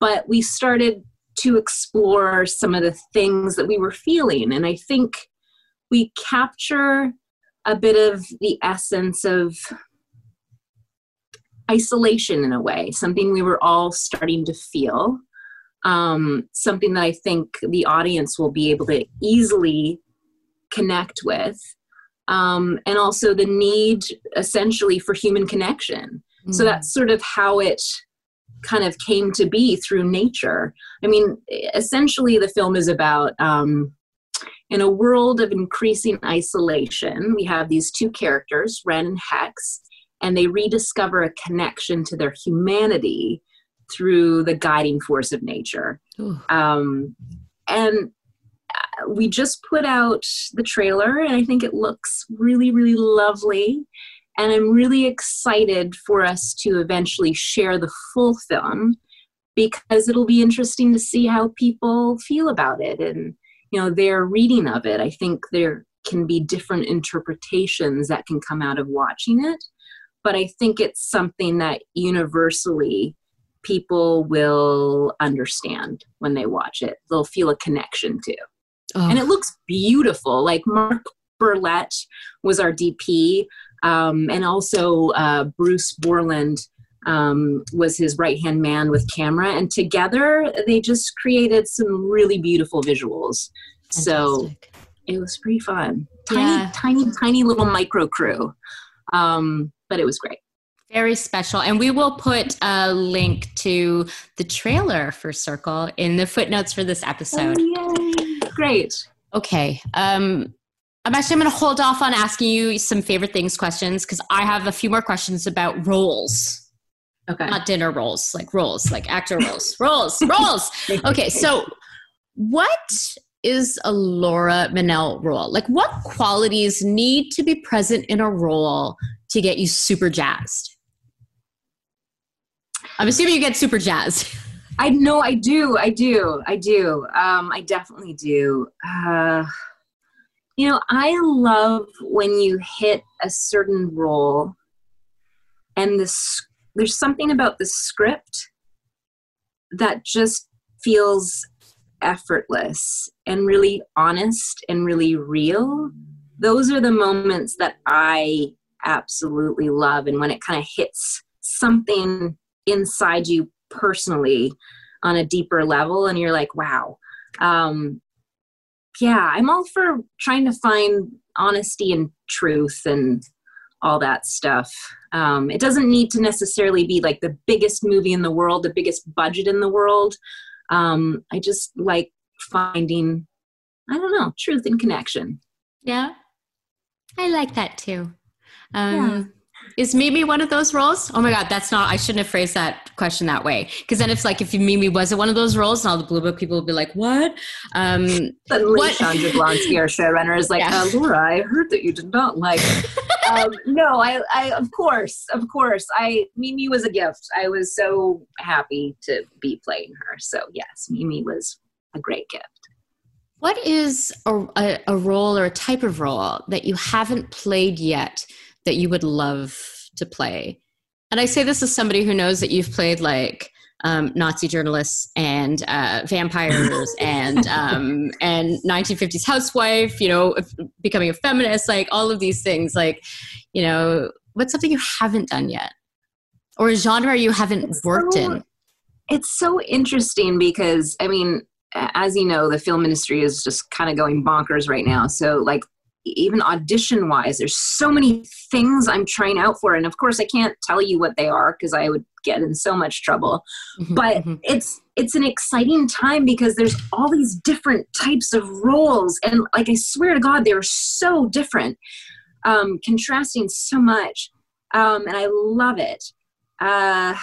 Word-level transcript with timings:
but 0.00 0.28
we 0.28 0.42
started 0.42 1.02
to 1.40 1.56
explore 1.56 2.46
some 2.46 2.74
of 2.74 2.82
the 2.82 2.96
things 3.12 3.56
that 3.56 3.68
we 3.68 3.78
were 3.78 3.90
feeling. 3.90 4.52
And 4.52 4.66
I 4.66 4.74
think 4.74 5.16
we 5.90 6.12
capture 6.30 7.12
a 7.66 7.76
bit 7.76 8.12
of 8.12 8.24
the 8.40 8.58
essence 8.62 9.24
of 9.24 9.56
isolation 11.70 12.44
in 12.44 12.52
a 12.52 12.60
way, 12.60 12.90
something 12.90 13.32
we 13.32 13.42
were 13.42 13.62
all 13.62 13.92
starting 13.92 14.44
to 14.46 14.54
feel, 14.54 15.18
um, 15.84 16.48
something 16.52 16.94
that 16.94 17.02
I 17.02 17.12
think 17.12 17.58
the 17.62 17.84
audience 17.84 18.38
will 18.38 18.50
be 18.50 18.70
able 18.70 18.86
to 18.86 19.04
easily 19.22 20.00
connect 20.76 21.18
with, 21.24 21.58
um, 22.28 22.78
and 22.86 22.96
also 22.98 23.34
the 23.34 23.50
need 23.66 24.00
essentially 24.36 24.98
for 24.98 25.14
human 25.14 25.46
connection. 25.46 26.22
Mm. 26.46 26.54
So 26.54 26.64
that's 26.64 26.92
sort 26.92 27.10
of 27.10 27.20
how 27.22 27.60
it 27.60 27.82
kind 28.70 28.84
of 28.84 28.96
came 29.08 29.32
to 29.32 29.46
be 29.46 29.76
through 29.76 30.04
nature. 30.20 30.74
I 31.04 31.06
mean, 31.06 31.26
essentially, 31.74 32.38
the 32.38 32.54
film 32.56 32.76
is 32.76 32.88
about. 32.88 33.32
Um, 33.38 33.92
in 34.68 34.80
a 34.80 34.90
world 34.90 35.40
of 35.40 35.52
increasing 35.52 36.18
isolation, 36.24 37.34
we 37.36 37.44
have 37.44 37.68
these 37.68 37.92
two 37.92 38.10
characters, 38.10 38.82
Ren 38.84 39.06
and 39.06 39.20
Hex, 39.30 39.80
and 40.20 40.36
they 40.36 40.48
rediscover 40.48 41.22
a 41.22 41.32
connection 41.46 42.02
to 42.04 42.16
their 42.16 42.34
humanity 42.44 43.42
through 43.94 44.42
the 44.42 44.54
guiding 44.56 45.00
force 45.00 45.30
of 45.32 45.42
nature. 45.42 46.00
Um, 46.48 47.14
and 47.68 48.10
we 49.08 49.28
just 49.28 49.64
put 49.68 49.84
out 49.84 50.24
the 50.54 50.62
trailer, 50.62 51.18
and 51.18 51.34
I 51.34 51.44
think 51.44 51.62
it 51.62 51.74
looks 51.74 52.24
really, 52.30 52.70
really 52.70 52.96
lovely. 52.96 53.84
And 54.38 54.52
I'm 54.52 54.70
really 54.70 55.06
excited 55.06 55.94
for 55.94 56.24
us 56.24 56.54
to 56.60 56.80
eventually 56.80 57.32
share 57.32 57.78
the 57.78 57.90
full 58.12 58.36
film 58.48 58.96
because 59.54 60.08
it'll 60.08 60.26
be 60.26 60.42
interesting 60.42 60.92
to 60.92 60.98
see 60.98 61.26
how 61.26 61.52
people 61.56 62.18
feel 62.18 62.50
about 62.50 62.82
it 62.82 63.00
and 63.00 63.34
you 63.70 63.80
know 63.80 63.88
their 63.88 64.24
reading 64.24 64.68
of 64.68 64.84
it. 64.84 65.00
I 65.00 65.10
think 65.10 65.40
there 65.52 65.86
can 66.06 66.26
be 66.26 66.38
different 66.38 66.86
interpretations 66.86 68.08
that 68.08 68.26
can 68.26 68.40
come 68.40 68.62
out 68.62 68.78
of 68.78 68.86
watching 68.88 69.44
it 69.44 69.58
but 70.26 70.34
I 70.34 70.48
think 70.58 70.80
it's 70.80 71.08
something 71.08 71.58
that 71.58 71.82
universally 71.94 73.14
people 73.62 74.24
will 74.24 75.14
understand 75.20 76.04
when 76.18 76.34
they 76.34 76.46
watch 76.46 76.82
it. 76.82 76.96
They'll 77.08 77.22
feel 77.22 77.48
a 77.48 77.56
connection 77.56 78.18
to. 78.24 78.36
Oh. 78.96 79.08
And 79.08 79.18
it 79.18 79.26
looks 79.26 79.56
beautiful. 79.66 80.44
Like 80.44 80.62
Mark 80.66 81.04
Burlett 81.38 81.94
was 82.42 82.58
our 82.58 82.72
DP, 82.72 83.46
um, 83.82 84.30
and 84.30 84.44
also 84.44 85.10
uh, 85.10 85.44
Bruce 85.44 85.92
Borland 85.92 86.58
um, 87.06 87.62
was 87.72 87.96
his 87.96 88.18
right 88.18 88.38
hand 88.42 88.60
man 88.60 88.90
with 88.90 89.08
camera. 89.14 89.52
And 89.52 89.70
together 89.70 90.52
they 90.66 90.80
just 90.80 91.14
created 91.16 91.68
some 91.68 92.10
really 92.10 92.38
beautiful 92.38 92.82
visuals. 92.82 93.50
Fantastic. 93.92 94.02
So 94.02 94.50
it 95.06 95.18
was 95.18 95.38
pretty 95.38 95.60
fun. 95.60 96.08
Tiny, 96.28 96.40
yeah. 96.40 96.72
tiny, 96.74 97.06
tiny 97.20 97.42
little 97.44 97.66
micro 97.66 98.08
crew. 98.08 98.52
Um, 99.12 99.72
but 99.88 100.00
it 100.00 100.04
was 100.04 100.18
great. 100.18 100.38
Very 100.90 101.14
special. 101.14 101.60
And 101.60 101.78
we 101.78 101.90
will 101.90 102.12
put 102.12 102.56
a 102.62 102.92
link 102.92 103.54
to 103.56 104.06
the 104.36 104.44
trailer 104.44 105.10
for 105.10 105.32
Circle 105.32 105.90
in 105.96 106.16
the 106.16 106.26
footnotes 106.26 106.72
for 106.72 106.84
this 106.84 107.02
episode. 107.02 107.56
Oh, 107.58 108.05
Great. 108.56 109.06
Okay. 109.34 109.80
Um, 109.94 110.54
I'm 111.04 111.14
actually 111.14 111.34
I'm 111.34 111.40
going 111.40 111.50
to 111.50 111.56
hold 111.56 111.78
off 111.78 112.02
on 112.02 112.14
asking 112.14 112.48
you 112.48 112.78
some 112.78 113.02
favorite 113.02 113.32
things 113.32 113.56
questions 113.56 114.04
because 114.04 114.20
I 114.30 114.44
have 114.44 114.66
a 114.66 114.72
few 114.72 114.90
more 114.90 115.02
questions 115.02 115.46
about 115.46 115.86
roles. 115.86 116.68
Okay. 117.28 117.46
Not 117.46 117.66
dinner 117.66 117.90
roles, 117.90 118.34
like 118.34 118.54
roles, 118.54 118.90
like 118.90 119.10
actor 119.10 119.38
roles. 119.38 119.76
roles, 119.80 120.20
roles. 120.22 120.70
Okay. 121.04 121.28
So, 121.28 121.66
what 122.34 122.90
is 123.42 123.78
a 123.84 123.92
Laura 123.92 124.68
Mennell 124.72 125.20
role? 125.20 125.52
Like, 125.52 125.66
what 125.66 125.90
qualities 126.04 126.82
need 126.82 127.30
to 127.32 127.42
be 127.42 127.56
present 127.56 128.06
in 128.06 128.20
a 128.20 128.30
role 128.30 128.96
to 129.30 129.40
get 129.40 129.58
you 129.58 129.66
super 129.66 130.08
jazzed? 130.08 130.76
I'm 132.98 133.08
assuming 133.08 133.34
you 133.34 133.40
get 133.40 133.56
super 133.56 133.78
jazzed. 133.78 134.34
I 134.78 134.90
know 134.90 135.20
I 135.20 135.34
do. 135.34 135.76
I 135.78 135.90
do. 135.90 136.42
I 136.46 136.56
do. 136.56 137.06
Um, 137.14 137.50
I 137.52 137.62
definitely 137.62 138.14
do. 138.14 138.68
Uh, 138.86 139.44
you 140.56 140.68
know, 140.68 140.80
I 140.90 141.18
love 141.22 141.86
when 142.02 142.38
you 142.40 142.58
hit 142.78 143.02
a 143.22 143.30
certain 143.30 143.94
role 143.94 144.54
and 145.76 146.00
this 146.00 146.46
there's 146.74 146.98
something 146.98 147.30
about 147.30 147.58
the 147.58 147.66
script 147.66 148.50
that 149.72 150.04
just 150.04 150.48
feels 150.82 151.46
effortless 152.02 153.08
and 153.26 153.46
really 153.46 153.82
honest 153.96 154.64
and 154.68 154.84
really 154.84 155.16
real. 155.16 155.90
Those 156.38 156.70
are 156.70 156.80
the 156.80 156.92
moments 156.92 157.56
that 157.58 157.76
I 157.86 158.48
absolutely 158.84 159.70
love. 159.70 160.06
And 160.06 160.20
when 160.20 160.30
it 160.30 160.42
kind 160.42 160.60
of 160.60 160.68
hits 160.76 161.22
something 161.40 162.36
inside 162.66 163.26
you 163.26 163.50
personally 163.78 164.52
on 165.02 165.16
a 165.16 165.24
deeper 165.24 165.64
level, 165.64 166.06
and 166.06 166.18
you're 166.18 166.32
like, 166.32 166.54
wow. 166.54 166.98
Um, 167.38 168.00
yeah, 169.00 169.30
I'm 169.32 169.50
all 169.50 169.64
for 169.66 169.98
trying 170.18 170.46
to 170.46 170.52
find 170.52 171.12
honesty 171.36 171.92
and 171.92 172.10
truth 172.28 172.80
and 172.86 173.22
all 173.82 173.98
that 173.98 174.26
stuff. 174.26 174.72
Um, 175.12 175.50
it 175.50 175.60
doesn't 175.60 175.88
need 175.88 176.10
to 176.12 176.20
necessarily 176.20 176.86
be 176.86 177.00
like 177.00 177.20
the 177.20 177.36
biggest 177.46 177.84
movie 177.84 178.12
in 178.12 178.22
the 178.22 178.30
world, 178.30 178.62
the 178.62 178.72
biggest 178.74 179.14
budget 179.14 179.46
in 179.46 179.60
the 179.60 179.68
world. 179.68 180.14
Um, 180.70 181.24
I 181.32 181.38
just 181.38 181.72
like 181.76 182.10
finding, 182.50 183.26
I 183.90 183.98
don't 183.98 184.12
know, 184.12 184.32
truth 184.38 184.66
and 184.66 184.80
connection. 184.80 185.40
Yeah, 185.82 186.14
I 187.18 187.28
like 187.28 187.54
that 187.54 187.78
too. 187.78 188.12
Um, 188.74 188.94
yeah. 188.94 189.24
Is 189.76 189.94
Mimi 189.94 190.24
one 190.24 190.40
of 190.40 190.48
those 190.48 190.72
roles? 190.72 191.10
Oh 191.14 191.20
my 191.20 191.30
God, 191.30 191.48
that's 191.48 191.70
not, 191.70 191.92
I 191.92 191.96
shouldn't 191.96 192.18
have 192.18 192.28
phrased 192.28 192.54
that 192.54 192.90
question 192.96 193.26
that 193.26 193.44
way. 193.44 193.68
Because 193.80 193.98
then 193.98 194.08
it's 194.08 194.24
like 194.24 194.40
if 194.40 194.54
Mimi 194.54 194.88
wasn't 194.88 195.18
one 195.18 195.28
of 195.28 195.34
those 195.34 195.56
roles, 195.56 195.84
and 195.84 195.90
all 195.90 195.98
the 195.98 196.04
Blue 196.04 196.20
Book 196.20 196.38
people 196.38 196.56
would 196.56 196.66
be 196.66 196.72
like, 196.72 196.92
what? 196.94 197.34
Um, 197.74 198.08
Suddenly, 198.48 198.78
what? 198.78 198.94
Sean 198.94 199.16
Jablonski, 199.16 199.78
our 199.78 199.86
showrunner, 199.86 200.38
is 200.38 200.48
like, 200.48 200.60
yeah. 200.60 200.82
uh, 200.82 200.98
Laura, 200.98 201.18
I 201.18 201.42
heard 201.42 201.70
that 201.70 201.82
you 201.82 201.92
did 201.92 202.10
not 202.10 202.38
like. 202.38 202.60
um, 203.30 203.50
no, 203.66 204.00
I, 204.00 204.20
I, 204.32 204.52
of 204.52 204.70
course, 204.70 205.26
of 205.32 205.46
course, 205.48 205.86
I, 205.94 206.26
Mimi 206.36 206.68
was 206.68 206.84
a 206.84 206.90
gift. 206.90 207.28
I 207.36 207.48
was 207.48 207.74
so 207.74 208.26
happy 208.38 208.96
to 209.02 209.24
be 209.40 209.60
playing 209.64 209.92
her. 210.06 210.16
So 210.18 210.40
yes, 210.52 210.88
Mimi 210.88 211.22
was 211.22 211.58
a 211.94 212.00
great 212.00 212.28
gift. 212.30 212.44
What 213.38 213.58
is 213.66 214.12
a, 214.24 214.46
a, 214.56 214.78
a 214.86 214.96
role 214.96 215.36
or 215.38 215.44
a 215.44 215.50
type 215.50 215.82
of 215.82 216.00
role 216.00 216.42
that 216.48 216.64
you 216.64 216.74
haven't 216.74 217.30
played 217.30 217.78
yet? 217.78 218.26
That 218.66 218.76
you 218.76 218.88
would 218.90 219.02
love 219.02 219.58
to 219.96 220.04
play? 220.04 220.60
And 221.10 221.18
I 221.18 221.24
say 221.24 221.42
this 221.42 221.62
as 221.62 221.74
somebody 221.74 222.04
who 222.04 222.12
knows 222.12 222.40
that 222.40 222.50
you've 222.50 222.70
played 222.70 223.00
like 223.00 223.50
um, 223.84 224.12
Nazi 224.14 224.48
journalists 224.48 225.10
and 225.16 225.62
uh, 225.68 226.02
vampires 226.06 226.94
and 227.00 227.46
um, 227.46 228.10
and 228.20 228.58
1950s 228.68 229.26
housewife. 229.26 230.00
You 230.00 230.08
know, 230.08 230.36
becoming 230.82 231.08
a 231.08 231.14
feminist, 231.14 231.68
like 231.68 231.88
all 231.92 232.10
of 232.10 232.20
these 232.20 232.42
things. 232.42 232.74
Like, 232.74 233.02
you 233.52 233.62
know, 233.62 234.10
what's 234.34 234.52
something 234.52 234.70
you 234.70 234.80
haven't 235.00 235.30
done 235.30 235.48
yet, 235.48 235.72
or 236.58 236.68
a 236.68 236.76
genre 236.76 237.16
you 237.16 237.30
haven't 237.30 237.64
it's 237.64 237.84
worked 237.84 238.14
so, 238.14 238.20
in? 238.20 238.44
It's 239.08 239.38
so 239.38 239.60
interesting 239.62 240.38
because 240.38 240.96
I 241.00 241.08
mean, 241.08 241.42
as 241.74 242.16
you 242.16 242.24
know, 242.24 242.50
the 242.50 242.58
film 242.58 242.84
industry 242.84 243.22
is 243.22 243.44
just 243.44 243.70
kind 243.70 243.90
of 243.90 243.96
going 243.96 244.24
bonkers 244.24 244.68
right 244.68 244.84
now. 244.84 245.06
So, 245.06 245.36
like, 245.36 245.62
even 246.14 246.40
audition 246.40 247.08
wise 247.08 247.38
there's 247.38 247.56
so 247.56 247.90
many 247.90 248.24
things 248.50 248.86
i'm 248.88 249.04
trying 249.04 249.38
out 249.38 249.58
for 249.60 249.74
and 249.74 249.86
of 249.86 249.96
course 249.98 250.20
i 250.20 250.24
can't 250.24 250.56
tell 250.62 250.80
you 250.80 250.98
what 250.98 251.16
they 251.16 251.28
are 251.28 251.56
because 251.58 251.74
i 251.74 251.88
would 251.88 252.04
get 252.24 252.42
in 252.42 252.54
so 252.54 252.76
much 252.76 253.02
trouble 253.02 253.42
mm-hmm, 253.80 253.94
but 253.94 254.18
mm-hmm. 254.18 254.34
it's 254.42 254.80
it's 254.94 255.14
an 255.14 255.24
exciting 255.24 255.88
time 255.88 256.24
because 256.24 256.54
there's 256.54 256.76
all 256.92 257.10
these 257.10 257.34
different 257.36 257.86
types 257.92 258.32
of 258.32 258.48
roles 258.62 259.18
and 259.24 259.40
like 259.54 259.68
i 259.68 259.74
swear 259.74 260.14
to 260.14 260.20
god 260.20 260.44
they're 260.44 260.62
so 260.62 261.26
different 261.26 261.76
um, 262.44 262.78
contrasting 262.84 263.48
so 263.48 263.80
much 263.80 264.30
um, 264.74 265.06
and 265.06 265.16
i 265.16 265.26
love 265.30 265.78
it 265.78 266.04
uh, 266.60 267.14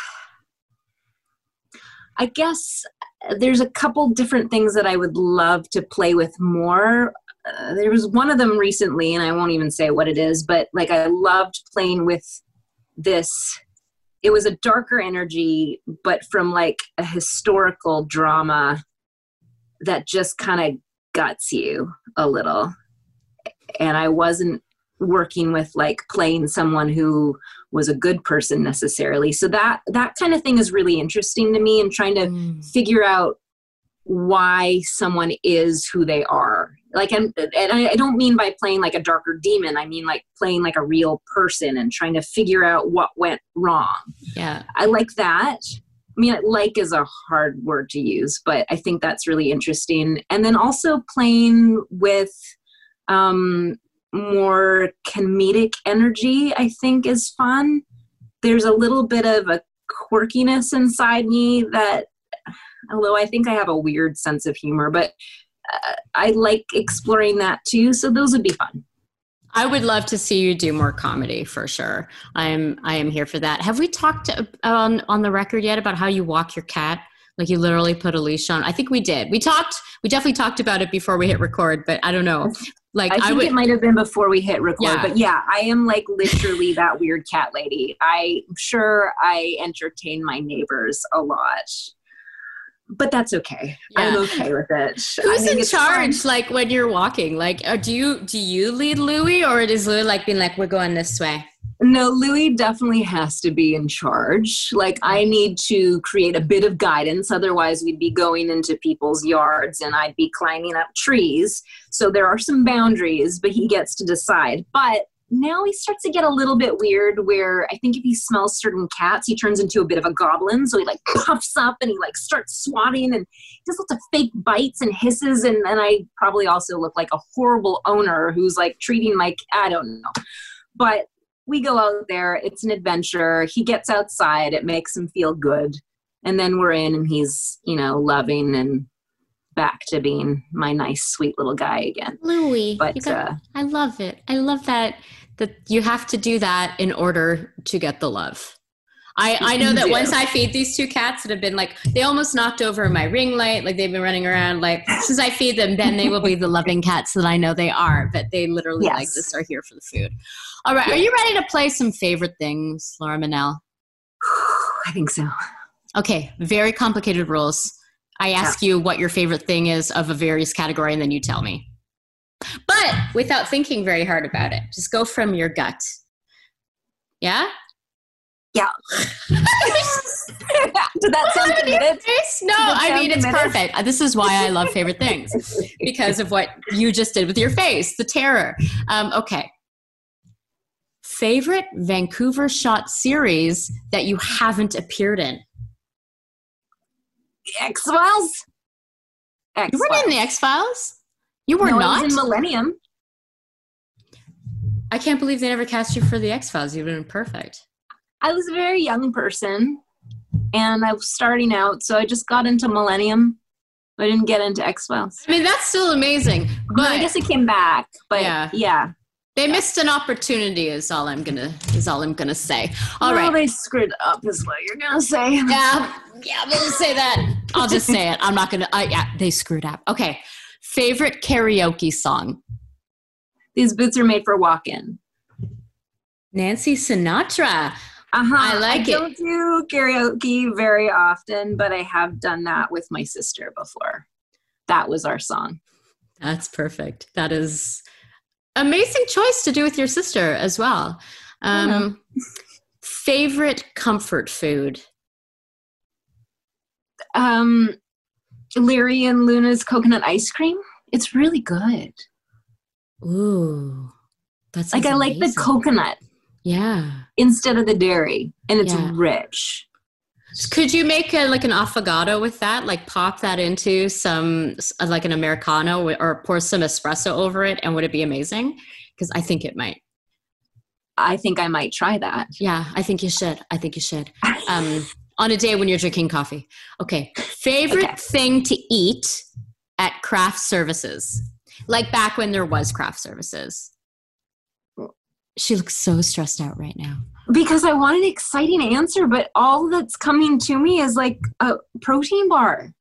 i 2.18 2.26
guess 2.34 2.84
there's 3.40 3.62
a 3.62 3.70
couple 3.70 4.10
different 4.10 4.52
things 4.52 4.74
that 4.74 4.86
i 4.86 4.98
would 4.98 5.16
love 5.16 5.70
to 5.70 5.82
play 5.82 6.14
with 6.14 6.34
more 6.40 7.14
uh, 7.46 7.74
there 7.74 7.90
was 7.90 8.08
one 8.08 8.30
of 8.30 8.38
them 8.38 8.58
recently, 8.58 9.14
and 9.14 9.24
I 9.24 9.32
won't 9.32 9.52
even 9.52 9.72
say 9.72 9.90
what 9.90 10.08
it 10.08 10.18
is, 10.18 10.44
but 10.44 10.70
like 10.74 10.92
I 10.92 11.08
loved 11.08 11.62
playing 11.74 12.06
with 12.06 12.24
this 12.96 13.30
it 14.24 14.32
was 14.32 14.46
a 14.46 14.56
darker 14.58 15.02
energy, 15.02 15.82
but 16.04 16.22
from 16.32 16.52
like 16.52 16.80
a 16.98 17.06
historical 17.06 18.06
drama 18.06 18.82
that 19.82 20.08
just 20.08 20.38
kind 20.38 20.62
of 20.62 20.80
guts 21.14 21.52
you 21.52 21.92
a 22.16 22.28
little. 22.28 22.74
And 23.80 23.98
I 23.98 24.08
wasn't 24.08 24.64
working 25.00 25.52
with 25.52 25.72
like 25.76 26.04
playing 26.10 26.48
someone 26.48 26.88
who 26.88 27.38
was 27.74 27.90
a 27.90 27.96
good 27.96 28.24
person 28.24 28.64
necessarily. 28.64 29.34
So 29.34 29.50
that 29.50 29.82
that 29.88 30.14
kind 30.18 30.34
of 30.34 30.42
thing 30.42 30.58
is 30.58 30.72
really 30.72 31.00
interesting 31.00 31.54
to 31.54 31.60
me 31.60 31.82
and 31.82 31.92
trying 31.92 32.16
to 32.16 32.28
mm. 32.28 32.66
figure 32.72 33.04
out 33.04 33.40
why 34.04 34.82
someone 34.84 35.34
is 35.44 35.86
who 35.92 36.06
they 36.06 36.24
are 36.26 36.63
like 36.94 37.12
and, 37.12 37.34
and 37.38 37.72
i 37.72 37.96
don't 37.96 38.18
mean 38.18 38.36
by 38.36 38.56
playing 38.60 38.82
like 38.82 38.94
a 38.94 39.02
darker 39.02 39.40
demon. 39.42 39.78
I 39.78 39.86
mean 39.86 40.06
like 40.06 40.26
playing 40.38 40.64
like 40.64 40.76
a 40.76 40.86
real 40.86 41.22
person 41.34 41.78
and 41.78 41.92
trying 41.92 42.14
to 42.14 42.22
figure 42.22 42.64
out 42.64 42.92
what 42.92 43.10
went 43.16 43.42
wrong. 43.56 43.96
Yeah. 44.36 44.64
I 44.76 44.86
like 44.86 45.10
that. 45.18 45.60
I 45.66 46.18
mean 46.18 46.38
like 46.44 46.78
is 46.78 46.94
a 46.94 47.06
hard 47.28 47.60
word 47.64 47.90
to 47.90 48.00
use 48.00 48.40
but 48.46 48.66
i 48.70 48.76
think 48.76 49.02
that's 49.02 49.28
really 49.28 49.52
interesting. 49.52 50.22
And 50.30 50.46
then 50.46 50.56
also 50.56 51.02
playing 51.14 51.84
with 51.90 52.32
um 53.08 53.76
more 54.14 54.92
comedic 55.08 55.74
energy 55.86 56.54
i 56.56 56.70
think 56.70 57.06
is 57.06 57.30
fun. 57.30 57.82
There's 58.44 58.66
a 58.66 58.74
little 58.74 59.08
bit 59.08 59.26
of 59.26 59.48
a 59.48 59.62
quirkiness 60.12 60.74
inside 60.74 61.26
me 61.26 61.64
that 61.72 62.06
although 62.92 63.18
I 63.18 63.26
think 63.26 63.48
I 63.48 63.54
have 63.54 63.70
a 63.70 63.78
weird 63.78 64.18
sense 64.18 64.46
of 64.46 64.56
humor, 64.58 64.90
but 64.90 65.14
I 66.14 66.32
like 66.32 66.66
exploring 66.74 67.38
that 67.38 67.60
too. 67.66 67.94
So 67.94 68.10
those 68.10 68.32
would 68.34 68.44
be 68.44 68.54
fun. 68.54 68.84
I 69.56 69.66
would 69.66 69.84
love 69.84 70.06
to 70.08 70.18
see 70.18 70.40
you 70.40 70.56
do 70.56 70.74
more 70.74 70.92
comedy 70.92 71.44
for 71.44 71.68
sure. 71.68 72.10
I 72.36 72.48
am 72.48 72.80
I 72.84 72.96
am 72.96 73.12
here 73.12 73.26
for 73.26 73.40
that. 73.40 73.62
Have 73.62 73.80
we 73.80 73.88
talked 73.88 74.30
on 74.64 75.02
on 75.02 75.22
the 75.22 75.32
record 75.32 75.64
yet 75.64 75.78
about 75.78 75.96
how 75.96 76.08
you 76.08 76.24
walk 76.24 76.56
your 76.56 76.66
cat? 76.66 77.04
Like 77.38 77.50
you 77.50 77.58
literally 77.58 77.96
put 77.96 78.16
a 78.16 78.22
leash 78.22 78.50
on. 78.50 78.64
I 78.64 78.72
think 78.72 78.90
we 78.90 79.00
did. 79.00 79.30
We 79.32 79.40
talked. 79.40 79.76
We 80.04 80.10
definitely 80.10 80.34
talked 80.34 80.60
about 80.60 80.82
it 80.82 80.92
before 80.92 81.18
we 81.18 81.28
hit 81.28 81.40
record, 81.40 81.84
but 81.86 82.00
I 82.04 82.12
don't 82.12 82.26
know. 82.26 82.54
Like 82.96 83.12
I 83.12 83.16
think 83.16 83.26
I 83.26 83.34
would, 83.34 83.46
it 83.46 83.54
might 83.54 83.70
have 83.70 83.82
been 83.82 83.96
before 83.96 84.30
we 84.30 84.40
hit 84.40 84.62
record, 84.62 84.84
yeah. 84.84 85.02
but 85.02 85.18
yeah, 85.18 85.42
I 85.52 85.62
am 85.62 85.88
like 85.88 86.06
literally 86.08 86.74
that 86.76 87.00
weird 87.00 87.26
cat 87.30 87.50
lady. 87.54 87.98
I'm 88.02 88.44
sure 88.56 89.14
I 89.20 89.58
entertain 89.60 90.24
my 90.24 90.40
neighbors 90.40 91.02
a 91.12 91.22
lot 91.22 91.70
but 92.90 93.12
that's 93.12 93.34
okay. 93.34 93.78
Yeah. 93.92 94.02
I'm 94.02 94.18
okay 94.24 94.54
with 94.54 94.68
it. 94.70 95.02
Who's 95.22 95.48
in 95.48 95.64
charge? 95.66 96.18
Fun. 96.18 96.30
Like 96.30 96.50
when 96.50 96.70
you're 96.70 96.90
walking, 96.90 97.38
like 97.38 97.62
uh, 97.66 97.78
do 97.78 97.94
you 97.94 98.20
do 98.22 98.38
you 98.38 98.72
lead 98.72 99.00
Louis, 99.00 99.44
or 99.44 99.62
is 99.62 99.88
Louis 99.88 100.04
like 100.04 100.26
being 100.26 100.38
like, 100.38 100.58
"We're 100.58 100.68
going 100.68 100.94
this 100.94 101.20
way"? 101.20 101.46
No, 101.82 102.10
Louis 102.10 102.52
definitely 102.52 103.02
has 103.02 103.42
to 103.42 103.52
be 103.52 103.76
in 103.76 103.88
charge. 103.88 104.70
Like 104.72 105.00
I 105.02 105.26
need 105.26 105.58
to 105.66 106.00
create 106.02 106.36
a 106.36 106.42
bit 106.42 106.64
of 106.64 106.78
guidance, 106.78 107.30
otherwise 107.30 107.84
we'd 107.84 108.00
be 108.00 108.12
going 108.12 108.50
into 108.50 108.78
people's 108.78 109.26
yards 109.26 109.82
and 109.82 109.94
I'd 109.94 110.16
be 110.16 110.32
climbing 110.38 110.76
up 110.76 110.88
trees. 110.96 111.62
So 111.92 112.10
there 112.10 112.28
are 112.28 112.38
some 112.38 112.64
boundaries, 112.64 113.40
but 113.40 113.52
he 113.52 113.68
gets 113.68 113.96
to 113.96 114.06
decide. 114.06 114.66
But 114.72 115.08
now 115.34 115.64
he 115.64 115.74
starts 115.74 116.04
to 116.04 116.12
get 116.12 116.24
a 116.24 116.30
little 116.30 116.56
bit 116.56 116.78
weird 116.78 117.26
where 117.26 117.68
I 117.72 117.78
think 117.78 117.98
if 117.98 118.04
he 118.04 118.14
smells 118.14 118.60
certain 118.60 118.88
cats, 118.96 119.28
he 119.28 119.36
turns 119.36 119.60
into 119.60 119.82
a 119.82 119.86
bit 119.86 119.98
of 119.98 120.06
a 120.06 120.14
goblin. 120.14 120.68
So 120.68 120.78
he 120.78 120.86
like 120.86 121.00
puffs 121.08 121.58
up 121.58 121.78
and 121.82 121.90
he 121.90 121.98
like 121.98 122.16
starts 122.16 122.64
swatting 122.64 123.16
and 123.16 123.26
does 123.66 123.80
lots 123.80 123.94
of 123.94 124.00
fake 124.12 124.32
bites 124.36 124.82
and 124.82 124.94
hisses. 124.94 125.44
And 125.44 125.66
then 125.66 125.80
I 125.80 126.06
probably 126.18 126.46
also 126.46 126.78
look 126.78 126.94
like 126.96 127.10
a 127.12 127.20
horrible 127.36 127.82
owner 127.86 128.32
who's 128.32 128.58
like 128.58 128.78
treating 128.80 129.18
like, 129.18 129.38
I 129.52 129.70
don't 129.70 130.02
know. 130.02 130.24
But 130.76 131.08
we 131.48 131.62
go 131.62 131.78
out 131.80 132.06
there, 132.08 132.36
it's 132.36 132.64
an 132.64 132.72
adventure. 132.72 133.48
He 133.52 133.64
gets 133.64 133.90
outside, 133.90 134.54
it 134.54 134.66
makes 134.66 134.96
him 134.96 135.08
feel 135.10 135.34
good. 135.34 135.76
And 136.24 136.40
then 136.40 136.60
we're 136.60 136.72
in 136.72 136.94
and 136.94 137.08
he's, 137.08 137.60
you 137.66 137.76
know, 137.76 138.00
loving 138.00 138.56
and 138.56 138.86
back 139.56 139.82
to 139.88 140.00
being 140.00 140.44
my 140.52 140.74
nice, 140.74 141.04
sweet 141.04 141.36
little 141.38 141.54
guy 141.54 141.80
again. 141.80 142.18
Louis, 142.22 142.76
but 142.78 142.96
got, 143.04 143.30
uh, 143.30 143.36
I 143.56 143.64
love 143.64 144.00
it. 144.00 144.22
I 144.28 144.38
love 144.38 144.66
that 144.66 144.96
that 145.38 145.56
you 145.68 145.82
have 145.82 146.06
to 146.08 146.18
do 146.18 146.40
that 146.40 146.76
in 146.80 146.92
order 146.92 147.54
to 147.66 147.80
get 147.80 148.00
the 148.00 148.10
love. 148.10 148.58
I, 149.16 149.38
I 149.40 149.58
know 149.58 149.74
that 149.74 149.90
once 149.90 150.12
I 150.12 150.26
feed 150.26 150.54
these 150.54 150.76
two 150.76 150.88
cats 150.88 151.22
that 151.22 151.30
have 151.30 151.40
been 151.40 151.56
like 151.56 151.78
they 151.94 152.02
almost 152.02 152.34
knocked 152.34 152.64
over 152.64 152.90
my 152.90 153.04
ring 153.04 153.38
light, 153.38 153.64
like 153.64 153.78
they've 153.78 153.92
been 153.92 154.02
running 154.02 154.26
around. 154.26 154.62
Like 154.62 154.90
since 155.02 155.20
I 155.20 155.30
feed 155.30 155.56
them, 155.56 155.78
then 155.78 155.98
they 155.98 156.10
will 156.10 156.22
be 156.22 156.34
the 156.34 156.48
loving 156.48 156.82
cats 156.82 157.14
that 157.14 157.26
I 157.26 157.38
know 157.38 157.54
they 157.54 157.70
are. 157.70 158.10
But 158.12 158.28
they 158.32 158.48
literally 158.48 158.86
yes. 158.86 158.96
like 158.96 159.08
just 159.14 159.36
are 159.36 159.44
here 159.48 159.62
for 159.62 159.76
the 159.76 159.82
food. 159.82 160.12
All 160.66 160.74
right, 160.74 160.88
are 160.88 160.96
you 160.96 161.14
ready 161.16 161.36
to 161.36 161.46
play 161.48 161.70
some 161.70 161.92
favorite 161.92 162.34
things, 162.40 162.96
Laura 163.00 163.20
Mennell? 163.20 163.60
I 164.88 164.92
think 164.94 165.12
so. 165.12 165.30
Okay, 165.96 166.34
very 166.40 166.72
complicated 166.72 167.30
rules. 167.30 167.72
I 168.20 168.32
ask 168.32 168.64
yeah. 168.64 168.70
you 168.70 168.80
what 168.80 168.98
your 168.98 169.10
favorite 169.10 169.46
thing 169.46 169.68
is 169.68 169.92
of 169.92 170.10
a 170.10 170.16
various 170.16 170.54
category, 170.54 170.92
and 170.92 171.02
then 171.02 171.12
you 171.12 171.20
tell 171.20 171.44
me 171.44 171.68
but 172.68 172.96
without 173.14 173.48
thinking 173.48 173.86
very 173.86 174.06
hard 174.06 174.26
about 174.26 174.54
it. 174.54 174.64
Just 174.74 174.92
go 174.92 175.06
from 175.06 175.34
your 175.34 175.50
gut. 175.50 175.80
Yeah? 177.22 177.48
Yeah. 178.54 178.70
Did 179.30 181.12
that 181.12 181.32
sound 181.34 181.54
committed? 181.60 182.00
No, 182.44 182.54
I 182.58 183.00
mean, 183.00 183.12
it's 183.12 183.26
perfect. 183.26 183.84
This 183.84 184.00
is 184.00 184.16
why 184.16 184.46
I 184.46 184.50
love 184.50 184.70
favorite 184.70 185.00
things 185.00 185.34
because 185.80 186.20
of 186.20 186.30
what 186.30 186.50
you 186.72 186.92
just 186.92 187.14
did 187.14 187.28
with 187.28 187.38
your 187.38 187.50
face, 187.50 187.98
the 187.98 188.04
terror. 188.04 188.56
Um, 188.90 189.12
okay. 189.14 189.50
Favorite 191.04 191.66
Vancouver 191.74 192.48
shot 192.48 192.90
series 192.90 193.72
that 193.92 194.06
you 194.06 194.18
haven't 194.18 194.76
appeared 194.76 195.20
in? 195.20 195.40
X 197.60 197.82
Files. 197.84 198.46
You 199.58 199.80
weren't 199.80 200.06
in 200.06 200.10
the 200.12 200.18
X 200.18 200.40
Files? 200.40 201.00
You 201.48 201.58
were 201.58 201.72
no, 201.72 201.80
not 201.80 202.06
in 202.06 202.16
Millennium. 202.16 202.76
I 204.92 204.98
can't 204.98 205.20
believe 205.20 205.40
they 205.40 205.50
never 205.50 205.66
cast 205.66 205.96
you 205.96 206.04
for 206.04 206.20
the 206.20 206.32
X 206.32 206.50
Files. 206.50 206.76
You've 206.76 206.86
been 206.86 207.04
perfect. 207.04 207.66
I 208.22 208.32
was 208.32 208.48
a 208.48 208.54
very 208.54 208.82
young 208.82 209.12
person, 209.12 209.82
and 210.54 210.86
I 210.86 210.94
was 210.94 211.14
starting 211.14 211.54
out, 211.54 211.84
so 211.84 211.98
I 211.98 212.06
just 212.06 212.28
got 212.28 212.46
into 212.46 212.70
Millennium. 212.70 213.40
I 214.00 214.08
didn't 214.08 214.26
get 214.26 214.42
into 214.42 214.66
X 214.66 214.86
Files. 214.86 215.20
I 215.28 215.32
mean, 215.32 215.44
that's 215.44 215.66
still 215.66 215.92
amazing. 215.92 216.50
But 216.76 216.92
I 216.92 217.00
guess 217.00 217.16
it 217.16 217.26
came 217.26 217.46
back. 217.46 217.90
But 218.10 218.22
yeah, 218.22 218.50
yeah. 218.54 218.92
They 219.36 219.48
missed 219.48 219.80
an 219.80 219.90
opportunity. 219.90 220.70
Is 220.70 220.92
all 220.92 221.08
I'm 221.08 221.24
gonna 221.24 221.54
is 221.76 221.88
all 221.88 222.04
I'm 222.04 222.14
gonna 222.14 222.36
say. 222.36 222.72
All 223.02 223.14
well, 223.14 223.32
right. 223.32 223.34
they 223.34 223.48
screwed 223.48 223.92
up. 224.00 224.20
Is 224.26 224.46
what 224.46 224.58
you're 224.64 224.78
gonna 224.78 225.02
say. 225.02 225.34
Yeah, 225.34 225.94
yeah. 226.24 226.44
We'll 226.48 226.72
say 226.72 226.94
that. 226.94 227.36
I'll 227.56 227.68
just 227.68 227.88
say 227.88 228.12
it. 228.12 228.18
I'm 228.22 228.36
not 228.36 228.52
gonna. 228.52 228.70
Uh, 228.72 228.86
yeah, 228.90 229.06
they 229.18 229.32
screwed 229.32 229.66
up. 229.66 229.82
Okay. 229.88 230.20
Favorite 230.64 231.22
karaoke 231.22 231.94
song? 231.94 232.42
These 233.54 233.76
boots 233.76 233.98
are 233.98 234.04
made 234.04 234.24
for 234.24 234.38
walk-in. 234.38 234.98
Nancy 236.32 236.76
Sinatra. 236.76 237.74
Uh-huh. 238.14 238.36
I 238.36 238.58
like 238.58 238.88
I 238.88 238.92
it. 238.92 238.96
I 238.96 239.00
don't 239.00 239.18
do 239.18 239.68
karaoke 239.72 240.56
very 240.56 240.90
often, 240.90 241.58
but 241.58 241.72
I 241.72 241.84
have 241.84 242.20
done 242.20 242.44
that 242.46 242.72
with 242.72 242.88
my 242.90 243.04
sister 243.04 243.54
before. 243.56 244.08
That 244.68 244.88
was 244.88 245.06
our 245.06 245.20
song. 245.20 245.60
That's 246.20 246.48
perfect. 246.48 247.08
That 247.16 247.32
is 247.32 247.84
amazing 248.56 249.06
choice 249.08 249.44
to 249.44 249.52
do 249.52 249.64
with 249.64 249.78
your 249.78 249.88
sister 249.88 250.34
as 250.34 250.58
well. 250.58 251.00
Um, 251.42 252.00
favorite 252.82 253.66
comfort 253.76 254.30
food? 254.30 254.82
Um, 257.16 257.76
Larry 258.56 259.06
and 259.06 259.26
Luna's 259.26 259.64
coconut 259.64 260.04
ice 260.06 260.32
cream. 260.32 260.58
It's 260.92 261.16
really 261.16 261.40
good. 261.40 261.94
Ooh, 263.04 263.90
that's 264.54 264.74
like 264.74 264.86
I 264.86 264.94
like 264.94 265.20
the 265.20 265.34
coconut. 265.38 265.98
Yeah. 266.44 266.92
Instead 267.18 267.58
of 267.58 267.66
the 267.66 267.74
dairy, 267.74 268.34
and 268.50 268.60
it's 268.60 268.74
yeah. 268.74 268.92
rich. 268.94 269.68
Could 270.50 270.74
you 270.74 270.84
make 270.84 271.14
a, 271.14 271.28
like 271.28 271.44
an 271.44 271.52
affogato 271.52 272.20
with 272.20 272.40
that? 272.40 272.66
Like 272.66 272.88
pop 272.88 273.22
that 273.22 273.40
into 273.40 273.88
some 273.88 274.56
like 274.86 275.06
an 275.06 275.12
americano 275.12 275.96
or 276.00 276.24
pour 276.26 276.40
some 276.40 276.62
espresso 276.62 277.12
over 277.12 277.44
it, 277.44 277.60
and 277.64 277.76
would 277.76 277.84
it 277.84 277.92
be 277.92 278.02
amazing? 278.02 278.58
Because 278.96 279.12
I 279.16 279.22
think 279.22 279.46
it 279.46 279.56
might. 279.56 279.82
I 280.98 281.18
think 281.18 281.40
I 281.40 281.48
might 281.48 281.72
try 281.72 281.98
that. 281.98 282.28
Yeah, 282.40 282.66
I 282.76 282.84
think 282.84 283.02
you 283.02 283.10
should. 283.10 283.40
I 283.50 283.58
think 283.58 283.76
you 283.76 283.82
should. 283.82 284.12
Um, 284.48 284.86
on 285.18 285.32
a 285.32 285.38
day 285.38 285.56
when 285.56 285.68
you're 285.68 285.78
drinking 285.78 286.10
coffee. 286.10 286.48
Okay. 286.82 287.12
Favorite 287.18 287.84
okay. 287.86 287.96
thing 287.96 288.44
to 288.44 288.56
eat 288.74 289.24
at 289.78 290.02
craft 290.02 290.40
services? 290.40 291.22
Like 291.68 291.92
back 291.92 292.18
when 292.18 292.32
there 292.32 292.46
was 292.46 292.72
craft 292.72 293.00
services. 293.00 293.72
She 295.38 295.56
looks 295.56 295.76
so 295.76 296.02
stressed 296.02 296.42
out 296.42 296.60
right 296.60 296.76
now. 296.78 296.98
Because 297.32 297.64
I 297.64 297.74
want 297.74 297.98
an 297.98 298.04
exciting 298.04 298.76
answer, 298.76 299.08
but 299.08 299.32
all 299.34 299.70
that's 299.70 299.96
coming 299.96 300.38
to 300.40 300.60
me 300.60 300.80
is 300.80 300.96
like 300.96 301.20
a 301.40 301.56
protein 301.82 302.30
bar. 302.30 302.72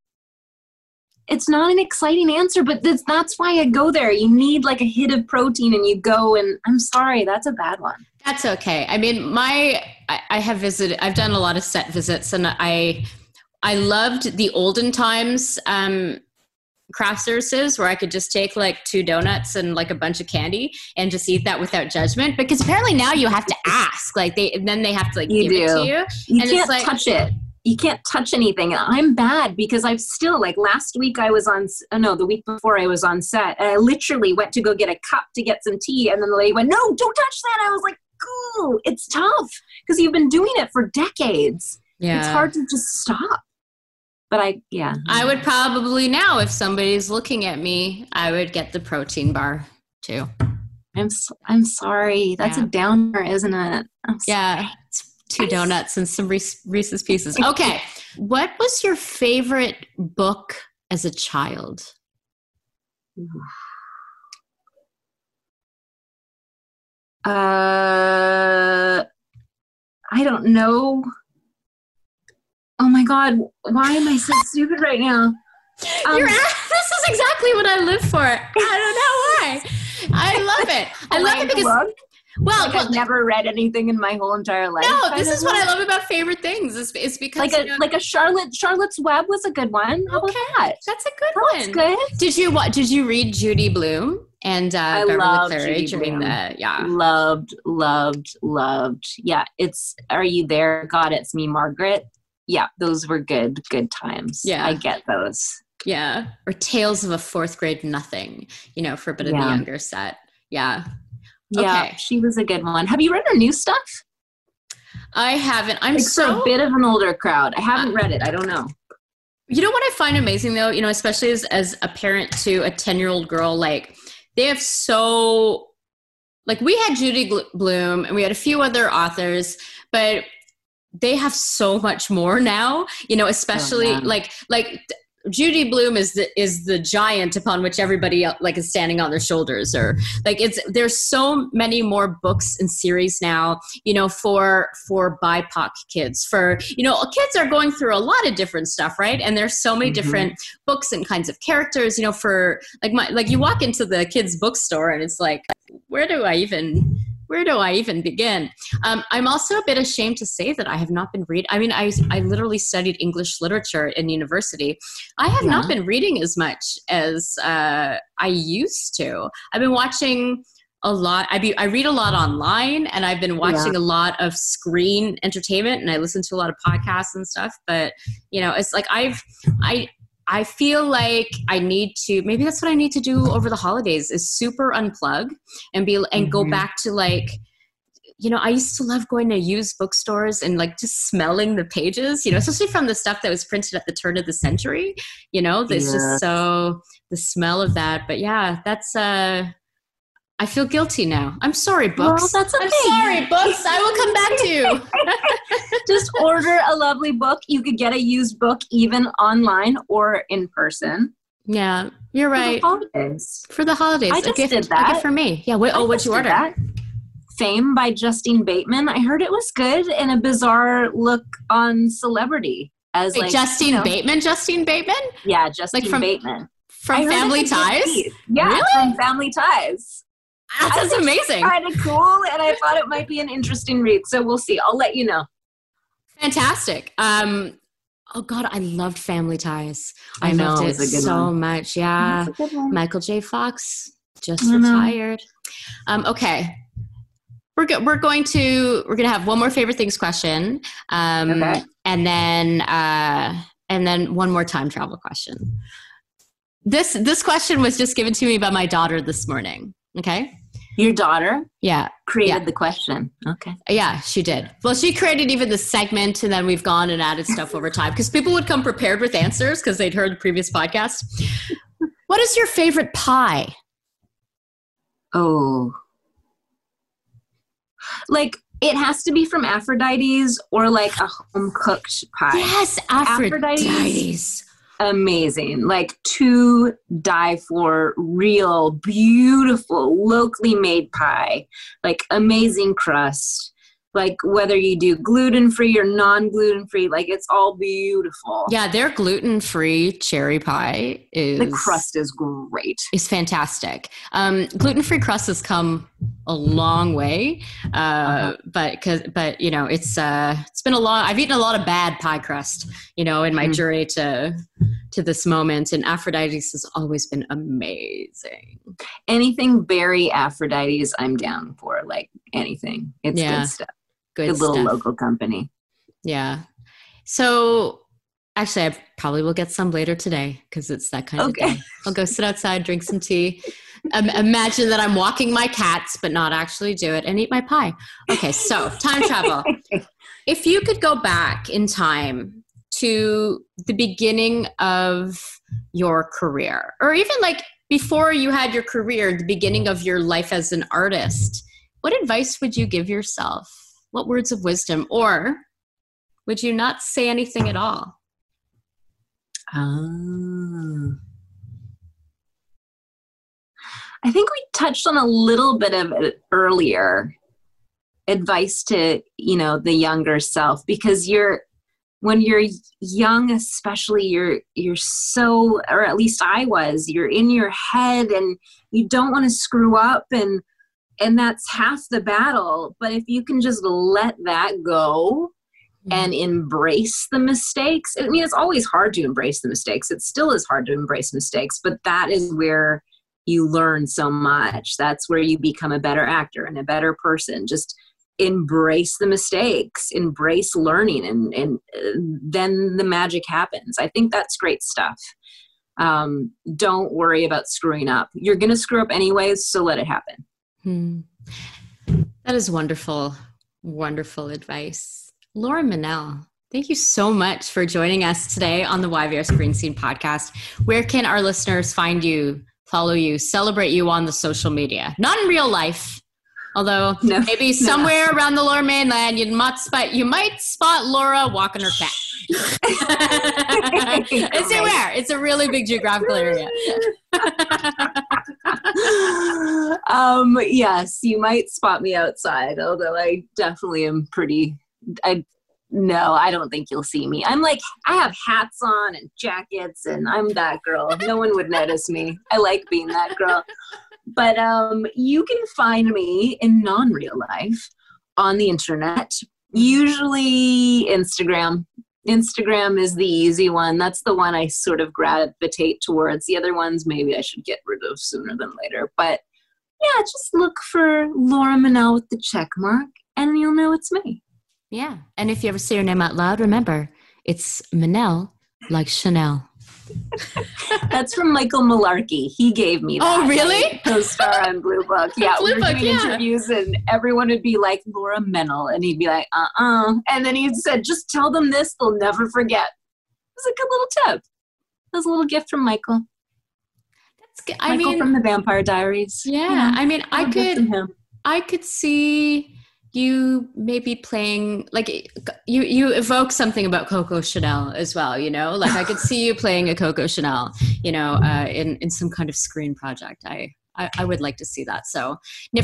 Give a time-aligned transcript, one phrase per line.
[1.28, 4.10] It's not an exciting answer, but that's, that's why I go there.
[4.10, 7.52] You need like a hit of protein and you go, and I'm sorry, that's a
[7.52, 8.04] bad one.
[8.24, 8.86] That's okay.
[8.88, 10.98] I mean, my I I have visited.
[11.04, 13.04] I've done a lot of set visits, and I
[13.62, 16.18] I loved the olden times um,
[16.92, 20.26] craft services where I could just take like two donuts and like a bunch of
[20.26, 22.36] candy and just eat that without judgment.
[22.36, 25.30] Because apparently now you have to ask, like they and then they have to like
[25.30, 25.74] You give it do.
[25.74, 26.04] to you.
[26.28, 27.32] You And can't like- touch it.
[27.64, 28.74] You can't touch anything.
[28.74, 31.68] I'm bad because I've still like last week I was on.
[31.92, 34.74] Oh no, the week before I was on set, and I literally went to go
[34.74, 37.40] get a cup to get some tea, and then the lady went, "No, don't touch
[37.44, 37.96] that." I was like,
[38.58, 39.50] "Ooh, it's tough
[39.86, 41.80] because you've been doing it for decades.
[41.98, 43.40] Yeah, It's hard to just stop."
[44.30, 48.72] But I, yeah, I would probably now, if somebody's looking at me, I would get
[48.72, 49.66] the protein bar
[50.02, 50.26] too.
[50.96, 52.34] I'm s- I'm sorry.
[52.38, 52.64] That's Yeah.
[52.64, 53.86] a downer, isn't it?
[54.26, 57.38] Yeah, it's two donuts and some Reese, Reese's Pieces.
[57.38, 57.82] Okay,
[58.16, 60.56] what was your favorite book
[60.90, 61.92] as a child?
[67.24, 69.04] Uh,
[70.10, 71.04] I don't know.
[72.78, 75.32] Oh my god, why am I so stupid right now?
[76.04, 78.18] Um, You're, this is exactly what I live for.
[78.18, 79.62] I don't know why.
[80.12, 80.88] I love it.
[81.10, 81.86] I love it because well,
[82.64, 84.84] like well, I've never read anything in my whole entire life.
[84.88, 86.76] no, this is what I love about favorite things.
[86.76, 89.70] Is, is because Like you a know, like a Charlotte Charlotte's Web was a good
[89.70, 90.04] one.
[90.10, 90.30] How Okay.
[90.54, 90.74] about that?
[90.86, 91.72] that's a good That one.
[91.72, 91.98] good.
[92.18, 92.72] Did you what?
[92.72, 96.20] Did you read Judy Blume and uh, I Beverly Cleary Judy during Blume.
[96.20, 96.84] the yeah?
[96.86, 99.04] Loved, loved, loved.
[99.18, 100.86] Yeah, it's Are You There?
[100.90, 102.04] God, it's me, Margaret.
[102.46, 104.42] Yeah, those were good, good times.
[104.44, 104.66] Yeah.
[104.66, 105.48] I get those.
[105.84, 109.38] Yeah, or Tales of a Fourth Grade Nothing, you know, for a bit of the
[109.38, 110.16] younger set.
[110.50, 110.84] Yeah.
[111.50, 111.96] Yeah, Okay.
[111.98, 112.86] she was a good one.
[112.86, 114.04] Have you read her new stuff?
[115.14, 115.78] I haven't.
[115.82, 116.40] I'm Like so.
[116.40, 117.54] a bit of an older crowd.
[117.56, 118.22] I haven't read it.
[118.22, 118.66] I don't know.
[119.48, 122.62] You know what I find amazing though, you know, especially as, as a parent to
[122.62, 123.96] a 10 year old girl, like
[124.36, 125.68] they have so,
[126.46, 129.56] like we had Judy Blume and we had a few other authors,
[129.90, 130.24] but
[130.92, 134.00] they have so much more now, you know, especially oh, yeah.
[134.02, 134.80] like, like
[135.30, 139.20] Judy Blume is the is the giant upon which everybody like is standing on their
[139.20, 144.70] shoulders or like it's there's so many more books and series now you know for
[144.88, 148.98] for bipoc kids for you know kids are going through a lot of different stuff
[148.98, 149.94] right and there's so many Mhm.
[149.94, 150.34] different
[150.66, 154.04] books and kinds of characters you know for like my like you walk into the
[154.06, 155.42] kids bookstore and it's like
[155.88, 156.98] where do i even
[157.32, 158.50] where do I even begin?
[158.84, 161.46] Um, I'm also a bit ashamed to say that I have not been reading.
[161.48, 164.76] I mean, I, I literally studied English literature in university.
[165.16, 169.30] I have not been reading as much as uh, I used to.
[169.54, 170.44] I've been watching
[170.82, 171.26] a lot.
[171.30, 175.16] I, be, I read a lot online, and I've been watching a lot of screen
[175.22, 177.54] entertainment, and I listen to a lot of podcasts and stuff.
[177.66, 177.94] But
[178.30, 179.22] you know, it's like I've
[179.62, 179.88] I
[180.28, 183.56] I feel like I need to maybe that's what I need to do over the
[183.56, 185.30] holidays is super unplug
[185.74, 186.50] and be and go Mhm.
[186.50, 187.30] back to like
[188.18, 191.64] you know, I used to love going to used bookstores and like just smelling the
[191.64, 194.32] pages, you know, especially from the stuff that was printed at the turn of the
[194.32, 194.94] century,
[195.32, 195.92] you know, it's Yes.
[195.92, 198.02] just so the smell of that.
[198.06, 199.46] But yeah, that's uh
[200.38, 201.36] I feel guilty now.
[201.40, 202.32] I'm sorry, books.
[202.32, 203.64] Well, that's I'm sorry, books.
[203.64, 205.78] I will come back to you.
[205.86, 207.40] Just order a lovely book.
[207.46, 211.14] You could get a used book even online or in person.
[211.44, 212.60] yeah, you're for the right.
[212.62, 213.44] holidays.
[213.50, 214.88] For the holidays, I a just gift, did a that.
[214.92, 215.44] gift for me.
[215.46, 215.56] Yeah.
[215.56, 216.28] Wait, oh, what'd you order?
[216.28, 216.54] that.
[217.38, 218.88] Fame by Justine Bateman.
[218.88, 223.68] I heard it was good and a bizarre look on celebrity as Wait, like Justine
[223.68, 224.20] you know- Bateman.
[224.20, 227.86] Justine Bateman Yeah, Justine from- Bateman from Family a Ties.
[228.28, 228.62] Yeah, Really?
[228.74, 230.04] from Family Ties.
[230.60, 231.42] That sounds amazing.
[231.44, 234.02] Kind of cool, and I thought it might be an interesting read.
[234.06, 234.58] So we'll see.
[234.60, 235.24] I'll let you know.
[236.18, 236.92] Fantastic.
[236.98, 237.58] Um,
[238.14, 239.94] oh God, I loved Family Ties.
[240.20, 241.40] I, I know, loved it it was a good so one.
[241.40, 241.76] much.
[241.76, 242.24] Yeah.
[242.26, 242.72] That's a good one.
[242.72, 243.20] Michael J.
[243.20, 243.90] Fox
[244.20, 245.20] just I retired.
[245.86, 246.54] Um, okay.
[247.56, 251.42] We're, go- we're going to we're going to have one more favorite things question, um,
[251.42, 251.62] Okay.
[251.84, 255.60] and then uh, and then one more time travel question.
[256.64, 259.74] This this question was just given to me by my daughter this morning.
[259.98, 260.32] Okay,
[260.78, 262.44] Your daughter yeah, created Yeah.
[262.44, 263.10] the question.
[263.26, 263.54] Okay.
[263.68, 264.50] yeah, she did.
[264.64, 267.92] Well, she created even the segment, and then we've gone and added stuff over time
[267.92, 271.04] because people would come prepared with answers because they'd heard the previous podcast.
[272.06, 273.54] what is your favorite pie?
[275.14, 275.74] Oh.
[278.08, 282.38] Like it has to be from Aphrodite's or like a home cooked pie.
[282.38, 283.62] Yes, Aphrodite's.
[283.66, 284.44] Aphrodite's.
[284.90, 285.66] Amazing.
[285.66, 291.46] Like to die for real, beautiful, locally made pie.
[291.84, 293.52] Like amazing crust.
[293.94, 298.46] like whether you do gluten free or non gluten free, like it's all beautiful.
[298.50, 302.80] Yeah, their gluten free cherry pie is the crust is great.
[302.92, 303.88] It's fantastic.
[304.12, 305.88] Um, gluten free crust has come
[306.26, 307.42] a long way,
[307.72, 308.36] uh, uh-huh.
[308.46, 311.58] but because but you know it's uh, it's been a lot I've eaten a lot
[311.58, 313.52] of bad pie crust, you know, in my mm-hmm.
[313.52, 314.36] journey to
[314.92, 318.60] to this moment, and Aphrodite's has always been amazing.
[319.08, 321.82] Anything berry Aphrodite's, I'm down for.
[321.84, 323.40] Like anything, it's yeah.
[323.40, 323.68] good stuff
[324.14, 325.50] good, good little local company.
[326.04, 326.40] Yeah.
[327.04, 327.80] So
[328.36, 331.44] actually, I probably will get some later today because it's that kind okay.
[331.44, 331.62] of day.
[331.86, 333.42] I'll go sit outside, drink some tea.
[333.92, 337.40] Um, imagine that I'm walking my cats, but not actually do it, and eat my
[337.40, 337.74] pie.
[338.10, 339.42] Okay, so time travel.
[340.26, 342.44] if you could go back in time
[342.76, 345.40] to the beginning of
[345.72, 350.32] your career, or even like before you had your career, the beginning of your life
[350.32, 351.44] as an artist,
[351.80, 353.50] what advice would you give yourself?
[353.90, 354.86] What words of wisdom?
[354.90, 355.36] Or
[356.26, 357.98] would you not say anything at all?
[359.52, 359.88] Ah.
[364.04, 367.14] I think we touched on a little bit of it earlier.
[368.08, 371.42] Advice to, you know, the younger self because you're
[372.00, 372.42] when you're
[372.80, 378.36] young especially you're you're so or at least I was, you're in your head and
[378.72, 380.42] you don't want to screw up and
[381.00, 385.30] and that's half the battle but if you can just let that go
[385.86, 385.92] mm-hmm.
[385.92, 390.30] and embrace the mistakes i mean it's always hard to embrace the mistakes it still
[390.30, 392.82] is hard to embrace mistakes but that is where
[393.26, 397.46] you learn so much that's where you become a better actor and a better person
[397.46, 397.74] just
[398.18, 404.36] embrace the mistakes embrace learning and, and uh, then the magic happens i think that's
[404.36, 404.96] great stuff
[405.78, 409.86] um, don't worry about screwing up you're going to screw up anyways so let it
[409.86, 410.26] happen
[410.62, 411.00] Hmm.
[412.24, 413.16] That is wonderful,
[413.62, 415.12] wonderful advice.
[415.34, 419.74] Laura Mennell, thank you so much for joining us today on the YVR Screen Scene
[419.74, 420.36] podcast.
[420.64, 422.42] Where can our listeners find you,
[422.72, 424.96] follow you, celebrate you on the social media?
[424.98, 426.00] Not in real life,
[426.56, 428.16] although no, maybe somewhere no.
[428.16, 431.92] around the lower mainland you might spot you might spot Laura walking her cat.
[434.24, 436.48] it's where it's a really big geographical area.
[439.90, 444.56] um, yes, you might spot me outside, although I definitely am pretty.
[445.04, 445.26] I
[445.72, 447.24] no, I don't think you'll see me.
[447.24, 450.94] I'm like I have hats on and jackets, and I'm that girl.
[451.00, 452.18] No one would notice me.
[452.30, 453.42] I like being that girl.
[454.06, 457.70] But um, you can find me in non-real life
[458.16, 459.12] on the internet,
[459.52, 461.64] usually Instagram.
[462.06, 463.78] Instagram is the easy one.
[463.78, 466.26] That's the one I sort of gravitate towards.
[466.26, 468.92] The other ones maybe I should get rid of sooner than later.
[468.96, 469.20] But
[469.80, 474.22] yeah, just look for Laura Mennell with the check mark and you'll know it's me.
[474.72, 474.96] Yeah.
[475.18, 476.88] And if you ever say your name out loud, remember
[477.26, 478.32] it's Mennell
[478.70, 479.46] like Chanel.
[480.90, 482.32] That's from Michael Malarkey.
[482.34, 483.24] He gave me oh, that.
[483.24, 483.80] Oh, really?
[483.84, 485.12] Co-star on Blue Book.
[485.18, 486.04] Yeah, Blue we were doing yeah.
[486.06, 490.34] interviews, and everyone would be like Laura Mennell, and he'd be like, "Uh-uh," and then
[490.34, 494.22] he said, "Just tell them this; they'll never forget." It was a good little tip.
[494.92, 496.00] It was a little gift from Michael.
[497.20, 497.56] That's good.
[497.60, 499.22] I Michael mean, from the Vampire Diaries.
[499.26, 500.68] Yeah, you know, I mean, I could,
[501.26, 502.56] I could see
[502.92, 504.88] you maybe playing like
[505.46, 508.18] you you evoke something about Coco Chanel as well.
[508.18, 510.52] You know, like I could see you playing a Coco Chanel.
[510.82, 513.22] You know, uh, in in some kind of screen project.
[513.26, 514.86] I, I I would like to see that.
[514.86, 515.16] So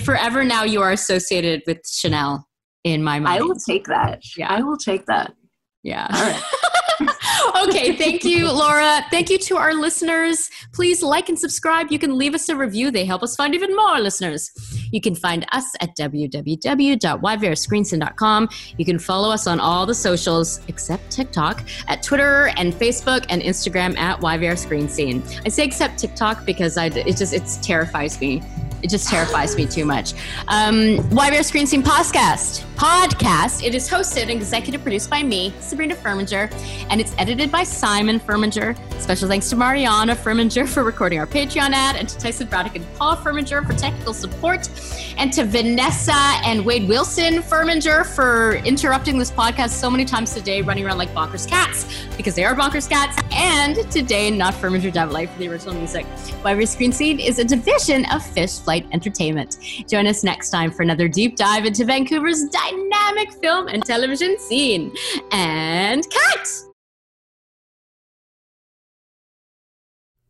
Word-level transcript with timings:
forever 0.03 0.45
now 0.45 0.65
you 0.65 0.81
are 0.81 0.93
associated 0.93 1.63
with 1.67 1.79
Chanel 1.87 2.49
in 2.85 3.03
my 3.03 3.21
mind. 3.21 3.43
I 3.43 3.45
will 3.45 3.57
take 3.57 3.87
that. 3.87 4.23
Yeah, 4.37 4.49
I 4.51 4.63
will 4.63 4.79
take 4.79 5.07
that. 5.07 5.35
Yeah. 5.83 6.07
All 6.11 6.23
right. 6.23 6.43
okay, 7.65 7.97
thank 7.97 8.25
you, 8.25 8.51
Laura. 8.51 9.05
Thank 9.11 9.31
you 9.31 9.39
to 9.39 9.57
our 9.57 9.73
listeners. 9.75 10.51
Please 10.73 11.01
like 11.03 11.29
and 11.29 11.39
subscribe. 11.39 11.91
You 11.91 11.99
can 11.99 12.17
leave 12.19 12.35
us 12.35 12.49
a 12.49 12.57
review, 12.57 12.91
they 12.91 13.05
help 13.05 13.23
us 13.23 13.37
find 13.37 13.55
even 13.55 13.77
more 13.77 14.01
listeners. 14.01 14.51
You 14.91 15.01
can 15.01 15.15
find 15.15 15.47
us 15.53 15.65
at 15.81 15.97
www.yvrscreenscene.com. 15.97 18.49
You 18.77 18.85
can 18.85 18.99
follow 18.99 19.31
us 19.31 19.47
on 19.47 19.61
all 19.61 19.87
the 19.87 19.95
socials 19.95 20.61
except 20.69 21.09
TikTok 21.11 21.63
at 21.87 22.03
Twitter 22.03 22.49
and 22.57 22.73
Facebook 22.73 23.25
and 23.29 23.43
Instagram 23.43 23.97
at 23.97 24.19
YVR 24.21 24.59
Screen 24.59 24.89
Scene. 24.89 25.23
I 25.45 25.51
say 25.51 25.65
except 25.65 25.99
TikTok 25.99 26.45
because 26.45 26.77
I, 26.77 26.87
it 26.87 27.17
just 27.17 27.33
it 27.33 27.45
terrifies 27.63 28.21
me 28.21 28.43
it 28.83 28.91
just 28.91 29.09
terrifies 29.09 29.57
me 29.57 29.67
too 29.67 29.85
much. 29.85 30.15
Um, 30.49 30.99
YVR 31.11 31.45
Screen 31.45 31.67
Scene 31.67 31.83
podcast. 31.83 32.65
Podcast. 32.77 33.65
It 33.65 33.75
is 33.75 33.89
hosted 33.91 34.23
and 34.23 34.31
executive 34.31 34.83
produced 34.83 35.11
by 35.11 35.23
me, 35.23 35.53
Sabrina 35.59 35.97
Furminger, 35.97 36.53
and 36.91 37.01
it's 37.01 37.13
edited 37.19 37.51
by 37.51 37.65
Simon 37.65 38.21
Furminger. 38.21 38.77
Special 39.01 39.29
thanks 39.29 39.51
to 39.51 39.57
Mariana 39.57 40.15
Furminger 40.15 40.69
for 40.69 40.85
recording 40.85 41.19
our 41.19 41.27
Patreon 41.27 41.73
ad, 41.73 41.97
and 41.97 42.09
to 42.09 42.17
Tyson 42.19 42.47
Braddock 42.47 42.77
and 42.77 42.87
Paul 42.95 43.17
Furminger 43.17 43.67
for 43.67 43.73
technical 43.73 44.15
support, 44.15 44.69
and 45.17 45.33
to 45.33 45.45
Vanessa 45.45 46.13
and 46.45 46.65
Wade 46.65 46.89
Wilson 46.89 47.43
Furminger 47.43 48.07
for 48.07 48.57
interrupting 48.65 49.19
this 49.19 49.33
podcast 49.33 49.71
so 49.71 49.91
many 49.91 50.05
times 50.05 50.33
today, 50.33 50.63
running 50.63 50.87
around 50.87 50.99
like 50.99 51.13
bonkers 51.15 51.49
cats 51.49 52.07
because 52.17 52.37
they 52.37 52.45
are 52.45 52.55
bonkers 52.55 52.89
cats, 52.89 53.21
and 53.33 53.91
today, 53.91 54.31
not 54.31 54.55
Furminger 54.55 54.93
Devil 54.93 55.27
for 55.27 55.39
the 55.39 55.49
original 55.49 55.75
music. 55.75 56.07
YVR 56.45 56.69
Screen 56.69 56.93
Scene 56.93 57.19
is 57.19 57.39
a 57.41 57.45
division 57.45 58.05
of 58.13 58.25
Fish 58.25 58.59
Flight 58.69 58.87
Entertainment. 58.93 59.57
Join 59.89 60.07
us 60.07 60.23
next 60.23 60.51
time 60.51 60.71
for 60.71 60.83
another 60.83 61.09
deep 61.09 61.37
dive 61.37 61.65
into 61.65 61.87
Vancouver's 61.87 62.45
dynamic 62.51 63.33
film 63.41 63.67
and 63.69 63.83
television 63.83 64.39
scene. 64.39 64.95
And 65.33 66.05
cut! 66.11 66.68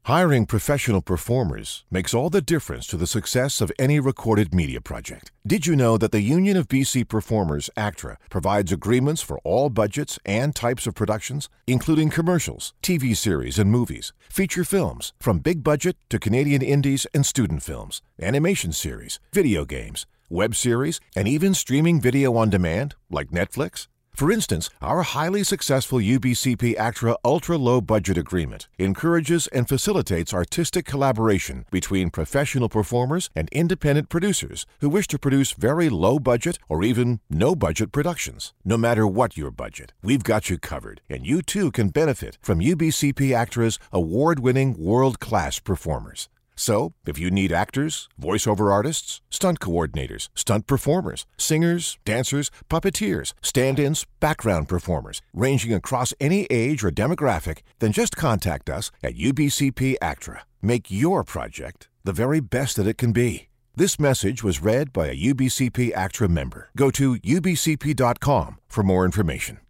Hiring 0.09 0.47
professional 0.47 1.03
performers 1.03 1.85
makes 1.91 2.15
all 2.15 2.31
the 2.31 2.41
difference 2.41 2.87
to 2.87 2.97
the 2.97 3.07
success 3.07 3.61
of 3.61 3.71
any 3.79 4.01
recorded 4.01 4.55
media 4.55 4.81
project. 4.81 5.33
Did 5.47 5.67
you 5.67 5.77
know 5.77 5.99
that 5.99 6.13
the 6.13 6.23
Union 6.23 6.57
of 6.57 6.67
BC 6.67 7.07
Performers, 7.07 7.69
ACTRA, 7.77 8.17
provides 8.31 8.73
agreements 8.73 9.21
for 9.21 9.39
all 9.45 9.69
budgets 9.69 10.19
and 10.25 10.55
types 10.55 10.87
of 10.87 10.95
productions, 10.95 11.51
including 11.67 12.09
commercials, 12.09 12.73
TV 12.83 13.15
series 13.15 13.59
and 13.59 13.71
movies, 13.71 14.15
feature 14.31 14.65
films, 14.65 15.13
from 15.21 15.41
big 15.41 15.63
budget 15.63 15.99
to 16.09 16.19
Canadian 16.19 16.63
indies 16.63 17.07
and 17.13 17.27
student 17.27 17.63
films, 17.63 18.01
animation 18.19 18.73
series, 18.73 19.21
video 19.35 19.67
games, 19.67 20.07
web 20.31 20.57
series, 20.57 21.03
and 21.15 21.29
even 21.29 21.53
streaming 21.53 22.01
video 22.01 22.35
on 22.35 22.49
demand, 22.49 22.95
like 23.11 23.29
Netflix? 23.29 23.89
For 24.19 24.33
instance, 24.33 24.69
our 24.83 25.03
highly 25.03 25.45
successful 25.45 26.01
UBCP 26.01 26.77
ACTRA 26.77 27.15
ultra 27.25 27.57
low 27.57 27.81
budget 27.81 28.19
agreement 28.19 28.67
encourages 28.77 29.47
and 29.47 29.69
facilitates 29.69 30.35
artistic 30.35 30.85
collaboration 30.87 31.67
between 31.71 32.11
professional 32.11 32.69
performers 32.69 33.31
and 33.37 33.49
independent 33.53 34.09
producers 34.09 34.67
who 34.81 34.89
wish 34.89 35.07
to 35.09 35.21
produce 35.21 35.53
very 35.53 35.89
low 35.89 36.19
budget 36.19 36.59
or 36.69 36.83
even 36.83 37.21
no 37.31 37.55
budget 37.55 37.93
productions. 37.93 38.53
No 38.65 38.77
matter 38.77 39.07
what 39.07 39.37
your 39.37 39.53
budget, 39.53 39.93
we've 40.03 40.25
got 40.25 40.51
you 40.51 40.59
covered, 40.59 41.01
and 41.09 41.25
you 41.25 41.41
too 41.41 41.71
can 41.71 41.91
benefit 41.91 42.39
from 42.43 42.59
UBCP 42.59 43.33
ACTRA's 43.33 43.79
award 43.93 44.41
winning 44.41 44.75
world 44.77 45.21
class 45.21 45.61
performers. 45.61 46.29
So, 46.59 46.93
if 47.07 47.21
you 47.21 47.31
need 47.31 47.53
actors, 47.53 48.09
voiceover 48.21 48.73
artists, 48.73 49.21
stunt 49.31 49.61
coordinators, 49.61 50.29
stunt 50.35 50.67
performers, 50.67 51.25
singers, 51.37 51.99
dancers, 52.05 52.51
puppeteers, 52.69 53.33
stand 53.41 53.79
ins, 53.79 54.05
background 54.19 54.69
performers, 54.69 55.23
ranging 55.33 55.73
across 55.73 56.13
any 56.21 56.47
age 56.51 56.83
or 56.83 56.91
demographic, 56.91 57.59
then 57.79 57.93
just 57.93 58.17
contact 58.17 58.69
us 58.69 58.91
at 59.05 59.15
UBCP 59.15 59.95
ACTRA. 60.03 60.41
Make 60.61 60.91
your 60.91 61.23
project 61.23 61.89
the 62.03 62.13
very 62.13 62.41
best 62.41 62.77
that 62.77 62.89
it 62.89 62.99
can 62.99 63.13
be. 63.13 63.47
This 63.77 64.01
message 64.01 64.43
was 64.43 64.61
read 64.61 64.93
by 64.93 65.07
a 65.07 65.17
UBCP 65.17 65.95
ACTRA 65.95 66.29
member. 66.29 66.71
Go 66.77 66.91
to 66.91 67.15
ubcp.com 67.15 68.57
for 68.67 68.83
more 68.83 69.05
information. 69.05 69.61